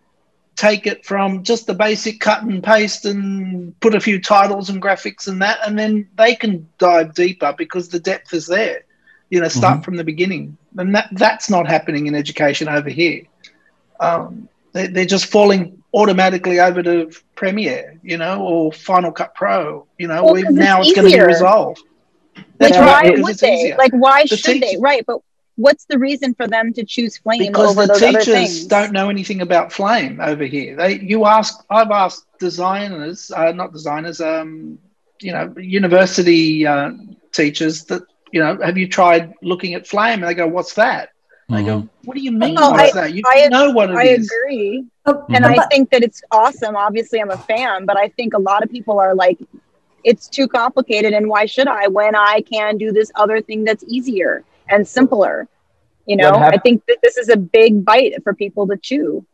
take 0.56 0.88
it 0.88 1.06
from 1.06 1.44
just 1.44 1.68
the 1.68 1.74
basic 1.74 2.20
cut 2.20 2.42
and 2.44 2.64
paste 2.64 3.06
and 3.06 3.78
put 3.82 3.94
a 3.94 4.00
few 4.00 4.20
titles 4.22 4.70
and 4.70 4.82
graphics 4.82 5.28
and 5.28 5.42
that, 5.42 5.60
and 5.66 5.78
then 5.78 6.08
they 6.18 6.34
can 6.34 6.68
dive 6.78 7.14
deeper 7.14 7.54
because 7.58 7.90
the 7.90 8.00
depth 8.00 8.34
is 8.34 8.48
there. 8.48 8.84
You 9.30 9.42
know, 9.42 9.50
start 9.50 9.84
from 9.84 9.98
the 9.98 10.04
beginning, 10.04 10.58
and 10.78 10.96
that 10.96 11.10
that's 11.12 11.50
not 11.50 11.68
happening 11.68 12.08
in 12.08 12.16
education 12.16 12.68
over 12.68 12.90
here. 12.90 13.24
Um, 14.00 14.50
they, 14.72 14.88
they're 14.88 15.06
just 15.06 15.26
falling 15.28 15.84
automatically 15.96 16.60
over 16.60 16.84
to 16.84 17.12
Premiere, 17.36 18.00
you 18.04 18.18
know, 18.18 18.42
or 18.44 18.72
Final 18.74 19.12
Cut 19.12 19.34
Pro. 19.36 19.88
You 19.98 20.08
know, 20.08 20.24
Well, 20.24 20.34
we 20.34 20.44
'cause 20.44 20.56
it's 20.58 20.60
now 20.60 20.82
it's 20.82 20.92
going 20.94 21.10
to 21.10 21.18
be 21.18 21.24
resolved. 21.24 21.82
Like, 22.60 22.74
That's 22.74 22.78
why 22.78 23.04
right, 23.04 23.18
would 23.20 23.30
it's 23.30 23.42
they? 23.42 23.54
easier. 23.54 23.76
Like, 23.78 23.94
why 23.94 24.26
The 24.30 24.38
should 24.38 24.62
they? 24.62 24.78
Right, 24.80 25.04
but 25.06 25.20
what's 25.56 25.86
the 25.86 25.98
reason 26.00 26.34
for 26.36 26.48
them 26.48 26.74
to 26.74 26.84
choose 26.84 27.18
flame 27.18 27.54
because 27.54 27.72
over 27.72 27.86
the 27.86 27.88
those 27.88 28.04
other 28.04 28.24
teachers 28.24 28.26
things? 28.26 28.66
don't 28.66 28.92
know 28.92 29.10
anything 29.10 29.42
about 29.42 29.72
flame 29.72 30.20
over 30.22 30.44
here. 30.46 30.76
They, 30.76 31.00
you 31.00 31.26
ask, 31.26 31.64
I've 31.70 31.92
asked 31.92 32.26
designers, 32.40 33.32
uh, 33.32 33.52
not 33.54 33.72
designers, 33.74 34.22
um, 34.22 34.80
you 35.22 35.32
know, 35.32 35.54
university 35.58 36.66
uh, 36.68 36.92
teachers 37.32 37.86
that, 37.86 38.04
you 38.32 38.42
know, 38.42 38.58
have 38.62 38.78
you 38.78 38.88
tried 38.88 39.34
looking 39.42 39.74
at 39.76 39.88
flame? 39.88 40.22
And 40.22 40.28
they 40.30 40.34
go, 40.34 40.48
what's 40.48 40.74
that? 40.76 41.10
I 41.50 41.62
go, 41.62 41.78
mm-hmm. 41.78 41.88
what 42.06 42.16
do 42.16 42.22
you 42.22 42.32
mean? 42.32 42.58
Oh, 42.60 42.72
what's 42.72 42.96
I- 42.96 43.02
that? 43.02 43.14
You 43.14 43.22
I- 43.26 43.48
know 43.50 43.72
what 43.72 43.92
it 43.92 43.98
I 43.98 44.04
is. 44.08 44.32
agree. 44.32 44.86
Oh, 45.06 45.24
And 45.30 45.46
I 45.46 45.64
think 45.68 45.92
that 45.92 46.02
it's 46.02 46.22
awesome. 46.32 46.76
Obviously, 46.76 47.22
I'm 47.22 47.30
a 47.30 47.38
fan, 47.38 47.86
but 47.86 47.98
I 47.98 48.08
think 48.10 48.34
a 48.34 48.40
lot 48.40 48.64
of 48.64 48.72
people 48.72 49.00
are 49.00 49.14
like, 49.14 49.38
it's 50.04 50.28
too 50.28 50.48
complicated. 50.48 51.14
And 51.14 51.30
why 51.30 51.46
should 51.46 51.68
I 51.68 51.88
when 51.88 52.16
I 52.16 52.42
can 52.42 52.78
do 52.78 52.92
this 52.92 53.12
other 53.16 53.42
thing 53.42 53.64
that's 53.64 53.84
easier 53.88 54.44
and 54.70 54.88
simpler? 54.88 55.48
You 56.08 56.16
know, 56.18 56.38
hap- 56.38 56.54
I 56.54 56.58
think 56.58 56.84
that 56.88 56.98
this 57.04 57.18
is 57.18 57.30
a 57.30 57.38
big 57.38 57.86
bite 57.86 58.24
for 58.24 58.34
people 58.34 58.68
to 58.68 58.78
chew. 58.78 59.26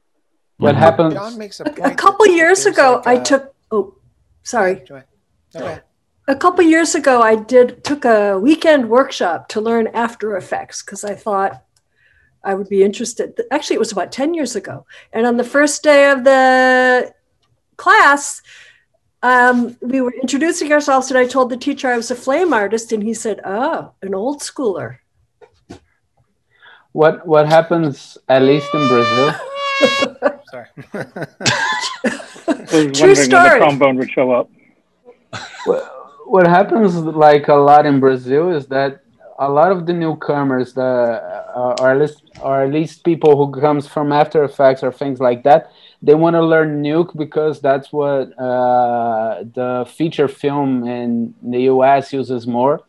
What 0.58 0.74
mm-hmm. 0.74 0.84
happened? 0.84 1.14
John 1.14 1.38
makes 1.38 1.60
a 1.62 1.64
A, 1.64 1.92
a 1.92 1.96
couple 1.96 2.28
years 2.28 2.66
ago, 2.66 3.02
like 3.06 3.08
I 3.08 3.14
a- 3.14 3.24
took. 3.24 3.56
Oh, 3.72 3.96
sorry. 4.44 4.76
Go 4.88 4.96
ahead. 4.96 5.08
No, 5.54 5.60
go. 5.62 5.80
A 6.28 6.36
couple 6.36 6.64
years 6.64 6.96
ago, 6.96 7.22
I 7.22 7.36
did 7.36 7.84
took 7.84 8.06
a 8.06 8.38
weekend 8.38 8.90
workshop 8.90 9.48
to 9.50 9.62
learn 9.62 9.88
After 9.88 10.38
Effects 10.38 10.82
because 10.82 11.04
I 11.04 11.16
thought 11.16 11.64
I 12.44 12.54
would 12.54 12.70
be 12.70 12.84
interested. 12.84 13.40
Actually, 13.52 13.76
it 13.76 13.80
was 13.80 13.92
about 13.92 14.12
ten 14.12 14.34
years 14.34 14.56
ago. 14.56 14.86
And 15.14 15.26
on 15.26 15.38
the 15.38 15.44
first 15.44 15.84
day 15.84 16.10
of 16.10 16.24
the 16.24 17.14
class, 17.78 18.42
um, 19.24 19.78
we 19.82 20.02
were 20.02 20.14
introducing 20.22 20.72
ourselves, 20.72 21.10
and 21.12 21.18
I 21.18 21.28
told 21.28 21.50
the 21.50 21.58
teacher 21.58 21.88
I 21.90 21.98
was 21.98 22.10
a 22.12 22.16
flame 22.16 22.54
artist, 22.54 22.92
and 22.92 23.04
he 23.04 23.14
said, 23.14 23.42
"Oh, 23.46 23.92
an 24.02 24.16
old 24.16 24.42
schooler." 24.42 24.98
What 26.94 27.26
what 27.26 27.48
happens 27.48 28.18
at 28.28 28.42
least 28.42 28.68
in 28.74 28.88
Brazil? 28.88 29.34
Sorry. 30.52 30.68
I 30.94 32.86
was 32.86 32.98
True 32.98 33.08
wondering 33.08 33.08
when 33.08 33.16
story. 33.16 33.50
the 33.50 33.56
trombone 33.58 33.96
would 33.98 34.12
show 34.12 34.32
up. 34.32 34.50
what 36.26 36.48
happens 36.48 36.96
like 36.96 37.48
a 37.48 37.54
lot 37.54 37.86
in 37.86 38.00
Brazil 38.00 38.52
is 38.52 38.68
that 38.68 39.01
a 39.42 39.50
lot 39.50 39.72
of 39.72 39.88
the 39.88 39.94
newcomers, 39.94 40.74
the 40.74 40.84
uh, 40.84 41.76
or 41.80 41.92
at 41.92 42.00
least 42.00 42.22
or 42.42 42.62
at 42.62 42.72
least 42.72 43.04
people 43.04 43.36
who 43.36 43.60
comes 43.60 43.88
from 43.88 44.12
After 44.12 44.44
Effects 44.44 44.84
or 44.84 44.92
things 44.92 45.20
like 45.20 45.44
that, 45.44 45.72
they 46.00 46.14
want 46.14 46.36
to 46.36 46.44
learn 46.46 46.84
Nuke 46.84 47.18
because 47.18 47.60
that's 47.60 47.92
what 47.92 48.38
uh, 48.40 49.44
the 49.60 49.92
feature 49.98 50.28
film 50.28 50.88
in 50.88 51.34
the 51.42 51.62
US 51.74 52.14
uses 52.14 52.46
more. 52.46 52.82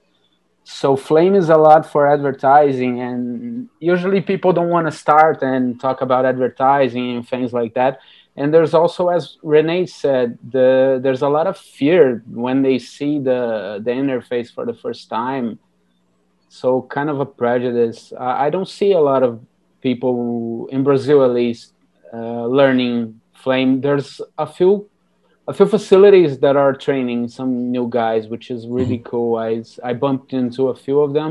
So 0.64 0.94
Flame 0.94 1.34
is 1.34 1.48
a 1.48 1.56
lot 1.56 1.86
for 1.90 2.06
advertising, 2.06 3.00
and 3.00 3.68
usually 3.80 4.20
people 4.20 4.52
don't 4.52 4.68
want 4.68 4.86
to 4.86 4.92
start 4.92 5.42
and 5.42 5.80
talk 5.80 6.02
about 6.02 6.26
advertising 6.26 7.16
and 7.16 7.26
things 7.26 7.54
like 7.54 7.72
that. 7.74 7.98
And 8.36 8.52
there's 8.52 8.74
also, 8.74 9.08
as 9.08 9.38
Renee 9.42 9.86
said, 9.86 10.38
the 10.46 11.00
there's 11.02 11.22
a 11.22 11.28
lot 11.28 11.46
of 11.46 11.56
fear 11.56 12.22
when 12.28 12.60
they 12.60 12.78
see 12.78 13.18
the 13.18 13.80
the 13.82 13.90
interface 13.90 14.52
for 14.52 14.66
the 14.66 14.74
first 14.74 15.08
time. 15.08 15.58
So 16.52 16.82
kind 16.82 17.08
of 17.08 17.18
a 17.18 17.24
prejudice. 17.24 18.12
I 18.20 18.46
I 18.46 18.50
don't 18.50 18.68
see 18.68 18.92
a 18.92 19.00
lot 19.00 19.22
of 19.22 19.40
people 19.80 20.68
in 20.70 20.82
Brazil, 20.84 21.24
at 21.24 21.30
least, 21.30 21.72
uh, 22.12 22.44
learning 22.58 23.20
Flame. 23.42 23.80
There's 23.80 24.20
a 24.36 24.46
few 24.46 24.86
a 25.48 25.54
few 25.54 25.66
facilities 25.66 26.38
that 26.40 26.54
are 26.54 26.74
training 26.74 27.28
some 27.28 27.72
new 27.72 27.88
guys, 27.88 28.28
which 28.28 28.50
is 28.50 28.68
really 28.68 28.98
cool. 28.98 29.36
I 29.36 29.64
I 29.82 29.94
bumped 29.94 30.34
into 30.34 30.68
a 30.68 30.76
few 30.76 31.00
of 31.00 31.14
them, 31.14 31.30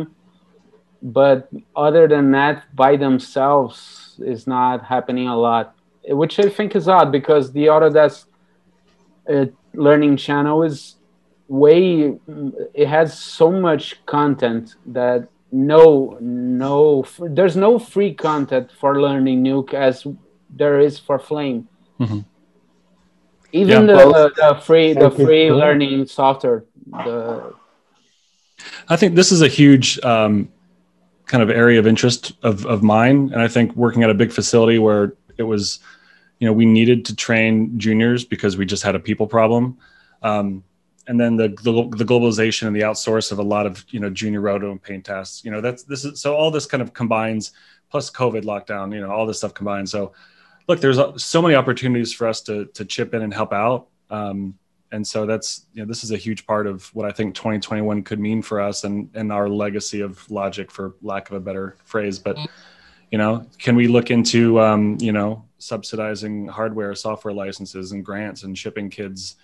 but 1.03 1.49
other 1.76 2.07
than 2.07 2.32
that, 2.32 2.76
by 2.76 2.95
themselves 2.97 4.19
is 4.34 4.47
not 4.47 4.84
happening 4.84 5.28
a 5.28 5.38
lot, 5.38 5.76
which 6.22 6.39
I 6.39 6.49
think 6.49 6.76
is 6.76 6.88
odd 6.88 7.11
because 7.11 7.53
the 7.53 7.65
Autodesk 7.67 8.26
uh, 9.30 9.45
learning 9.76 10.17
channel 10.17 10.63
is 10.63 10.95
way 11.52 12.14
it 12.74 12.88
has 12.88 13.08
so 13.18 13.52
much 13.52 13.86
content 14.06 14.76
that 14.86 15.28
no 15.52 16.18
no 16.22 17.04
there's 17.38 17.58
no 17.58 17.78
free 17.78 18.14
content 18.14 18.72
for 18.80 19.02
learning 19.02 19.43
nuke 19.43 19.74
as 19.74 20.08
there 20.62 20.80
is 20.80 20.97
for 20.97 21.20
flame 21.20 21.68
Mhm. 21.99 22.24
even 23.52 23.82
Yeah. 23.88 23.93
the, 23.95 23.97
the, 24.18 24.32
the 24.41 24.62
free 24.62 24.93
the 24.93 25.10
Thank 25.10 25.20
you. 25.20 25.26
free 25.26 25.52
learning 25.52 26.06
software 26.06 26.64
the 27.06 27.54
I 28.88 28.95
think 28.95 29.16
this 29.16 29.32
is 29.32 29.41
a 29.41 29.47
huge 29.47 29.99
um, 30.14 30.47
kind 31.26 31.41
of 31.43 31.49
area 31.49 31.80
of 31.80 31.88
interest 31.88 32.34
of, 32.43 32.66
of 32.66 32.84
mine. 32.84 33.32
And 33.34 33.41
I 33.41 33.47
think 33.47 33.76
working 33.76 34.04
at 34.04 34.10
a 34.10 34.14
big 34.14 34.32
facility 34.32 34.78
where 34.78 35.14
it 35.38 35.43
was, 35.43 35.80
you 36.39 36.45
know, 36.47 36.54
we 36.54 36.66
needed 36.66 37.06
to 37.06 37.16
train 37.16 37.80
juniors 37.80 38.24
because 38.24 38.58
we 38.58 38.66
just 38.66 38.84
had 38.84 38.93
a 38.95 38.99
people 38.99 39.26
problem. 39.28 39.78
Um, 40.22 40.64
and 41.08 41.20
then 41.20 41.36
the, 41.36 41.49
the, 41.64 41.72
the 41.97 42.06
globalization 42.06 42.68
and 42.68 42.76
the 42.76 42.82
outsource 42.82 43.32
of 43.32 43.39
a 43.39 43.43
lot 43.43 43.66
of, 43.66 43.84
you 43.89 43.99
know, 43.99 44.10
junior 44.10 44.41
roto 44.41 44.72
and 44.72 44.82
paint 44.82 45.06
tasks, 45.06 45.43
you 45.43 45.52
know, 45.52 45.62
that's, 45.62 45.84
this 45.84 46.06
is, 46.06 46.20
so 46.20 46.36
all 46.36 46.52
this 46.52 46.66
kind 46.66 46.82
of 46.82 46.93
combines 46.93 47.52
plus 47.89 48.10
COVID 48.12 48.43
lockdown, 48.43 48.93
you 48.93 49.02
know, 49.02 49.12
all 49.12 49.26
this 49.26 49.39
stuff 49.39 49.54
combined. 49.54 49.89
So 49.89 50.14
look, 50.68 50.80
there's 50.80 50.99
so 51.22 51.41
many 51.41 51.56
opportunities 51.56 52.14
for 52.14 52.28
us 52.28 52.41
to, 52.41 52.66
to 52.66 52.86
chip 52.86 53.14
in 53.14 53.24
and 53.24 53.34
help 53.34 53.52
out. 53.52 53.88
Um, 54.10 54.56
and 54.91 55.08
so 55.08 55.26
that's 55.26 55.68
you 55.74 55.82
know 55.82 55.88
this 55.88 56.04
is 56.04 56.12
a 56.12 56.18
huge 56.18 56.45
part 56.45 56.68
of 56.68 56.93
what 56.93 57.06
I 57.06 57.12
think 57.12 57.34
2021 57.34 58.04
could 58.04 58.20
mean 58.20 58.41
for 58.41 58.60
us 58.60 58.84
and 58.84 59.10
and 59.14 59.32
our 59.32 59.47
legacy 59.47 60.02
of 60.02 60.26
Logik, 60.28 60.70
for 60.70 60.95
lack 61.02 61.30
of 61.30 61.38
a 61.38 61.39
better 61.39 61.78
phrase. 61.86 62.20
But 62.20 62.38
you 63.10 63.18
know, 63.18 63.45
can 63.58 63.76
we 63.76 63.88
look 63.88 64.12
into 64.12 64.60
um, 64.60 64.97
you 64.99 65.12
know 65.12 65.45
subsidizing 65.60 66.47
hardware, 66.47 66.93
software 66.95 67.34
licenses, 67.34 67.91
and 67.91 68.04
grants, 68.04 68.43
and 68.43 68.58
shipping 68.58 68.89
kids, 68.89 69.36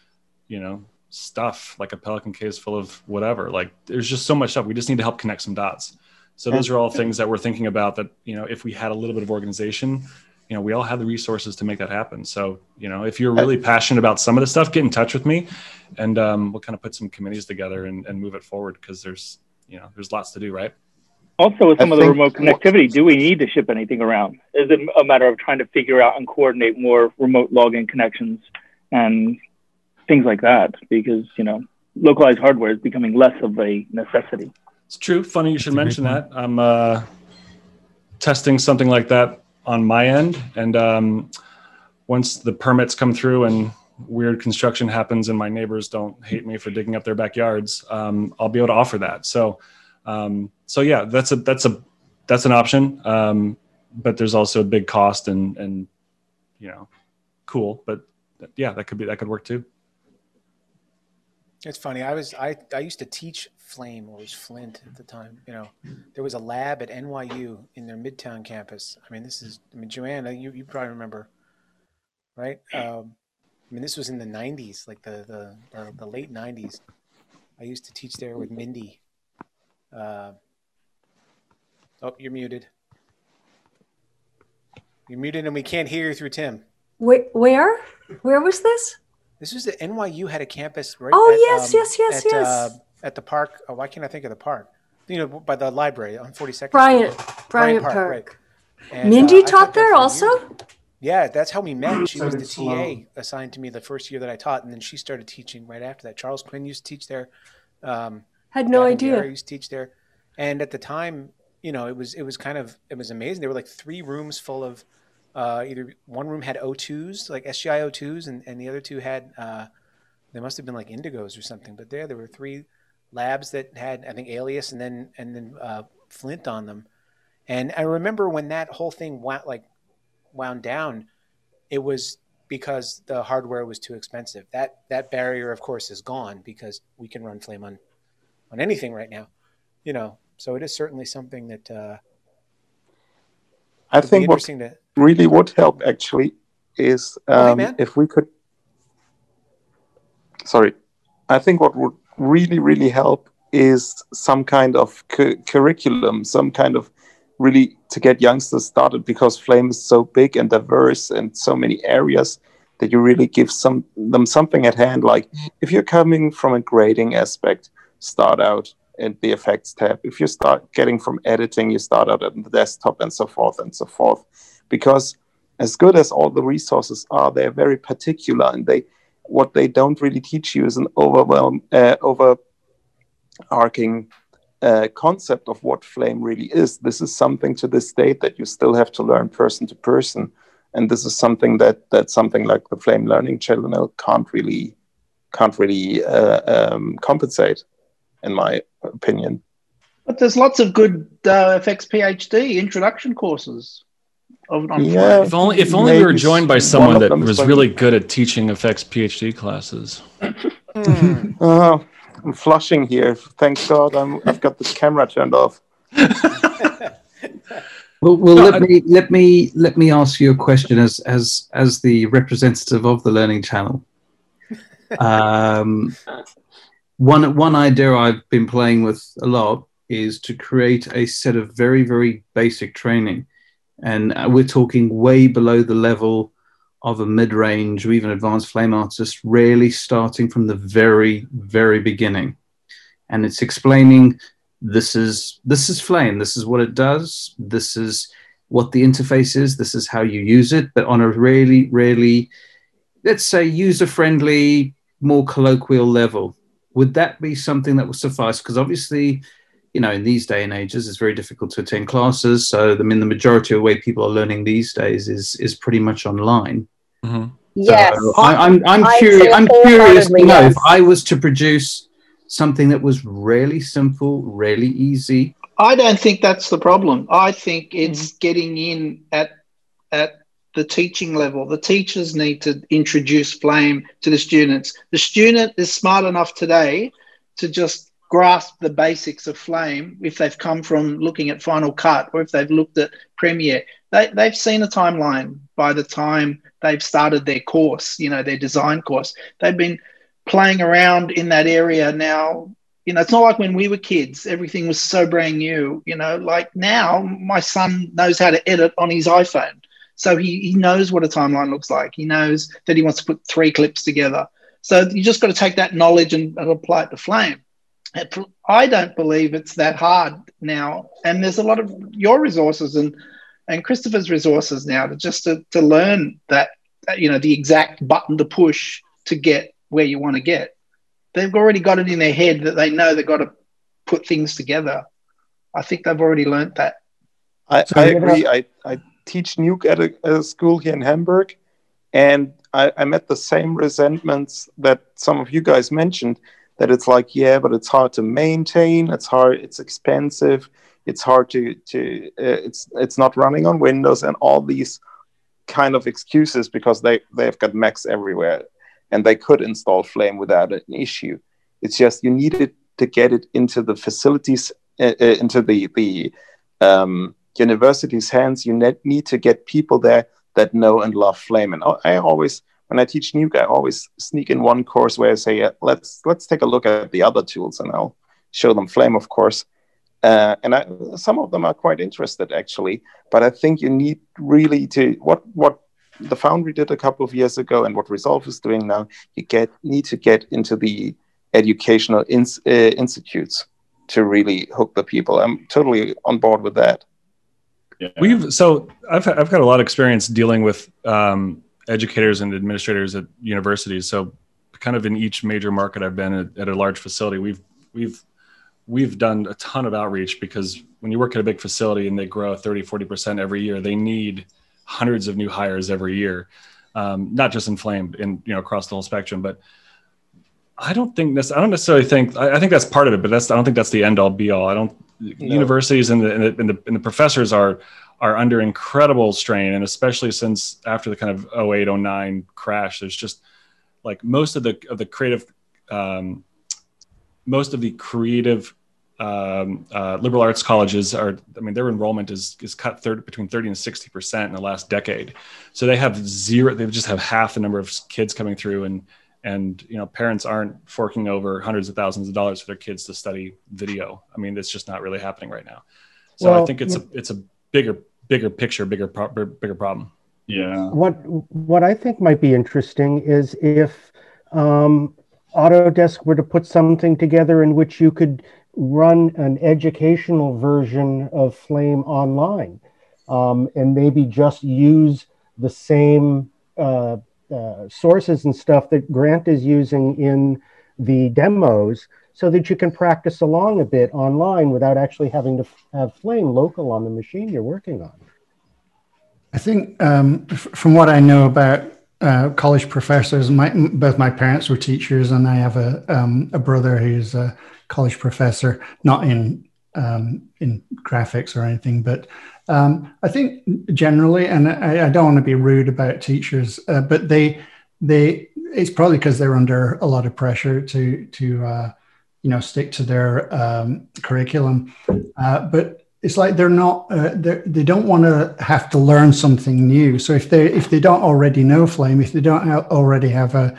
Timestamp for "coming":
165.83-166.31, 448.13-448.35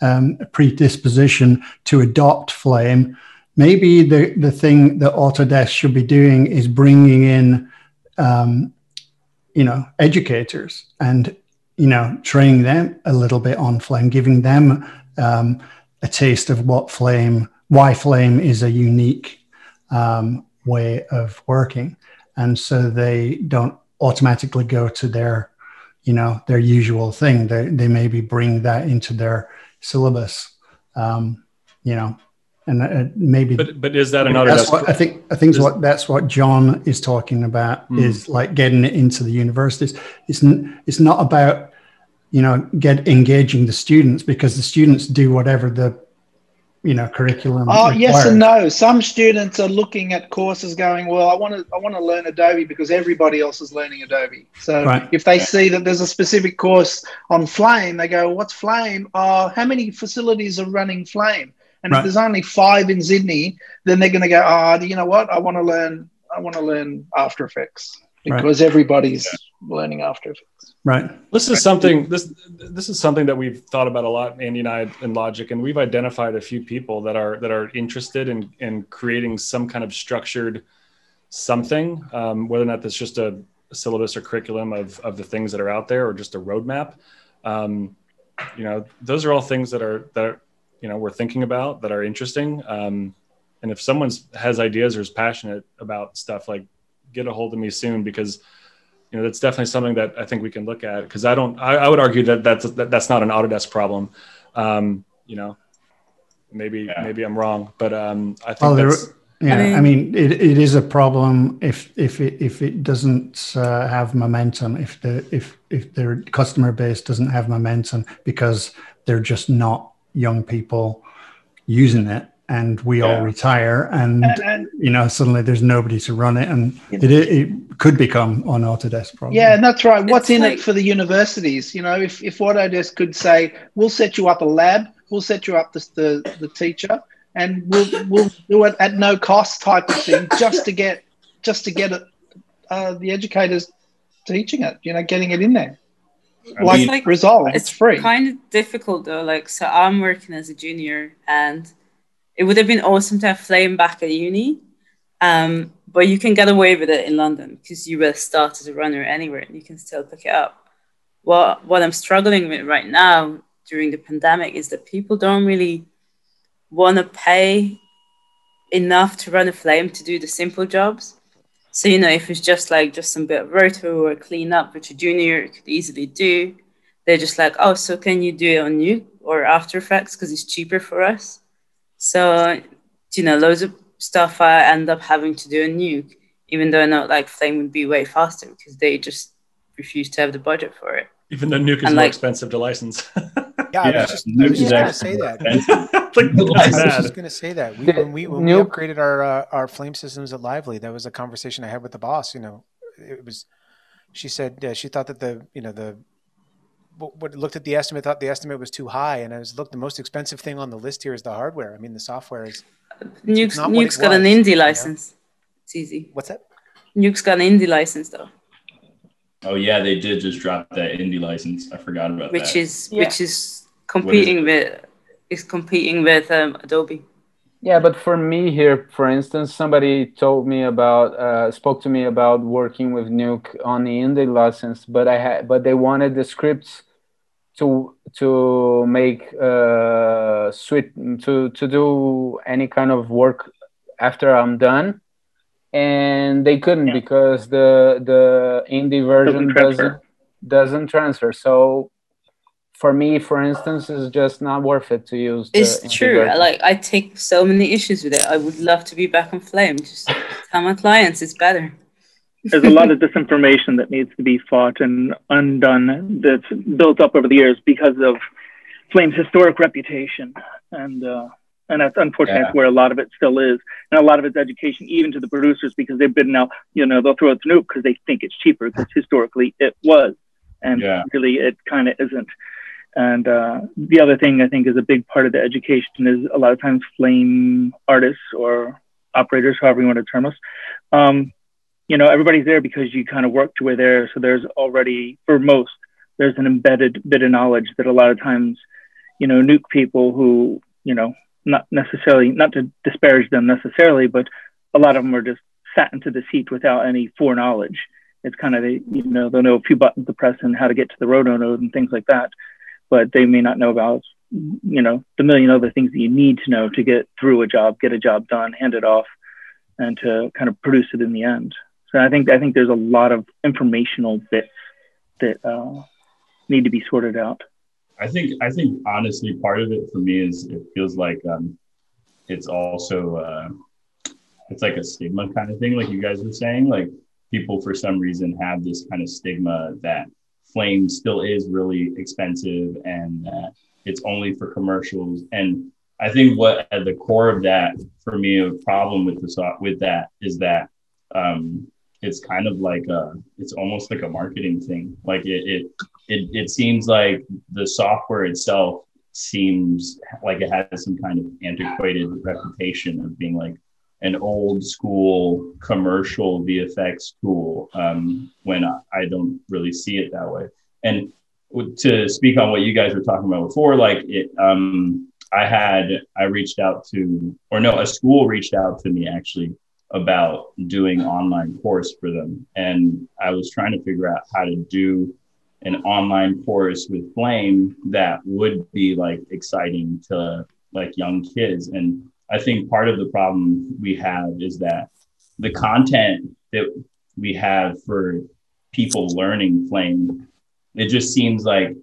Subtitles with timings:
[0.00, 3.16] um, a predisposition to adopt Flame
[3.56, 7.70] maybe the, the thing that Autodesk should be doing is bringing in,
[8.18, 8.72] um,
[9.54, 11.36] you know, educators and,
[11.76, 15.62] you know, training them a little bit on Flame, giving them um,
[16.02, 19.40] a taste of what Flame, why Flame is a unique
[19.90, 21.96] um, way of working.
[22.36, 25.50] And so they don't automatically go to their,
[26.02, 27.46] you know, their usual thing.
[27.46, 29.48] They, they maybe bring that into their
[29.80, 30.50] syllabus,
[30.96, 31.44] um,
[31.82, 32.18] you know,
[32.66, 35.58] and uh, maybe but but is that another that's what i think i think is,
[35.58, 38.00] what that's what john is talking about mm.
[38.00, 39.98] is like getting it into the universities
[40.28, 40.44] it's
[40.86, 41.72] it's not about
[42.30, 46.00] you know get engaging the students because the students do whatever the
[46.84, 47.96] you know curriculum oh requires.
[47.96, 51.78] yes and no some students are looking at courses going well i want to i
[51.78, 55.08] want to learn adobe because everybody else is learning adobe so right.
[55.12, 59.46] if they see that there's a specific course on flame they go what's flame oh
[59.48, 61.52] how many facilities are running flame
[61.82, 61.98] and right.
[61.98, 65.30] if there's only five in Sydney, then they're going to go, oh, you know what?
[65.30, 66.08] I want to learn.
[66.34, 68.66] I want to learn After Effects because right.
[68.66, 69.76] everybody's yeah.
[69.76, 70.61] learning After Effects.
[70.84, 71.30] Right.
[71.30, 72.08] This is something.
[72.08, 75.52] This this is something that we've thought about a lot, Andy and I, in Logik,
[75.52, 79.68] and we've identified a few people that are that are interested in in creating some
[79.68, 80.64] kind of structured
[81.28, 83.38] something, um, whether or not that's just a,
[83.72, 86.94] syllabus or curriculum of of the things that are out there, or just a roadmap.
[87.44, 87.96] Um,
[88.56, 90.42] you know, those are all things that are that are,
[90.80, 92.60] you know we're thinking about that are interesting.
[92.66, 93.14] Um,
[93.62, 96.66] and if someone has ideas or is passionate about stuff, like
[97.12, 98.40] get a hold of me soon because
[99.12, 101.02] you know that's definitely something that I think we can look at.
[101.02, 104.10] Because I don't, I, I, would argue that that's that, that's not an Autodesk problem.
[104.54, 105.56] Um, you know,
[106.50, 107.02] maybe yeah.
[107.02, 109.08] maybe I'm wrong, but um, I think that's.
[109.40, 112.82] Yeah, I mean, I mean it, it is a problem if if it if it
[112.84, 118.72] doesn't uh, have momentum, if the if if their customer base doesn't have momentum because
[119.04, 121.02] they're just not young people
[121.66, 123.06] using it and we yeah.
[123.06, 127.02] all retire and, and, and, you know suddenly there's nobody to run it and it,
[127.02, 129.34] it could become an autodesk problem.
[129.34, 130.04] Yeah and that's right.
[130.04, 131.74] What's it's in like, it for the universities?
[131.74, 135.46] You know if, if autodesk could say we'll set you up a lab we'll set
[135.46, 137.02] you up the, the, the teacher
[137.34, 141.04] and we'll we'll do it at no cost type of thing just to get
[141.40, 142.02] just to get it
[142.70, 143.72] uh, the educators
[144.26, 145.78] teaching it you know getting it in there.
[146.60, 147.98] Like, mean, like resolve it's, free.
[147.98, 151.72] kind of difficult though like so i'm working as a junior and
[152.42, 154.58] it would have been awesome to have flame back at uni
[155.20, 158.66] um, but you can get away with it in london because you will start as
[158.66, 160.66] a runner anywhere and you can still pick it up
[161.22, 163.38] what what i'm struggling with right now
[163.70, 165.84] during the pandemic is that people don't really
[166.70, 167.78] want to pay
[168.72, 171.04] enough to run a flame to do the simple jobs
[171.74, 174.74] so, you know, if it's just like just some bit of roto or clean up,
[174.74, 176.54] which a junior could easily do,
[177.06, 180.30] they're just like, oh, so can you do it on Nuke or After Effects because
[180.30, 181.40] it's cheaper for us?
[182.04, 182.60] So,
[183.14, 186.16] you know, loads of stuff I end up having to do a nuke,
[186.48, 189.34] even though I know like Flame would be way faster because they just
[189.78, 191.06] refuse to have the budget for it.
[191.30, 193.08] Even though Nuke is And, more like- expensive to license.
[193.74, 195.40] Yeah, I Yeah, was just, I Nuke was just gonna say that.
[196.14, 196.26] Like,
[196.82, 197.78] I was just gonna say that.
[197.78, 200.76] We, The when we when Nuke- we upgraded our uh, our flame systems at Lively,
[200.78, 202.34] that was a conversation I had with the boss.
[202.34, 202.64] You know,
[202.98, 203.46] it was.
[204.12, 205.96] She said uh, she thought that the you know the
[206.98, 209.56] what, what looked at the estimate thought the estimate was too high, and I was
[209.58, 211.74] look the most expensive thing on the list here is the hardware.
[211.74, 212.64] I mean, the software is
[213.24, 214.64] Nuke's, not what Nuke's it got an was, indie you know?
[214.64, 215.14] license.
[215.64, 216.10] It's easy.
[216.12, 216.42] What's that?
[216.96, 218.28] Nuke's got an indie license though,
[219.44, 221.72] Oh yeah, they did just drop that indie license.
[221.72, 222.32] I forgot about that.
[222.32, 222.58] which that.
[222.60, 224.84] is which is competing with
[225.30, 227.04] is competing with um, Adobe.
[227.62, 232.04] Yeah, but for me here, for instance, somebody told me about, uh, spoke to me
[232.04, 236.24] about working with Nuke on the indie license, but I had, but they wanted the
[236.24, 236.82] scripts
[237.58, 240.92] to to make uh sweet
[241.22, 243.52] to to do any kind of work
[244.00, 245.00] after I'm done,
[245.72, 250.02] and they couldn't because the the indie version Doesn't doesn't
[250.46, 251.32] doesn't transfer.
[251.32, 251.90] So
[252.82, 255.46] for me, for instance, it's just not worth it to use.
[255.54, 256.24] It's indie true.
[256.46, 258.24] Like I take so many issues with it.
[258.34, 259.78] I would love to be back on Flame.
[259.78, 260.10] Just
[260.50, 261.64] tell my clients it's better.
[262.50, 265.86] There's a lot of disinformation that needs to be fought and undone
[266.24, 266.48] that's
[266.80, 268.16] built up over the years because of
[268.90, 270.34] Flame's historic reputation.
[270.72, 271.28] And uh,
[271.68, 272.58] and that's unfortunately Yeah.
[272.58, 273.58] where a lot of it still is.
[273.92, 276.84] And a lot of it's education, even to the producers, because they've been now, you
[276.84, 280.14] know, they'll throw it to Nuke because they think it's cheaper because historically it was.
[280.68, 281.04] And Yeah.
[281.14, 282.30] really it kind of isn't.
[282.94, 286.30] And uh, the other thing I think is a big part of the education is
[286.32, 288.80] a lot of times flame artists or
[289.14, 290.34] operators, however you want to term us,
[290.92, 291.32] um,
[291.88, 294.10] you know, everybody's there because you kind of worked your way there.
[294.12, 295.72] So there's already, for most,
[296.18, 298.58] there's an embedded bit of knowledge that a lot of times,
[299.18, 301.14] you know, nuke people who, you know,
[301.44, 304.28] not necessarily, not to disparage them necessarily, but
[304.74, 305.40] a lot of them are just
[305.74, 307.78] sat into the seat without any foreknowledge.
[308.24, 310.68] It's kind of, a, you know, they'll know a few buttons to press and how
[310.68, 312.30] to get to the road node and things like that,
[312.92, 316.40] but they may not know about, you know, the million other things that you need
[316.44, 319.06] to know to get through a job, get a job done, hand it off,
[319.78, 321.54] and to kind of produce it in the end.
[321.90, 324.52] So I think I think there's a lot of informational bits
[325.20, 325.84] that uh,
[326.50, 327.40] need to be sorted out.
[327.98, 331.58] I think I think honestly, part of it for me is it feels like um,
[332.28, 333.48] it's also uh,
[334.50, 336.68] it's like a stigma kind of thing, like you guys were saying.
[336.68, 336.90] Like
[337.30, 340.08] people for some reason have this kind of stigma that
[340.52, 343.52] flame still is really expensive and that
[343.84, 345.22] it's only for commercials.
[345.32, 349.56] And I think what at the core of that for me a problem with the
[349.60, 350.68] with that is that
[351.14, 351.66] um,
[352.00, 354.96] it's kind of like a it's almost like a marketing thing.
[355.04, 355.70] Like it it
[356.08, 362.08] it, it seems like the software itself seems like it has some kind of antiquated
[362.24, 363.54] reputation of being like
[364.02, 370.30] an old school commercial VFX tool um, when I, I don't really see it that
[370.30, 370.48] way.
[370.84, 371.12] And
[371.78, 376.02] to speak on what you guys were talking about before, like it, um, I had,
[376.16, 379.54] I reached out to, or no, a school reached out to me actually
[379.92, 382.46] about doing online course for them.
[382.56, 385.14] And I was trying to figure out how to do
[385.62, 391.68] an online course with Flame that would be like exciting to like young kids.
[391.68, 394.88] And I think part of the problem we have is that
[395.38, 396.64] the content that
[397.16, 398.20] we have for
[398.72, 400.28] people learning Flame,
[400.74, 401.76] it just seems like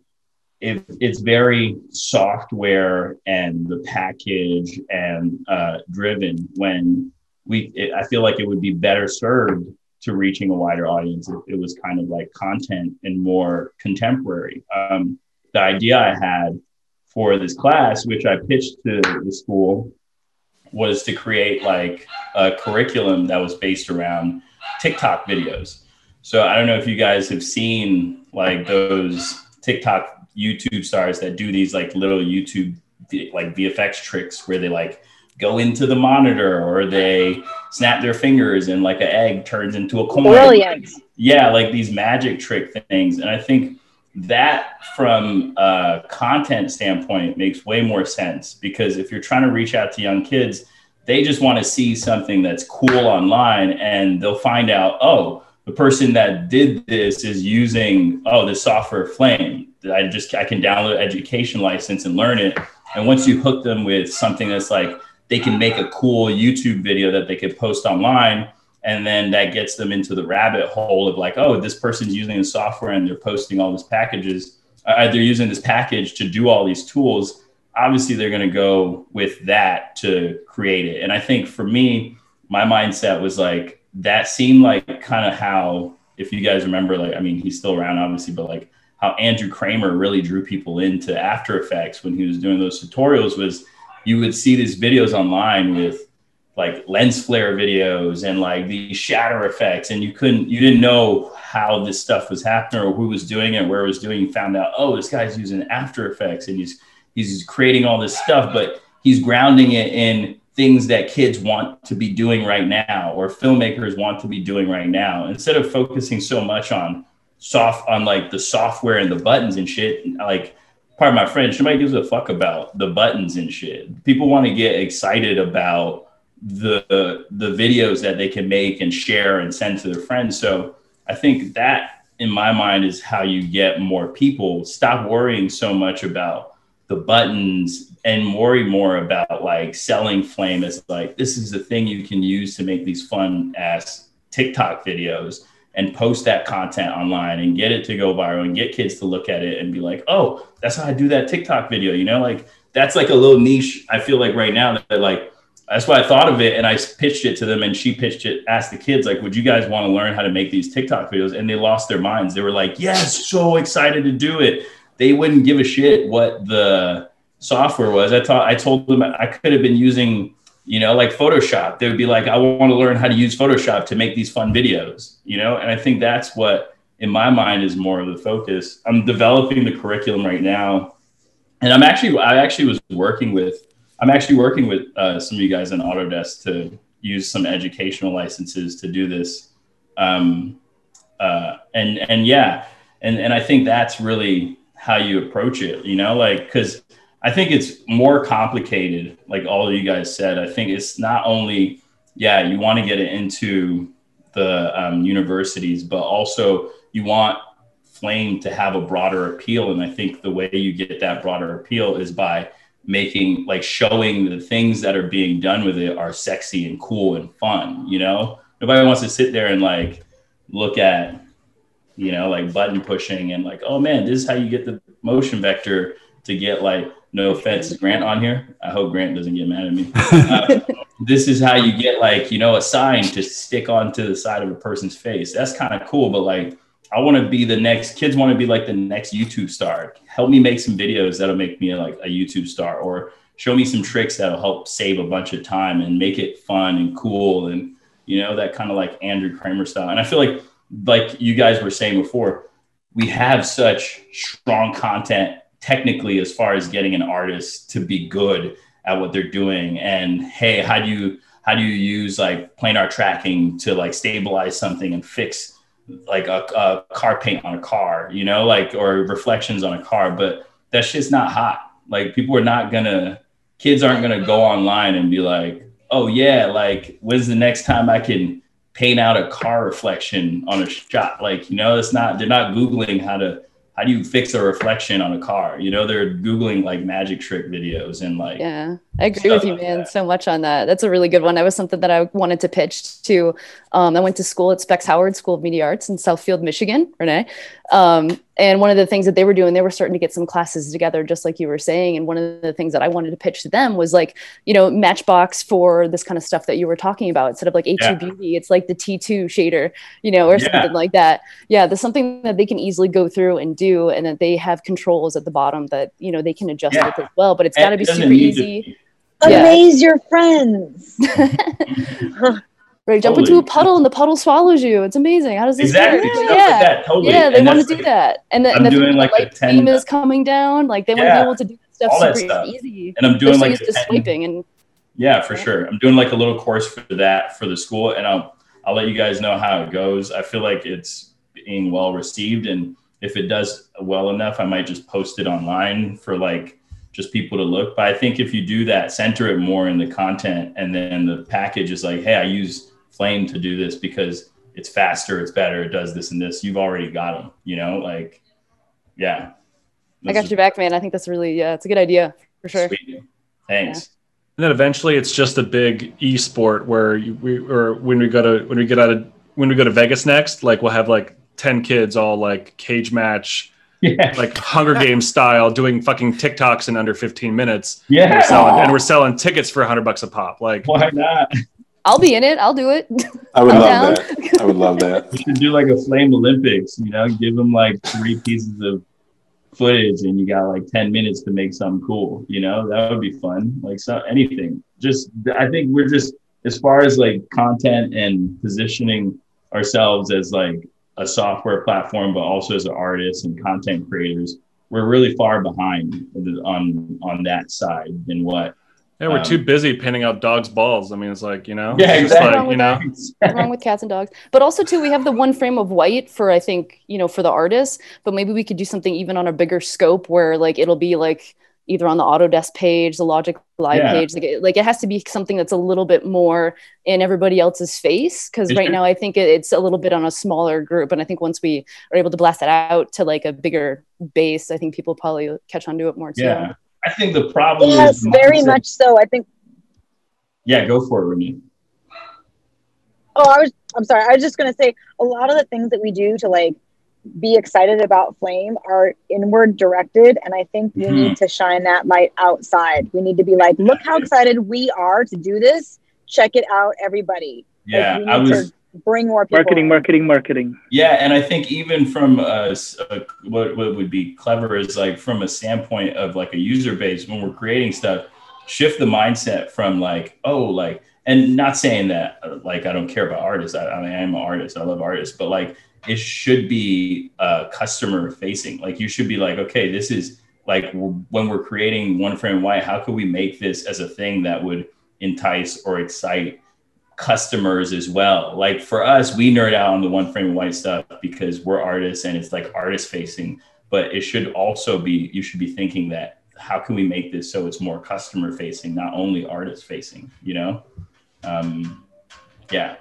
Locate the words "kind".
11.84-12.00, 85.02-85.32, 235.56-235.80, 248.54-248.72, 306.04-306.18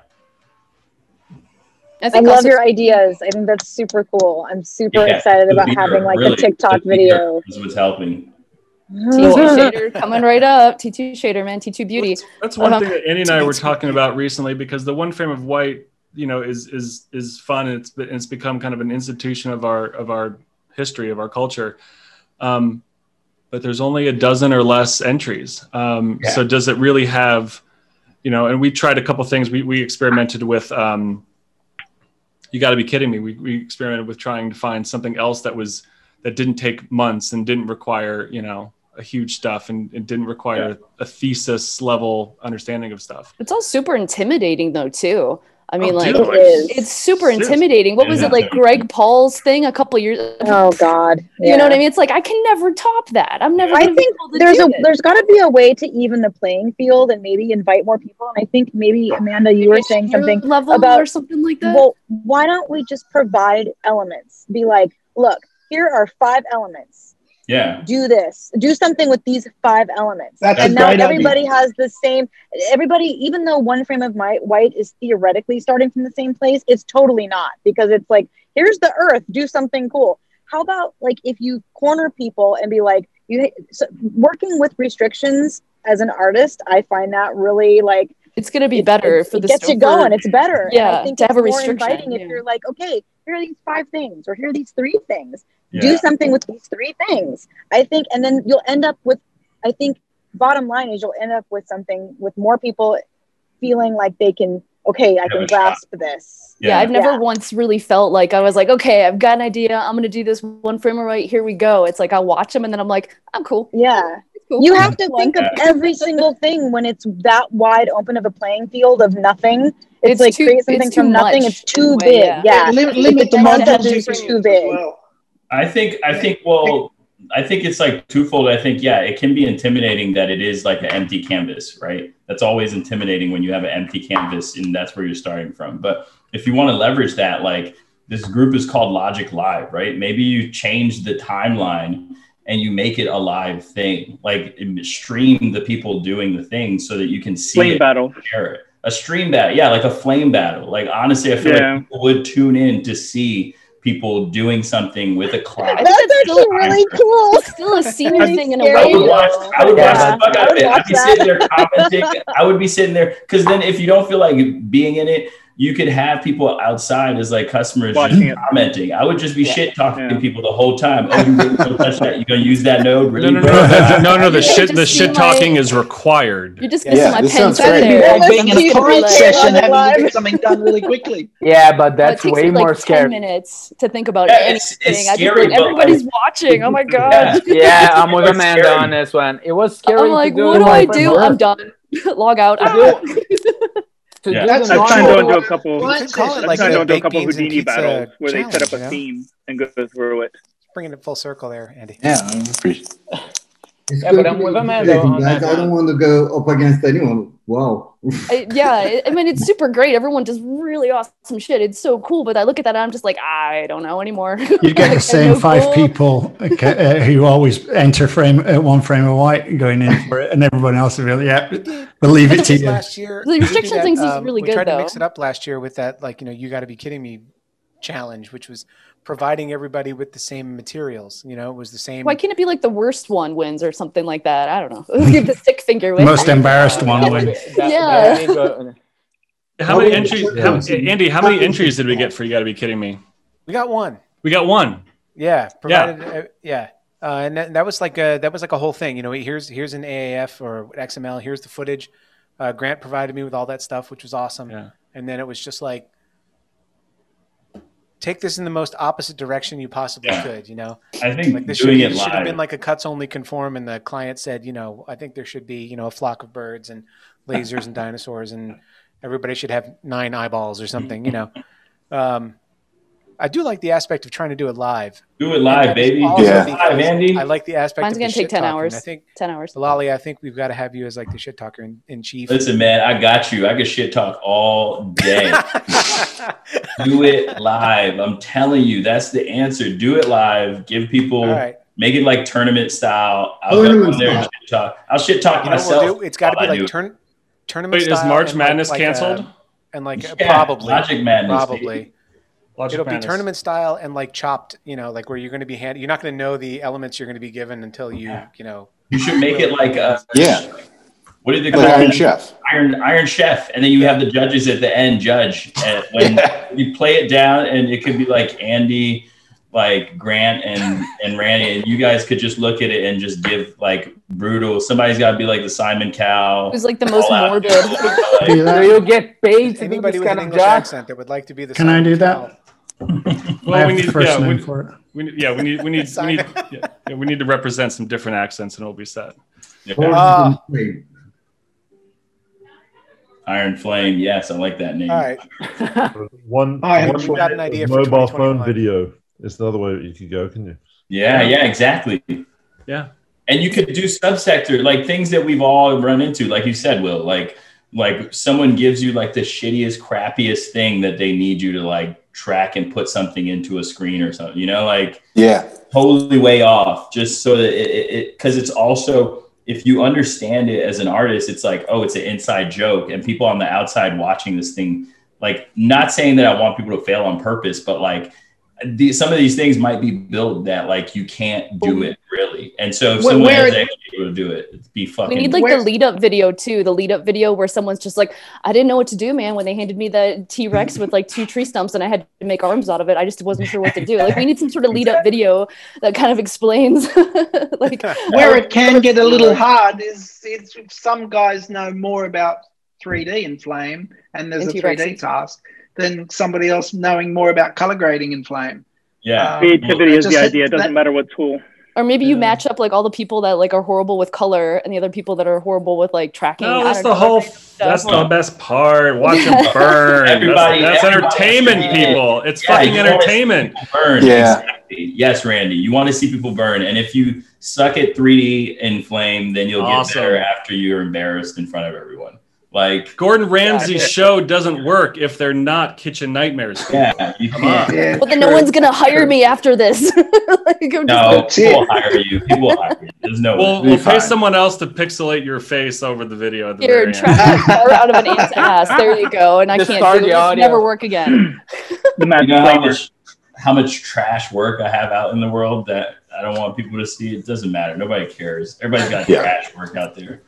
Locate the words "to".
32.71-32.77, 34.49-34.57, 54.33-54.39, 55.15-55.25, 55.75-55.87, 91.19-91.25, 114.97-115.09, 136.71-136.77, 152.85-152.95, 170.11-170.21, 179.97-180.03, 183.81-183.89, 194.23-194.31, 194.35-194.37, 195.33-195.39, 196.89-196.95, 204.25-204.29, 205.89-205.95, 222.45-222.57, 224.65-224.77, 226.61-226.67, 242.41-242.45, 274.31-274.37, 280.49-280.55, 296.31-296.37, 305.41-305.47, 306.15-306.19, 307.15-307.21, 325.13-325.19, 329.57-329.61, 331.27-331.35, 337.19-337.25, 361.53-361.61, 376.77-376.85, 384.07-384.13, 388.89-388.97, 392.21-392.27, 393.75-393.85, 425.87-425.93, 444.59-444.67, 456.79-456.87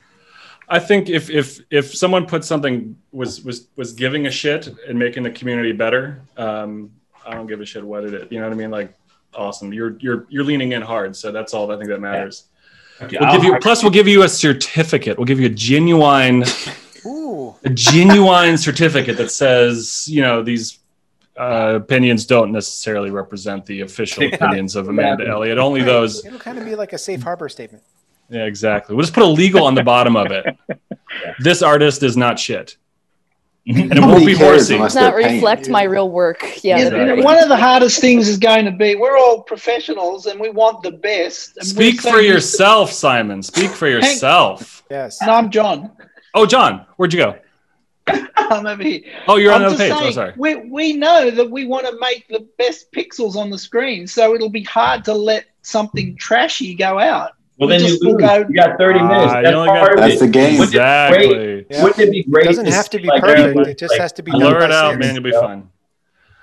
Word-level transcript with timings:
I 0.70 0.78
think 0.78 1.08
if 1.08 1.28
if 1.30 1.60
if 1.70 1.94
someone 1.94 2.26
put 2.26 2.44
something 2.44 2.96
was 3.10 3.42
was 3.42 3.66
was 3.74 3.92
giving 3.92 4.28
a 4.28 4.30
shit 4.30 4.68
and 4.88 4.96
making 4.96 5.24
the 5.24 5.30
community 5.30 5.72
better, 5.72 6.22
um, 6.36 6.92
I 7.26 7.34
don't 7.34 7.48
give 7.48 7.60
a 7.60 7.66
shit 7.66 7.84
what 7.84 8.04
it 8.04 8.14
is. 8.14 8.28
You 8.30 8.38
know 8.38 8.46
what 8.46 8.52
I 8.52 8.56
mean? 8.56 8.70
Like, 8.70 8.94
awesome. 9.34 9.72
You're 9.72 9.98
you're 9.98 10.26
you're 10.30 10.44
leaning 10.44 10.72
in 10.72 10.82
hard, 10.82 11.16
so 11.16 11.32
that's 11.32 11.54
all 11.54 11.70
I 11.72 11.76
think 11.76 11.88
that 11.90 12.00
matters. 12.00 12.44
Okay, 13.02 13.16
We'll 13.20 13.32
give 13.32 13.44
you 13.44 13.58
plus 13.58 13.82
we'll 13.82 13.92
give 13.92 14.06
you 14.06 14.22
a 14.22 14.28
certificate. 14.28 15.18
We'll 15.18 15.26
give 15.26 15.40
you 15.40 15.46
a 15.46 15.54
genuine 15.54 16.44
Ooh. 17.04 17.56
a 17.64 17.70
genuine 17.70 18.56
certificate 18.56 19.16
that 19.16 19.32
says, 19.32 20.06
you 20.06 20.22
know, 20.22 20.40
these 20.42 20.78
uh, 21.36 21.72
opinions 21.76 22.26
don't 22.26 22.52
necessarily 22.52 23.10
represent 23.10 23.66
the 23.66 23.80
official 23.80 24.24
opinions 24.32 24.76
of 24.76 24.88
Amanda 24.88 25.26
Elliott. 25.26 25.58
Only 25.58 25.82
those. 25.82 26.24
It'll 26.24 26.38
kind 26.38 26.58
of 26.58 26.64
be 26.64 26.76
like 26.76 26.92
a 26.92 26.98
safe 26.98 27.22
harbor 27.22 27.48
statement. 27.48 27.82
Yeah, 28.30 28.44
exactly. 28.44 28.94
We'll 28.94 29.02
just 29.02 29.14
put 29.14 29.24
a 29.24 29.26
legal 29.26 29.64
on 29.64 29.74
the 29.74 29.82
bottom 29.82 30.16
of 30.16 30.30
it. 30.30 30.46
This 31.40 31.60
artist 31.60 32.04
is 32.04 32.16
not 32.16 32.38
shit. 32.38 32.76
And 33.66 33.92
it 33.92 34.00
won't 34.00 34.24
be 34.24 34.34
horsey. 34.34 34.78
Does 34.78 34.94
not 34.94 35.14
reflect 35.14 35.68
my 35.68 35.82
real 35.82 36.08
work. 36.08 36.64
Yeah. 36.64 36.78
You 36.78 36.90
know, 36.90 37.22
one 37.22 37.36
of 37.36 37.48
the 37.48 37.56
hardest 37.56 38.00
things 38.00 38.26
is 38.28 38.38
going 38.38 38.64
to 38.64 38.70
be 38.70 38.94
we're 38.94 39.18
all 39.18 39.42
professionals 39.42 40.26
and 40.26 40.40
we 40.40 40.50
want 40.50 40.82
the 40.82 40.92
best. 40.92 41.62
Speak 41.62 42.00
for 42.00 42.08
used 42.08 42.16
to- 42.16 42.26
yourself, 42.26 42.92
Simon. 42.92 43.42
Speak 43.42 43.70
for 43.70 43.88
yourself. 43.88 44.82
Yes. 44.90 45.20
No, 45.20 45.32
I'm 45.32 45.50
John. 45.50 45.90
Oh, 46.32 46.46
John, 46.46 46.86
where'd 46.96 47.12
you 47.12 47.20
go? 47.20 47.38
I'm 48.36 48.66
over 48.66 48.82
here. 48.82 49.02
Oh, 49.28 49.36
you're 49.36 49.52
on 49.52 49.62
I'm 49.62 49.68
another 49.68 49.76
just 49.76 49.90
page. 49.90 49.92
Oh, 49.92 50.00
saying, 50.00 50.12
sorry. 50.14 50.34
We, 50.36 50.54
we 50.56 50.92
know 50.94 51.30
that 51.30 51.50
we 51.50 51.66
want 51.66 51.86
to 51.86 51.98
make 52.00 52.28
the 52.28 52.48
best 52.56 52.90
pixels 52.92 53.36
on 53.36 53.50
the 53.50 53.58
screen, 53.58 54.06
so 54.06 54.34
it'll 54.34 54.48
be 54.48 54.62
hard 54.62 55.04
to 55.04 55.14
let 55.14 55.46
something 55.62 56.16
trashy 56.16 56.74
go 56.74 56.98
out. 56.98 57.32
Well, 57.60 57.68
We 57.68 57.74
then 57.76 57.82
you 57.82 57.88
just 57.88 58.02
will 58.02 58.12
lose. 58.12 58.20
go- 58.22 58.46
You 58.48 58.54
got 58.54 58.78
30 58.78 59.00
minutes. 59.00 59.12
Ah, 59.32 59.36
you 59.38 59.44
That's 59.44 59.54
only 59.54 59.66
got- 59.68 59.78
part 59.86 59.98
That's 59.98 60.18
the 60.20 60.28
game. 60.28 60.58
Wouldn't 60.58 60.60
it 60.60 60.78
Exactly. 60.78 61.28
great- 61.28 61.66
Yeah. 61.70 61.82
Wouldn't 61.84 62.00
it 62.00 62.10
be 62.10 62.22
great? 62.24 62.44
It 62.44 62.48
doesn't 62.48 62.64
to 62.64 62.70
have 62.72 62.88
to 62.90 62.98
be 62.98 63.06
like, 63.06 63.20
perfect. 63.20 63.38
everybody, 63.40 63.70
It 63.72 63.78
just 63.78 63.92
like, 63.92 64.00
has 64.00 64.12
to 64.14 64.22
be 64.22 64.30
blur 64.30 64.40
done 64.40 64.52
Blur 64.54 64.64
it 64.64 64.72
out, 64.72 64.98
man. 64.98 65.14
You'll 65.14 65.24
be 65.24 65.30
fine. 65.32 65.64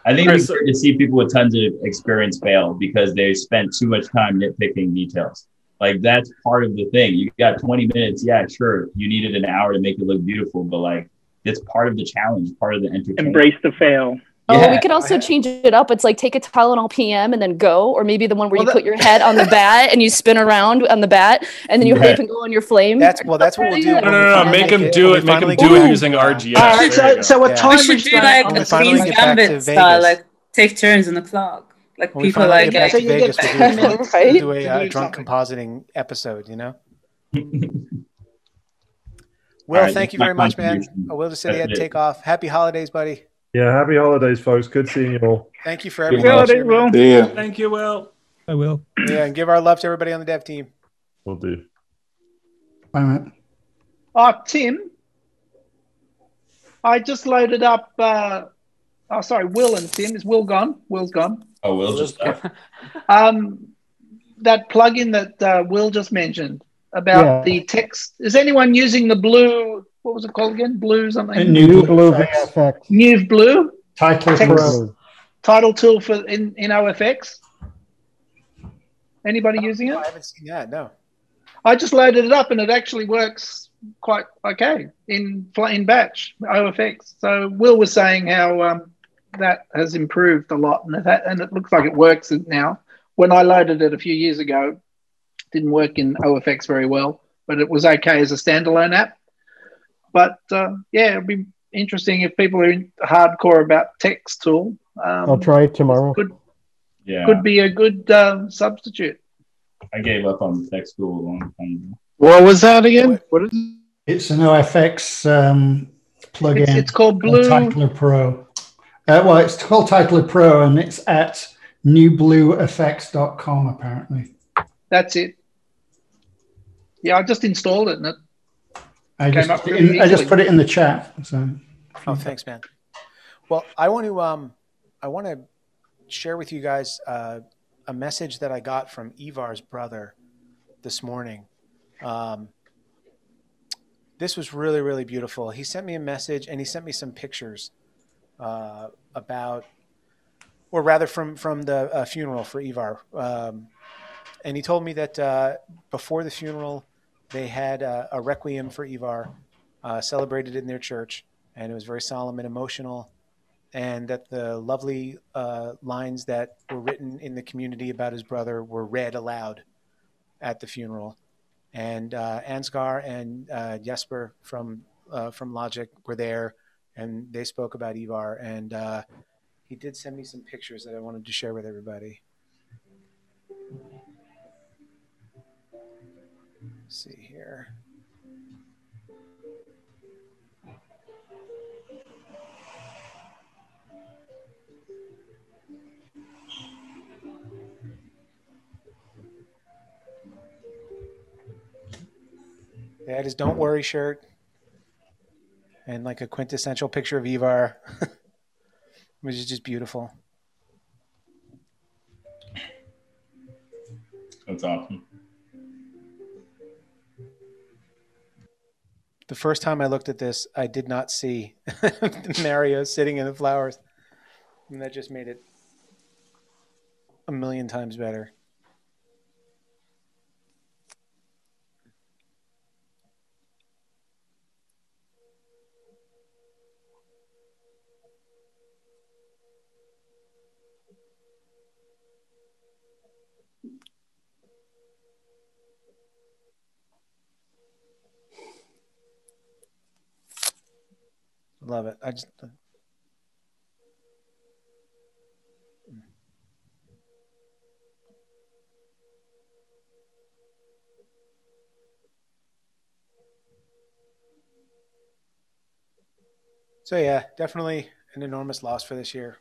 I 0.05 0.15
think 0.15 0.29
it's 0.29 0.45
great 0.47 0.67
to 0.67 0.73
see 0.75 0.95
people 0.95 1.17
with 1.17 1.33
tons 1.33 1.55
of 1.55 1.61
experience 1.81 2.39
fail 2.39 2.75
because 2.75 3.15
they 3.15 3.33
spent 3.33 3.75
too 3.75 3.87
much 3.87 4.05
time 4.15 4.39
nitpicking 4.39 4.93
details. 4.93 5.47
Like 5.81 6.01
that's 6.01 6.31
part 6.43 6.63
of 6.63 6.75
the 6.75 6.85
thing. 6.91 7.15
You 7.15 7.31
got 7.39 7.59
20 7.59 7.89
minutes. 7.93 8.23
Yeah, 8.23 8.45
sure. 8.47 8.87
You 8.95 9.09
needed 9.09 9.35
an 9.35 9.45
hour 9.45 9.73
to 9.73 9.79
make 9.79 9.97
it 9.99 10.05
look 10.05 10.23
beautiful, 10.23 10.63
but 10.63 10.77
like 10.77 11.09
it's 11.45 11.59
part 11.61 11.87
of 11.87 11.97
the 11.97 12.05
challenge, 12.05 12.51
part 12.59 12.75
of 12.75 12.83
the 12.83 12.89
entertainment. 12.89 13.27
Embrace 13.27 13.55
the 13.63 13.71
fail. 13.73 14.17
Oh, 14.49 14.53
Yeah. 14.57 14.71
we 14.71 14.79
could 14.79 14.91
also 14.91 15.19
change 15.19 15.45
it 15.45 15.73
up. 15.73 15.91
It's 15.91 16.05
like 16.05 16.15
take 16.15 16.33
a 16.33 16.39
Tylenol 16.39 16.89
PM 16.89 17.33
and 17.33 17.41
then 17.41 17.57
go, 17.57 17.91
or 17.91 18.05
maybe 18.05 18.27
the 18.27 18.35
one 18.35 18.49
where 18.49 18.59
Well, 18.59 18.61
you 18.63 18.65
that- 18.67 18.73
put 18.73 18.83
your 18.85 18.95
head 18.95 19.21
on 19.21 19.35
the 19.35 19.45
bat 19.51 19.89
and 19.91 20.01
you 20.01 20.09
spin 20.09 20.37
around 20.37 20.87
on 20.87 21.01
the 21.01 21.07
bat, 21.07 21.45
and 21.69 21.81
then 21.81 21.87
you 21.87 21.95
Right. 21.95 22.11
hype 22.11 22.19
and 22.19 22.29
go 22.29 22.35
on 22.43 22.51
your 22.53 22.61
flame. 22.61 22.97
That's 22.97 23.21
well. 23.25 23.37
That's 23.37 23.57
what 23.57 23.69
we'll 23.71 23.81
do. 23.81 23.87
No, 23.95 23.99
No, 23.99 24.11
no, 24.11 24.23
no, 24.35 24.43
no. 24.45 24.51
Make 24.51 24.71
him 24.71 24.81
get- 24.83 24.93
do 24.93 25.15
it. 25.15 25.25
Make 25.25 25.41
him 25.43 25.53
do 25.55 25.75
it 25.75 25.89
using 25.89 26.13
RGS. 26.13 26.55
All 26.59 26.77
right, 26.77 26.93
so, 26.93 27.07
you 27.07 27.23
so 27.23 27.43
a 27.43 27.49
Yeah. 27.49 27.55
time 27.55 27.77
We 27.89 27.99
should 27.99 28.11
do 28.11 28.15
like 28.17 28.45
a 28.45 28.65
Queen's 28.65 29.03
get 29.03 29.15
back 29.15 29.35
to 29.37 29.43
Gambit 29.43 29.63
style, 29.63 30.01
like 30.01 30.23
take 30.53 30.77
turns 30.77 31.07
on 31.09 31.15
the 31.15 31.21
clock. 31.21 31.73
Like 31.99 32.15
When 32.15 32.23
people 32.25 32.47
like 32.47 32.71
get 32.71 32.79
back 32.79 32.91
So 32.91 32.99
to 32.99 33.03
you 33.03 33.09
get 33.09 33.35
Vegas, 33.35 33.37
we'll 33.59 33.97
do, 33.97 34.03
Right? 34.13 34.31
we'll 34.33 34.41
do 34.41 34.51
a 34.53 34.67
uh, 34.67 34.87
drunk 34.87 35.15
compositing 35.15 35.83
episode. 35.95 36.47
You 36.47 36.55
know. 36.55 36.75
Will, 39.67 39.79
All 39.79 39.83
right, 39.83 39.93
thank 39.93 40.13
you 40.13 40.19
very 40.19 40.33
much, 40.33 40.57
man. 40.57 40.75
contribution. 40.83 41.07
I 41.11 41.13
will 41.15 41.29
just 41.29 41.41
say 41.41 41.51
he 41.53 41.59
had 41.59 41.69
to 41.69 41.75
That's 41.75 41.79
it. 41.79 41.83
take 41.83 41.95
off. 41.95 42.23
Happy 42.23 42.47
holidays, 42.47 42.89
buddy. 42.89 43.23
Yeah, 43.53 43.71
happy 43.71 43.95
holidays, 43.95 44.39
folks. 44.39 44.67
Good 44.67 44.87
seeing 44.89 45.13
you 45.13 45.19
all. 45.19 45.51
Thank 45.63 45.85
you 45.85 45.91
for 45.91 46.05
everything. 46.05 46.23
this 46.25 46.31
holidays. 46.31 46.63
Will. 46.63 46.91
See 46.93 47.13
ya. 47.13 47.25
Thank 47.27 47.57
you, 47.57 47.69
Will. 47.69 48.11
I 48.47 48.53
will. 48.53 48.81
Yeah, 49.07 49.25
and 49.25 49.35
give 49.35 49.49
our 49.49 49.59
love 49.59 49.79
to 49.81 49.87
everybody 49.87 50.13
on 50.13 50.19
the 50.19 50.25
dev 50.25 50.43
team. 50.43 50.67
We'll 51.25 51.35
do. 51.37 51.63
Bye, 52.91 53.01
mate. 53.01 53.31
Oh, 54.15 54.33
Tim, 54.45 54.89
I 56.83 56.99
just 56.99 57.25
loaded 57.25 57.63
up. 57.63 57.91
Uh, 57.97 58.45
oh, 59.09 59.21
sorry, 59.21 59.45
Will 59.45 59.75
and 59.75 59.91
Tim. 59.91 60.15
Is 60.15 60.23
Will 60.25 60.43
gone? 60.43 60.81
Will's 60.89 61.11
gone. 61.11 61.45
Oh, 61.63 61.75
Will 61.75 61.97
just 61.97 62.19
Um, 63.09 63.69
that 64.39 64.69
plugin 64.69 65.11
that 65.13 65.41
uh, 65.41 65.63
Will 65.67 65.89
just 65.89 66.11
mentioned 66.11 66.63
about 66.93 67.25
Yeah. 67.25 67.41
the 67.43 67.63
text. 67.65 68.13
Is 68.19 68.35
anyone 68.35 68.73
using 68.75 69.07
the 69.07 69.15
blue? 69.15 69.85
What 70.07 70.15
was 70.15 70.23
it 70.23 70.31
called 70.31 70.53
again? 70.53 70.77
Blue 70.77 71.11
something. 71.11 71.37
And 71.37 71.51
New 71.51 71.67
New 71.67 71.85
Blue 71.85 72.11
Blue 72.11 72.13
VFX. 72.13 72.89
New 72.89 73.27
Blue 73.27 73.73
Title 73.97 74.37
Text. 74.37 74.55
Pro. 74.55 74.95
title 75.43 75.73
tool 75.73 75.99
for 75.99 76.25
in 76.27 76.55
in 76.55 76.71
OFX. 76.71 77.39
Anybody 79.25 79.59
using 79.61 79.89
it? 79.89 79.97
I 79.97 80.05
haven't 80.05 80.23
seen 80.23 80.47
that. 80.47 80.69
No. 80.69 80.91
I 81.65 81.75
just 81.75 81.91
loaded 81.91 82.23
it 82.23 82.31
up 82.31 82.51
and 82.51 82.61
it 82.61 82.69
actually 82.69 83.03
works 83.03 83.67
quite 83.99 84.23
okay 84.45 84.87
in 85.09 85.51
in 85.57 85.85
batch 85.85 86.35
OFX. 86.41 87.15
So 87.19 87.49
Will 87.49 87.77
was 87.77 87.91
saying 87.91 88.27
how 88.27 88.61
um, 88.61 88.91
that 89.39 89.63
has 89.75 89.93
improved 89.93 90.49
a 90.51 90.55
lot 90.55 90.85
and 90.85 90.95
it, 90.95 91.03
ha- 91.03 91.29
and 91.29 91.41
it 91.41 91.51
looks 91.51 91.73
like 91.73 91.83
it 91.83 91.93
works 91.93 92.31
now. 92.31 92.79
When 93.15 93.33
I 93.33 93.41
loaded 93.41 93.81
it 93.81 93.93
a 93.93 93.97
few 93.97 94.13
years 94.13 94.39
ago, 94.39 94.69
it 94.69 95.51
didn't 95.51 95.71
work 95.71 95.99
in 95.99 96.15
OFX 96.15 96.65
very 96.65 96.85
well, 96.85 97.19
but 97.45 97.59
it 97.59 97.67
was 97.69 97.85
okay 97.85 98.21
as 98.21 98.31
a 98.31 98.35
standalone 98.35 98.95
app. 98.95 99.17
But 100.17 100.39
uh, 100.51 100.77
yeah, 100.91 101.11
it'd 101.11 101.27
be 101.27 101.45
interesting 101.71 102.21
if 102.21 102.35
people 102.37 102.59
are 102.61 102.71
in 102.71 102.91
hardcore 103.03 103.63
about 103.63 103.99
text 103.99 104.41
tool. 104.41 104.75
Um, 104.97 105.29
I'll 105.29 105.37
try 105.37 105.61
it 105.65 105.75
tomorrow. 105.75 106.11
Could 106.15 106.31
Yeah. 107.05 107.27
could 107.27 107.43
be 107.43 107.59
a 107.59 107.69
good 107.69 108.09
um, 108.09 108.49
substitute. 108.49 109.19
I 109.93 109.99
gave 110.01 110.25
up 110.25 110.41
on 110.41 110.67
tech 110.69 110.87
school 110.87 111.19
a 111.19 111.23
long 111.27 111.39
time 111.39 111.73
ago. 111.75 111.99
What 112.17 112.43
was 112.43 112.61
that 112.61 112.83
again? 112.83 113.19
What 113.29 113.43
is 113.43 113.49
it? 113.53 113.77
It's 114.07 114.31
an 114.31 114.39
OFX 114.39 115.29
um, 115.29 115.89
plugin. 116.33 116.61
It's, 116.61 116.71
it's 116.71 116.91
called 116.91 117.21
called 117.21 117.43
Blue. 117.43 117.47
Titler 117.47 117.93
Pro. 117.93 118.47
Uh, 119.07 119.21
well, 119.23 119.37
it's 119.37 119.61
called 119.61 119.87
Titler 119.87 120.27
Pro, 120.27 120.63
and 120.63 120.79
it's 120.79 121.07
at 121.07 121.47
newblueeffects.com 121.85 123.67
apparently. 123.67 124.33
That's 124.89 125.15
it. 125.15 125.35
Yeah, 127.03 127.17
I 127.17 127.21
just 127.23 127.43
installed 127.43 127.89
it 127.89 127.97
and 127.97 128.07
it 128.07 128.15
I 129.19 129.31
just, 129.31 129.49
up 129.49 129.65
really 129.65 129.95
in, 129.97 130.01
I 130.01 130.07
just 130.07 130.27
put 130.27 130.39
it 130.39 130.47
in 130.47 130.57
the 130.57 130.65
chat. 130.65 131.13
So 131.25 131.49
Oh, 132.05 132.15
thanks, 132.15 132.45
man. 132.45 132.61
Well, 133.49 133.65
I 133.77 133.89
want 133.89 134.05
to 134.05 134.21
um, 134.21 134.53
I 135.01 135.07
want 135.07 135.25
to 135.25 135.39
share 136.07 136.37
with 136.37 136.51
you 136.51 136.61
guys 136.61 136.99
uh, 137.07 137.39
a 137.87 137.93
message 137.93 138.39
that 138.39 138.51
I 138.51 138.59
got 138.59 138.91
from 138.91 139.13
Ivar's 139.19 139.61
brother 139.61 140.13
this 140.83 141.01
morning. 141.01 141.45
Um, 142.03 142.49
this 144.19 144.35
was 144.35 144.53
really, 144.53 144.81
really 144.81 145.05
beautiful. 145.05 145.51
He 145.51 145.63
sent 145.63 145.85
me 145.85 145.95
a 145.95 145.99
message 145.99 146.47
and 146.47 146.59
he 146.59 146.65
sent 146.65 146.85
me 146.85 146.91
some 146.91 147.11
pictures 147.11 147.71
uh, 148.39 148.87
about, 149.15 149.65
or 150.71 150.81
rather, 150.81 151.07
from 151.07 151.35
from 151.35 151.63
the 151.63 151.93
uh, 151.93 152.05
funeral 152.05 152.43
for 152.43 152.61
Ivar. 152.61 153.01
Um, 153.13 153.67
and 154.45 154.55
he 154.55 154.61
told 154.61 154.83
me 154.83 154.93
that 154.93 155.17
uh, 155.17 155.55
before 155.89 156.23
the 156.23 156.31
funeral, 156.31 156.85
they 157.29 157.47
had 157.47 157.83
uh, 157.83 158.07
a 158.11 158.21
requiem 158.21 158.69
for 158.69 158.85
Ivar 158.85 159.29
uh, 159.83 160.01
celebrated 160.01 160.55
in 160.55 160.67
their 160.67 160.79
church, 160.79 161.25
and 161.55 161.71
it 161.71 161.75
was 161.75 161.83
very 161.83 162.01
solemn 162.01 162.39
and 162.39 162.45
emotional. 162.45 163.09
And 163.73 164.07
that 164.07 164.29
the 164.29 164.57
lovely 164.57 165.17
uh, 165.35 165.73
lines 165.83 166.23
that 166.25 166.57
were 166.71 166.79
written 166.79 167.19
in 167.19 167.35
the 167.35 167.41
community 167.41 167.89
about 167.89 168.13
his 168.13 168.23
brother 168.23 168.63
were 168.63 168.85
read 168.85 169.13
aloud 169.13 169.63
at 170.41 170.61
the 170.61 170.67
funeral. 170.67 171.17
And 171.73 172.13
uh, 172.13 172.41
Ansgar 172.47 173.03
and 173.05 173.49
uh, 173.51 173.77
Jesper 173.77 174.33
from 174.41 174.83
uh, 175.11 175.31
from 175.31 175.51
Logik 175.51 175.89
were 176.05 176.15
there, 176.15 176.55
and 176.95 177.27
they 177.31 177.43
spoke 177.43 177.75
about 177.75 177.97
Ivar. 177.97 178.35
And 178.35 178.73
uh, 178.73 179.03
he 179.67 179.75
did 179.75 179.97
send 179.97 180.15
me 180.15 180.23
some 180.23 180.41
pictures 180.41 180.85
that 180.85 180.95
I 180.95 180.99
wanted 180.99 181.25
to 181.25 181.31
share 181.31 181.53
with 181.53 181.65
everybody. 181.65 182.21
See 186.89 187.27
here. 187.29 187.73
They 203.05 203.13
had 203.13 203.37
"Don't 203.37 203.57
Worry" 203.57 203.83
shirt, 203.83 204.23
and 205.85 206.03
like 206.03 206.21
a 206.21 206.27
quintessential 206.27 206.89
picture 206.89 207.17
of 207.17 207.25
Ivar, 207.25 207.77
which 209.21 209.35
is 209.35 209.45
just 209.45 209.63
beautiful. 209.63 210.11
That's 214.47 214.63
awesome. 214.63 215.05
The 219.27 219.35
first 219.35 219.61
time 219.61 219.81
I 219.81 219.87
looked 219.87 220.07
at 220.07 220.17
this, 220.17 220.47
I 220.55 220.67
did 220.67 220.87
not 220.87 221.11
see 221.11 221.55
Mario 222.41 222.83
sitting 222.85 223.17
in 223.17 223.25
the 223.25 223.33
flowers, 223.33 223.77
and 224.69 224.81
that 224.81 224.93
just 224.93 225.11
made 225.11 225.27
it 225.27 225.43
a 227.27 227.31
million 227.31 227.67
times 227.67 227.97
better. 227.97 228.31
Love 251.67 251.85
it. 251.85 251.97
I 252.01 252.11
just. 252.11 252.27
So 266.85 266.95
yeah, 266.95 267.23
definitely 267.37 267.89
an 268.15 268.23
enormous 268.23 268.63
loss 268.63 268.81
for 268.81 268.95
this 268.95 269.13
year. 269.13 269.39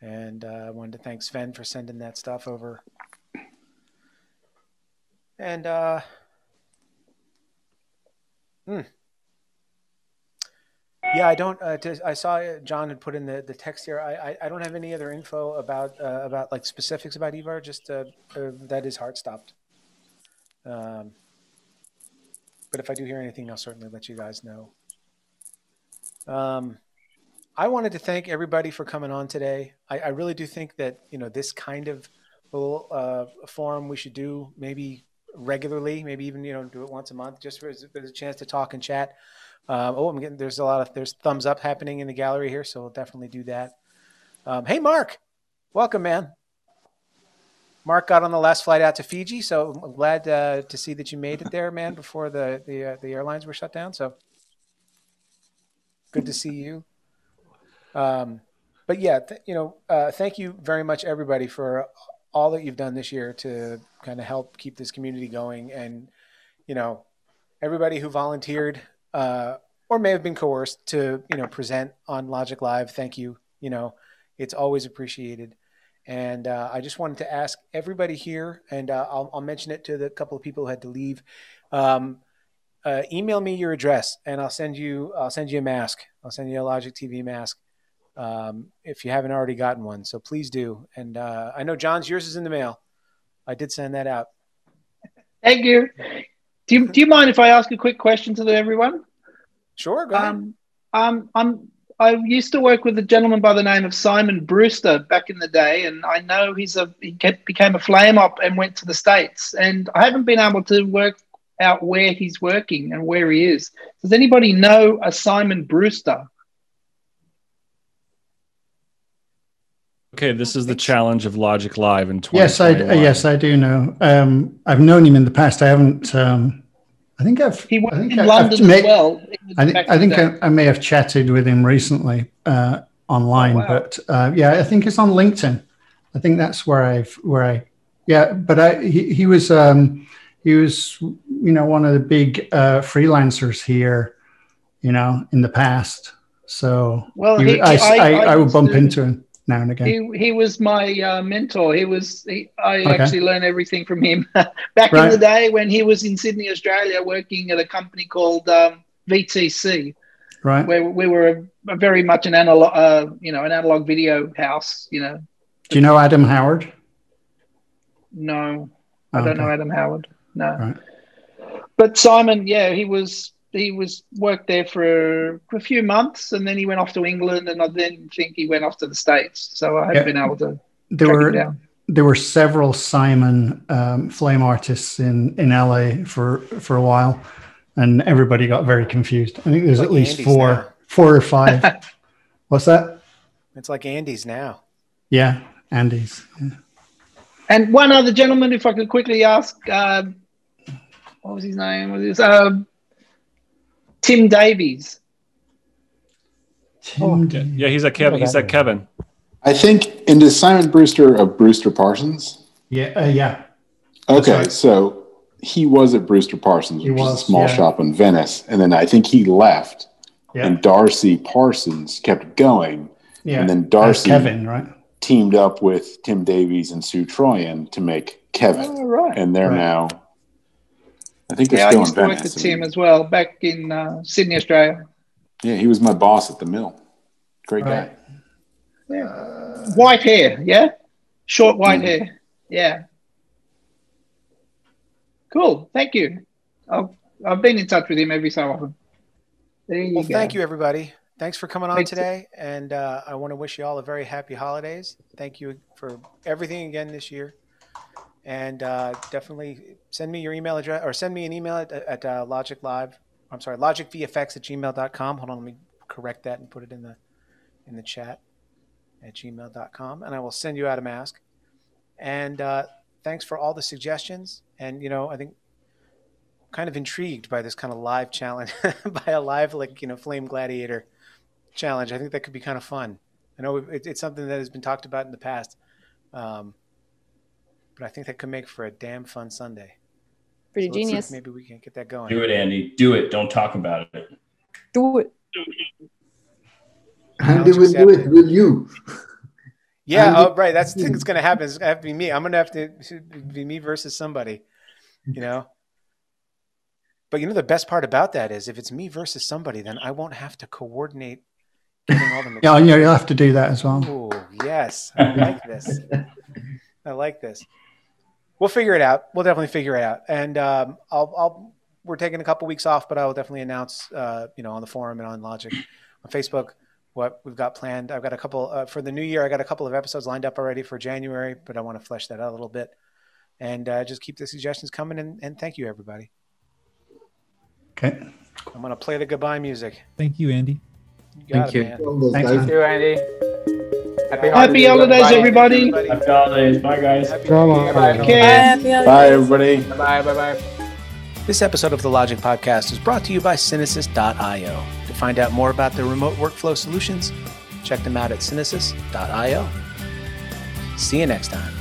And 0.00 0.44
uh, 0.44 0.66
I 0.68 0.70
wanted 0.70 0.92
to 0.92 0.98
thank 0.98 1.24
Sven 1.24 1.52
for 1.52 1.64
sending 1.64 1.98
that 1.98 2.16
stuff 2.16 2.46
over. 2.46 2.84
And 5.40 5.66
uh, 5.66 6.02
hmm. 8.64 8.82
Yeah, 11.14 11.28
I 11.28 11.34
don't. 11.34 11.60
Uh, 11.62 11.76
to, 11.78 12.00
I 12.04 12.14
saw 12.14 12.58
John 12.64 12.88
had 12.88 13.00
put 13.00 13.14
in 13.14 13.26
the, 13.26 13.42
the 13.46 13.54
text 13.54 13.84
here. 13.84 14.00
I, 14.00 14.14
I, 14.14 14.36
I 14.42 14.48
don't 14.48 14.64
have 14.64 14.74
any 14.74 14.94
other 14.94 15.10
info 15.10 15.54
about 15.54 16.00
uh, 16.00 16.20
about 16.24 16.52
like 16.52 16.66
specifics 16.66 17.16
about 17.16 17.34
Ivar. 17.34 17.60
Just 17.60 17.90
uh, 17.90 18.04
uh, 18.36 18.50
that 18.68 18.84
his 18.84 18.96
heart 18.96 19.16
stopped. 19.16 19.54
Um, 20.66 21.12
but 22.70 22.80
if 22.80 22.90
I 22.90 22.94
do 22.94 23.04
hear 23.04 23.20
anything, 23.20 23.50
I'll 23.50 23.56
certainly 23.56 23.88
let 23.88 24.08
you 24.08 24.16
guys 24.16 24.44
know. 24.44 24.70
Um, 26.26 26.78
I 27.56 27.68
wanted 27.68 27.92
to 27.92 27.98
thank 27.98 28.28
everybody 28.28 28.70
for 28.70 28.84
coming 28.84 29.10
on 29.10 29.28
today. 29.28 29.72
I, 29.88 29.98
I 29.98 30.08
really 30.08 30.34
do 30.34 30.46
think 30.46 30.76
that 30.76 31.00
you 31.10 31.18
know 31.18 31.28
this 31.28 31.52
kind 31.52 31.88
of 31.88 32.08
little 32.52 32.88
uh, 32.90 33.26
forum 33.46 33.88
we 33.88 33.96
should 33.96 34.14
do 34.14 34.52
maybe 34.56 35.04
regularly, 35.34 36.02
maybe 36.02 36.26
even 36.26 36.44
you 36.44 36.52
know 36.52 36.64
do 36.64 36.82
it 36.82 36.90
once 36.90 37.10
a 37.10 37.14
month, 37.14 37.40
just 37.40 37.60
for, 37.60 37.72
for 37.72 37.98
a 37.98 38.12
chance 38.12 38.36
to 38.36 38.46
talk 38.46 38.74
and 38.74 38.82
chat. 38.82 39.16
Um, 39.68 39.94
oh, 39.96 40.08
I'm 40.08 40.20
getting 40.20 40.36
there's 40.36 40.58
a 40.58 40.64
lot 40.64 40.80
of 40.80 40.94
there's 40.94 41.14
thumbs 41.22 41.46
up 41.46 41.60
happening 41.60 42.00
in 42.00 42.06
the 42.06 42.12
gallery 42.12 42.48
here, 42.48 42.64
so 42.64 42.80
we'll 42.80 42.90
definitely 42.90 43.28
do 43.28 43.44
that. 43.44 43.72
Um, 44.46 44.64
hey, 44.64 44.78
Mark, 44.78 45.18
welcome, 45.72 46.02
man. 46.02 46.32
Mark 47.84 48.06
got 48.06 48.22
on 48.22 48.30
the 48.30 48.38
last 48.38 48.64
flight 48.64 48.82
out 48.82 48.96
to 48.96 49.02
Fiji, 49.02 49.40
so 49.40 49.72
I'm 49.82 49.94
glad 49.94 50.28
uh, 50.28 50.62
to 50.62 50.76
see 50.76 50.94
that 50.94 51.10
you 51.12 51.18
made 51.18 51.40
it 51.40 51.50
there, 51.50 51.70
man, 51.70 51.94
before 51.94 52.28
the 52.30 52.62
the, 52.66 52.84
uh, 52.84 52.96
the 53.00 53.12
airlines 53.12 53.46
were 53.46 53.54
shut 53.54 53.72
down. 53.72 53.92
So 53.92 54.14
good 56.12 56.26
to 56.26 56.32
see 56.32 56.52
you. 56.52 56.84
Um, 57.94 58.40
but 58.86 59.00
yeah, 59.00 59.20
th- 59.20 59.40
you 59.46 59.54
know, 59.54 59.76
uh, 59.88 60.10
thank 60.10 60.38
you 60.38 60.56
very 60.62 60.82
much, 60.82 61.04
everybody, 61.04 61.46
for 61.46 61.88
all 62.32 62.50
that 62.52 62.62
you've 62.64 62.76
done 62.76 62.94
this 62.94 63.12
year 63.12 63.32
to 63.32 63.80
kind 64.02 64.20
of 64.20 64.26
help 64.26 64.56
keep 64.56 64.76
this 64.76 64.90
community 64.90 65.28
going. 65.28 65.72
And, 65.72 66.08
you 66.66 66.74
know, 66.74 67.04
everybody 67.60 67.98
who 67.98 68.08
volunteered 68.08 68.80
uh, 69.14 69.56
or 69.88 69.98
may 69.98 70.10
have 70.10 70.22
been 70.22 70.34
coerced 70.34 70.84
to, 70.86 71.22
you 71.30 71.36
know, 71.36 71.46
present 71.46 71.92
on 72.06 72.28
Logik 72.28 72.60
Live, 72.60 72.90
thank 72.90 73.18
you. 73.18 73.38
You 73.60 73.70
know, 73.70 73.94
it's 74.36 74.54
always 74.54 74.84
appreciated. 74.84 75.54
And 76.06 76.46
uh, 76.46 76.70
I 76.72 76.80
just 76.80 76.98
wanted 76.98 77.18
to 77.18 77.32
ask 77.32 77.58
everybody 77.74 78.14
here, 78.14 78.62
and 78.70 78.90
uh, 78.90 79.06
I'll, 79.10 79.30
I'll, 79.32 79.42
mention 79.42 79.72
it 79.72 79.84
to 79.84 79.98
the 79.98 80.08
couple 80.08 80.36
of 80.36 80.42
people 80.42 80.64
who 80.64 80.70
had 80.70 80.82
to 80.82 80.88
leave. 80.88 81.22
Um, 81.70 82.18
uh, 82.84 83.02
email 83.12 83.40
me 83.40 83.54
your 83.56 83.72
address, 83.72 84.16
and 84.24 84.40
I'll 84.40 84.48
send 84.48 84.78
you. 84.78 85.12
I'll 85.14 85.30
send 85.30 85.50
you 85.50 85.58
a 85.58 85.62
mask. 85.62 85.98
I'll 86.24 86.30
send 86.30 86.50
you 86.50 86.60
a 86.60 86.64
Logik 86.64 86.94
TV 86.94 87.22
mask 87.22 87.58
um, 88.16 88.68
if 88.84 89.04
you 89.04 89.10
haven't 89.10 89.32
already 89.32 89.54
gotten 89.54 89.84
one. 89.84 90.04
So 90.04 90.18
please 90.18 90.48
do. 90.48 90.86
And 90.96 91.16
uh, 91.16 91.52
I 91.56 91.62
know 91.62 91.76
John's 91.76 92.08
yours 92.08 92.26
is 92.26 92.36
in 92.36 92.44
the 92.44 92.50
mail. 92.50 92.80
I 93.46 93.54
did 93.54 93.70
send 93.70 93.94
that 93.94 94.06
out. 94.06 94.26
Thank 95.42 95.64
you. 95.64 95.88
Do 96.68 96.74
you, 96.74 96.88
do 96.88 97.00
you 97.00 97.06
mind 97.06 97.30
if 97.30 97.38
I 97.38 97.48
ask 97.48 97.72
a 97.72 97.76
quick 97.76 97.98
question 97.98 98.34
to 98.36 98.46
everyone? 98.46 99.04
Sure, 99.74 100.06
go 100.06 100.14
ahead. 100.14 100.28
Um, 100.28 100.54
um, 100.92 101.30
I'm 101.34 101.68
I 102.00 102.12
used 102.12 102.52
to 102.52 102.60
work 102.60 102.84
with 102.84 102.96
a 102.98 103.02
gentleman 103.02 103.40
by 103.40 103.54
the 103.54 103.62
name 103.62 103.84
of 103.84 103.92
Simon 103.92 104.44
Brewster 104.44 105.00
back 105.00 105.30
in 105.30 105.38
the 105.40 105.48
day, 105.48 105.86
and 105.86 106.04
I 106.04 106.20
know 106.20 106.54
he's 106.54 106.76
a 106.76 106.94
he 107.00 107.12
kept, 107.12 107.44
became 107.44 107.74
a 107.74 107.80
flame 107.80 108.18
op 108.18 108.38
and 108.40 108.56
went 108.56 108.76
to 108.76 108.86
the 108.86 108.94
states. 108.94 109.54
And 109.54 109.90
I 109.96 110.04
haven't 110.04 110.24
been 110.24 110.38
able 110.38 110.62
to 110.64 110.82
work 110.82 111.18
out 111.60 111.82
where 111.82 112.12
he's 112.12 112.40
working 112.40 112.92
and 112.92 113.04
where 113.04 113.30
he 113.32 113.46
is. 113.46 113.72
Does 114.00 114.12
anybody 114.12 114.52
know 114.52 115.00
a 115.02 115.10
Simon 115.10 115.64
Brewster? 115.64 116.24
Okay, 120.18 120.32
this 120.32 120.56
is 120.56 120.66
the 120.66 120.74
challenge 120.74 121.26
of 121.26 121.34
Logik 121.34 121.76
Live 121.76 122.10
in 122.10 122.20
20. 122.20 122.42
Yes, 122.42 122.60
I 122.60 122.70
yes 122.70 123.24
I 123.24 123.36
do 123.36 123.56
know. 123.56 123.96
Um, 124.00 124.58
I've 124.66 124.80
known 124.80 125.06
him 125.06 125.14
in 125.14 125.24
the 125.24 125.30
past. 125.30 125.62
I 125.62 125.68
haven't. 125.68 126.12
Um, 126.12 126.64
I 127.20 127.22
think 127.22 127.40
I've. 127.40 127.62
He 127.66 127.78
was 127.78 127.92
I 127.94 127.98
think 127.98 128.12
in 128.14 128.18
I, 128.18 128.24
London 128.24 128.64
I've 128.68 128.78
as 128.78 128.82
well. 128.82 129.22
I, 129.56 129.64
think- 129.64 129.88
I 129.88 129.96
think 129.96 130.18
I, 130.18 130.34
I 130.42 130.48
may 130.48 130.64
have 130.64 130.80
chatted 130.80 131.30
with 131.30 131.46
him 131.46 131.64
recently 131.64 132.28
uh, 132.46 132.80
online, 133.06 133.54
Oh, 133.54 133.58
wow. 133.60 133.66
but 133.68 133.98
uh, 134.08 134.32
yeah, 134.34 134.54
I 134.54 134.64
think 134.64 134.88
it's 134.88 134.98
on 134.98 135.10
LinkedIn. 135.10 135.62
I 136.16 136.18
think 136.18 136.36
that's 136.36 136.66
where 136.66 136.82
I've 136.82 137.14
where 137.22 137.44
I 137.44 137.62
yeah. 138.08 138.32
But 138.32 138.58
I 138.58 138.82
he, 138.82 139.14
he 139.14 139.26
was 139.26 139.52
um, 139.52 140.04
he 140.42 140.54
was 140.56 140.98
you 141.00 141.52
know 141.52 141.64
one 141.64 141.84
of 141.84 141.92
the 141.92 142.00
big 142.00 142.48
uh, 142.50 142.80
freelancers 142.80 143.64
here, 143.64 144.16
you 144.80 144.90
know, 144.90 145.24
in 145.30 145.42
the 145.42 145.48
past. 145.48 146.14
So 146.46 147.06
Well, 147.14 147.38
he- 147.38 147.52
he- 147.52 147.60
I, 147.60 147.74
I- 147.74 147.96
I, 147.98 148.10
I 148.10 148.32
I 148.32 148.36
would 148.36 148.52
bump 148.52 148.70
to- 148.72 148.76
into 148.76 149.04
him 149.04 149.24
now 149.48 149.62
and 149.62 149.70
again. 149.72 149.88
He, 150.12 150.18
he 150.18 150.32
was 150.32 150.60
my 150.60 150.92
uh, 151.00 151.22
mentor. 151.22 151.74
He 151.74 151.84
was. 151.84 152.24
He, 152.28 152.50
I 152.62 152.86
Okay. 152.86 152.94
actually 152.94 153.20
learned 153.20 153.44
everything 153.44 153.84
from 153.84 154.02
him 154.02 154.26
back 154.74 154.92
in 154.92 155.08
the 155.08 155.18
day 155.18 155.48
when 155.50 155.68
he 155.70 155.82
was 155.82 156.04
in 156.04 156.16
Sydney, 156.16 156.50
Australia, 156.50 157.02
working 157.02 157.50
at 157.50 157.58
a 157.58 157.66
company 157.66 158.04
called 158.04 158.48
um, 158.48 158.84
VTC, 159.08 159.94
right. 160.44 160.66
where 160.66 160.84
we 160.84 161.06
were 161.06 161.28
a, 161.68 161.72
a 161.72 161.76
very 161.76 162.02
much 162.02 162.26
an 162.26 162.34
analog, 162.34 162.70
uh, 162.74 163.06
you 163.20 163.32
know, 163.32 163.44
an 163.44 163.52
analog 163.52 163.86
video 163.86 164.32
house. 164.36 164.86
You 164.90 165.00
know, 165.00 165.18
Do 165.70 165.76
you 165.76 165.82
know 165.82 165.98
Adam 165.98 166.24
Howard? 166.24 166.72
no, 168.12 168.68
I 169.12 169.20
Oh, 169.20 169.24
don't 169.24 169.36
know. 169.38 169.48
Adam 169.50 169.70
Howard. 169.70 170.06
No, 170.34 170.56
Right. 170.58 170.76
but 171.76 171.96
Simon, 171.96 172.46
yeah, 172.46 172.70
he 172.72 172.84
was. 172.84 173.32
He 173.52 173.70
was 173.70 174.02
worked 174.18 174.46
there 174.46 174.64
for 174.66 175.40
a 175.54 175.60
few 175.60 175.82
months, 175.82 176.32
and 176.32 176.46
then 176.46 176.58
he 176.58 176.66
went 176.66 176.80
off 176.80 176.92
to 176.92 177.04
England, 177.06 177.48
and 177.48 177.62
I 177.62 177.68
then 177.68 178.10
think 178.14 178.34
he 178.36 178.46
went 178.46 178.64
off 178.64 178.76
to 178.78 178.86
the 178.86 178.94
states. 178.94 179.50
So 179.54 179.78
I 179.78 179.86
haven't 179.86 179.96
Yeah. 179.96 180.02
been 180.12 180.16
able 180.24 180.36
to 180.36 180.58
There 180.90 181.06
track 181.08 181.16
him 181.18 181.22
were 181.24 181.30
down. 181.32 181.60
there 181.88 182.04
were 182.04 182.14
several 182.14 182.72
Simon 182.74 183.64
um, 183.70 184.10
flame 184.10 184.42
artists 184.42 185.00
in 185.00 185.34
in 185.38 185.50
LA 185.50 186.04
for 186.04 186.40
for 186.60 186.76
a 186.76 186.82
while, 186.82 187.20
and 187.76 188.02
everybody 188.02 188.46
got 188.46 188.64
very 188.66 188.84
confused. 188.84 189.38
I 189.40 189.42
think 189.50 189.64
there's 189.64 189.78
Like 189.78 189.86
at 189.88 189.92
least 189.92 190.18
Andy's 190.18 190.26
four 190.26 190.48
now. 190.48 190.66
four 190.86 191.16
or 191.16 191.20
five. 191.22 191.64
What's 192.48 192.66
that? 192.66 193.00
It's 193.56 193.68
like 193.70 193.86
Andy's 193.86 194.26
now. 194.26 194.60
Yeah, 195.10 195.40
Andy's. 195.70 196.22
Yeah. 196.40 196.50
And 197.48 197.72
one 197.72 197.92
other 197.92 198.12
gentleman, 198.12 198.52
if 198.52 198.66
I 198.66 198.74
could 198.74 198.90
quickly 198.90 199.24
ask, 199.24 199.56
uh, 199.70 200.02
what 201.22 201.34
was 201.34 201.44
his 201.44 201.56
name? 201.56 201.92
Was 201.92 202.02
this 202.02 202.20
um, 202.20 202.66
Tim 204.00 204.28
Davies? 204.28 205.00
Oh, 207.00 207.22
yeah, 207.24 207.42
yeah, 207.42 207.68
he's 207.68 207.84
a 207.84 207.90
Kevin. 207.90 208.20
He's 208.20 208.34
like 208.34 208.48
Kevin. 208.48 208.86
I 209.42 209.52
think, 209.52 209.86
and 210.08 210.22
is 210.22 210.38
Simon 210.38 210.70
Brewster 210.70 211.14
of 211.14 211.36
Brewster 211.36 211.70
Parsons? 211.70 212.46
Yeah, 212.70 212.92
uh, 212.96 213.06
yeah. 213.06 213.42
Okay, 214.08 214.32
right. 214.32 214.52
so 214.52 215.06
he 215.42 215.66
was 215.66 215.94
at 215.94 216.06
Brewster 216.06 216.36
Parsons, 216.36 216.82
He 216.82 216.90
which 216.90 217.02
is 217.02 217.12
a 217.14 217.16
small 217.18 217.42
yeah. 217.42 217.54
shop 217.54 217.78
in 217.80 217.94
Venice, 217.94 218.44
and 218.48 218.60
then 218.60 218.72
I 218.72 218.86
think 218.86 219.06
he 219.06 219.24
left, 219.24 219.86
Yeah. 220.34 220.46
and 220.46 220.60
Darcy 220.62 221.18
Parsons 221.18 222.00
kept 222.00 222.36
going, 222.36 222.88
Yeah. 223.24 223.40
and 223.40 223.48
then 223.50 223.64
As 223.64 223.70
Darcy 223.70 224.10
Kevin, 224.10 224.46
right? 224.46 224.66
teamed 225.00 225.34
up 225.34 225.62
with 225.62 226.02
Tim 226.02 226.24
Davies 226.24 226.72
and 226.72 226.84
Sue 226.84 227.04
Troyan 227.06 227.70
to 227.72 227.80
make 227.80 228.22
Kevin, 228.32 228.64
Oh, 228.66 228.84
right. 228.84 229.16
and 229.16 229.36
they're 229.36 229.50
Right. 229.50 229.56
now, 229.56 229.88
I 231.30 231.34
think 231.34 231.50
they're 231.50 231.58
Yeah, 231.60 231.66
I 231.66 231.70
still 231.70 231.80
in 231.80 231.86
used 231.86 231.94
to 231.94 232.00
work 232.00 232.08
Venice. 232.10 232.34
with 232.34 232.42
Tim 232.42 232.62
as 232.62 232.76
well 232.76 233.04
back 233.04 233.36
in 233.42 233.70
uh, 233.70 234.02
Sydney, 234.02 234.36
Australia. 234.36 234.84
Yeah, 235.44 235.56
he 235.56 235.66
was 235.66 235.80
my 235.80 235.92
boss 235.92 236.30
at 236.30 236.38
the 236.38 236.46
mill. 236.46 236.80
Great 237.46 237.64
Right. 237.64 237.90
guy. 238.88 238.94
Yeah. 238.96 239.74
White 239.76 240.02
hair, 240.02 240.40
yeah? 240.42 240.68
Short 241.26 241.58
white 241.58 241.80
Mhm. 241.80 241.84
hair. 241.84 242.20
Yeah. 242.48 242.82
Cool. 245.32 245.68
Thank 245.74 245.94
you. 245.94 246.24
I've, 246.68 246.88
I've 247.24 247.42
been 247.42 247.58
in 247.58 247.66
touch 247.66 247.88
with 247.90 247.98
him 247.98 248.10
every 248.10 248.30
so 248.30 248.50
often. 248.50 248.74
There 249.66 249.78
you 249.78 249.94
Well, 249.94 250.04
go. 250.04 250.08
thank 250.14 250.32
you, 250.32 250.40
everybody. 250.40 250.94
Thanks 251.18 251.36
for 251.36 251.46
coming 251.48 251.68
on 251.68 251.76
Thanks. 251.76 251.90
today, 251.90 252.26
and 252.36 252.72
uh, 252.72 253.02
I 253.06 253.14
want 253.16 253.32
to 253.32 253.36
wish 253.36 253.58
you 253.58 253.64
all 253.66 253.78
a 253.78 253.82
very 253.82 254.04
happy 254.04 254.34
holidays. 254.34 254.96
Thank 255.16 255.40
you 255.40 255.58
for 255.76 256.00
everything 256.24 256.68
again 256.68 256.88
this 256.88 257.10
year, 257.10 257.34
and 258.28 258.62
uh, 258.62 258.92
definitely 259.10 259.78
send 259.90 260.12
me 260.12 260.20
your 260.20 260.34
email 260.34 260.58
address 260.58 260.82
or 260.84 260.92
send 260.92 261.14
me 261.14 261.24
an 261.24 261.32
email 261.32 261.56
at, 261.56 261.72
at 261.72 262.04
uh, 262.04 262.26
Logik 262.28 262.62
Live. 262.62 262.98
I'm 263.30 263.40
sorry, 263.40 263.56
logicvfx 263.56 264.36
at 264.36 264.42
gmail.com. 264.42 265.16
Hold 265.16 265.30
on, 265.30 265.38
let 265.38 265.44
me 265.46 265.54
correct 265.88 266.24
that 266.24 266.38
and 266.38 266.50
put 266.50 266.62
it 266.62 266.70
in 266.70 266.82
the 266.82 266.96
in 267.66 267.74
the 267.74 267.82
chat 267.82 268.20
at 269.02 269.14
gmail.com, 269.14 270.02
and 270.02 270.14
I 270.14 270.20
will 270.20 270.30
send 270.30 270.58
you 270.58 270.66
out 270.66 270.78
a 270.78 270.82
mask. 270.82 271.20
And 271.98 272.42
uh, 272.42 272.64
thanks 273.02 273.24
for 273.24 273.38
all 273.38 273.54
the 273.54 273.62
suggestions. 273.62 274.42
And 274.58 274.82
you 274.82 274.90
know, 274.90 275.08
I 275.08 275.16
think 275.16 275.34
kind 276.50 276.68
of 276.68 276.76
intrigued 276.76 277.30
by 277.30 277.40
this 277.40 277.54
kind 277.54 277.72
of 277.72 277.78
live 277.80 278.10
challenge, 278.10 278.52
by 278.84 279.12
a 279.12 279.22
live 279.22 279.54
like 279.54 279.80
you 279.80 279.88
know 279.88 279.96
flame 279.96 280.26
gladiator 280.26 280.84
challenge. 281.54 281.92
I 281.92 281.98
think 281.98 282.12
that 282.12 282.24
could 282.24 282.34
be 282.34 282.40
kind 282.40 282.58
of 282.58 282.64
fun. 282.64 282.98
I 283.38 283.42
know 283.42 283.56
it, 283.56 283.86
it's 283.86 284.00
something 284.00 284.28
that 284.28 284.38
has 284.38 284.50
been 284.50 284.60
talked 284.60 284.84
about 284.84 285.06
in 285.06 285.12
the 285.12 285.18
past, 285.18 285.56
um, 286.12 286.52
but 287.78 287.86
I 287.86 287.88
think 287.88 288.06
that 288.08 288.18
could 288.18 288.28
make 288.28 288.48
for 288.48 288.64
a 288.64 288.70
damn 288.70 289.04
fun 289.04 289.30
Sunday. 289.30 289.76
Pretty 290.52 290.68
So 290.68 290.72
let's 290.72 290.76
see 290.76 290.80
if 290.80 290.88
genius. 290.88 291.10
Maybe 291.10 291.30
we 291.30 291.44
can 291.44 291.58
get 291.58 291.74
that 291.74 291.88
going. 291.88 292.08
Do 292.08 292.22
it, 292.22 292.30
Andy. 292.30 292.74
Do 292.76 292.94
it. 292.94 293.10
Don't 293.10 293.30
talk 293.30 293.54
about 293.54 293.88
it. 293.92 294.08
Do 294.72 294.98
it. 294.98 295.12
Andy 297.20 297.52
will 297.52 297.72
do 297.72 297.88
it, 297.90 298.08
will 298.08 298.28
you? 298.28 298.68
Yeah, 299.84 300.08
Andy- 300.08 300.18
oh, 300.18 300.34
right. 300.34 300.52
That's 300.52 300.74
the 300.74 300.82
thing 300.82 300.92
that's 300.92 301.04
going 301.04 301.16
to 301.16 301.22
happen. 301.22 301.44
It's 301.44 301.58
going 301.58 301.66
to 301.66 301.74
have 301.74 301.80
to 301.80 301.86
be 301.86 301.92
me. 301.92 302.10
I'm 302.10 302.22
going 302.22 302.32
to 302.32 302.38
have 302.38 302.50
to 302.52 303.00
be 303.00 303.44
me 303.44 303.58
versus 303.58 303.96
somebody, 303.96 304.42
you 305.06 305.20
know. 305.20 305.46
But 307.10 307.20
you 307.20 307.26
know 307.26 307.32
the 307.32 307.42
best 307.42 307.68
part 307.68 307.84
about 307.84 308.12
that 308.12 308.30
is 308.30 308.48
if 308.48 308.58
it's 308.58 308.70
me 308.70 308.88
versus 308.88 309.24
somebody, 309.24 309.62
then 309.62 309.78
I 309.78 309.92
won't 309.92 310.12
have 310.14 310.36
to 310.38 310.46
coordinate 310.46 311.22
getting 311.88 312.12
all 312.12 312.22
the 312.22 312.30
Yeah, 312.42 312.58
yeah, 312.58 312.76
you'll 312.76 312.92
have 312.92 313.06
to 313.06 313.14
do 313.14 313.32
that 313.32 313.50
as 313.50 313.64
well. 313.64 313.82
Oh 313.86 314.26
yes, 314.44 314.92
I 314.94 315.14
like 315.14 315.42
this. 315.44 315.80
I 316.84 316.92
like 316.92 317.20
this. 317.20 317.44
We'll 318.38 318.48
figure 318.48 318.74
it 318.74 318.80
out. 318.80 319.06
We'll 319.14 319.24
definitely 319.24 319.48
figure 319.48 319.76
it 319.76 319.82
out. 319.82 320.02
And 320.08 320.38
um, 320.38 320.78
I'll, 320.90 321.12
I'll. 321.16 321.54
We're 321.84 321.96
taking 321.96 322.20
a 322.20 322.24
couple 322.24 322.46
weeks 322.46 322.66
off, 322.66 322.88
but 322.88 322.98
I 322.98 323.06
will 323.06 323.14
definitely 323.14 323.40
announce, 323.40 323.90
uh, 323.92 324.26
you 324.36 324.42
know, 324.42 324.52
on 324.52 324.60
the 324.60 324.66
forum 324.66 325.00
and 325.00 325.08
on 325.08 325.20
Logik, 325.22 325.54
on 326.04 326.10
Facebook, 326.10 326.50
what 326.92 327.20
we've 327.24 327.36
got 327.36 327.54
planned. 327.54 327.90
I've 327.90 328.02
got 328.02 328.12
a 328.12 328.16
couple 328.16 328.50
uh, 328.50 328.66
for 328.66 328.82
the 328.82 328.92
new 328.92 329.02
year. 329.02 329.24
I 329.24 329.28
got 329.28 329.40
a 329.40 329.44
couple 329.44 329.66
of 329.66 329.72
episodes 329.72 330.06
lined 330.06 330.26
up 330.26 330.38
already 330.38 330.62
for 330.62 330.76
January, 330.76 331.34
but 331.46 331.56
I 331.56 331.62
want 331.62 331.80
to 331.80 331.84
flesh 331.84 332.08
that 332.08 332.20
out 332.20 332.28
a 332.28 332.32
little 332.32 332.48
bit. 332.48 332.70
And 333.40 333.68
uh, 333.68 333.84
just 333.84 334.02
keep 334.02 334.18
the 334.18 334.26
suggestions 334.26 334.70
coming. 334.70 334.98
And, 334.98 335.18
and 335.22 335.38
thank 335.38 335.56
you, 335.56 335.66
everybody. 335.66 336.10
Okay. 337.72 337.98
I'm 338.54 338.62
gonna 338.62 338.76
play 338.76 338.98
the 338.98 339.06
goodbye 339.06 339.38
music. 339.38 339.82
Thank 339.96 340.18
you, 340.18 340.30
Andy. 340.30 340.60
You 341.26 341.34
got 341.34 341.54
it, 341.54 341.80
man. 341.80 342.12
Thanks, 342.12 342.30
Thank 342.30 342.50
you, 342.50 342.62
Andy. 342.62 343.34
Happy 344.10 344.28
Happy 344.28 344.64
holidays, 344.64 345.02
Bye. 345.02 345.14
everybody. 345.14 345.70
Happy 345.70 346.06
holidays. 346.06 346.58
Bye, 346.58 346.80
guys. 346.80 347.10
Bye. 347.10 348.04
Care. 348.06 348.56
Bye, 348.84 349.08
everybody. 349.08 349.62
Bye. 349.62 350.02
Bye. 350.02 350.14
Bye. 350.14 350.42
This 351.26 351.42
episode 351.42 351.74
of 351.74 351.82
the 351.82 351.90
Logik 351.90 352.16
Podcast 352.16 352.72
is 352.72 352.78
brought 352.78 353.04
to 353.04 353.12
you 353.12 353.20
by 353.20 353.34
Synesis.io. 353.34 354.64
To 354.86 354.94
find 354.94 355.18
out 355.18 355.32
more 355.32 355.50
about 355.50 355.72
their 355.74 355.84
remote 355.84 356.14
workflow 356.14 356.56
solutions, 356.56 357.12
check 357.64 357.80
them 357.80 357.98
out 357.98 358.10
at 358.10 358.20
Synesis.io. 358.20 359.46
See 360.78 361.00
you 361.00 361.06
next 361.06 361.28
time. 361.28 361.57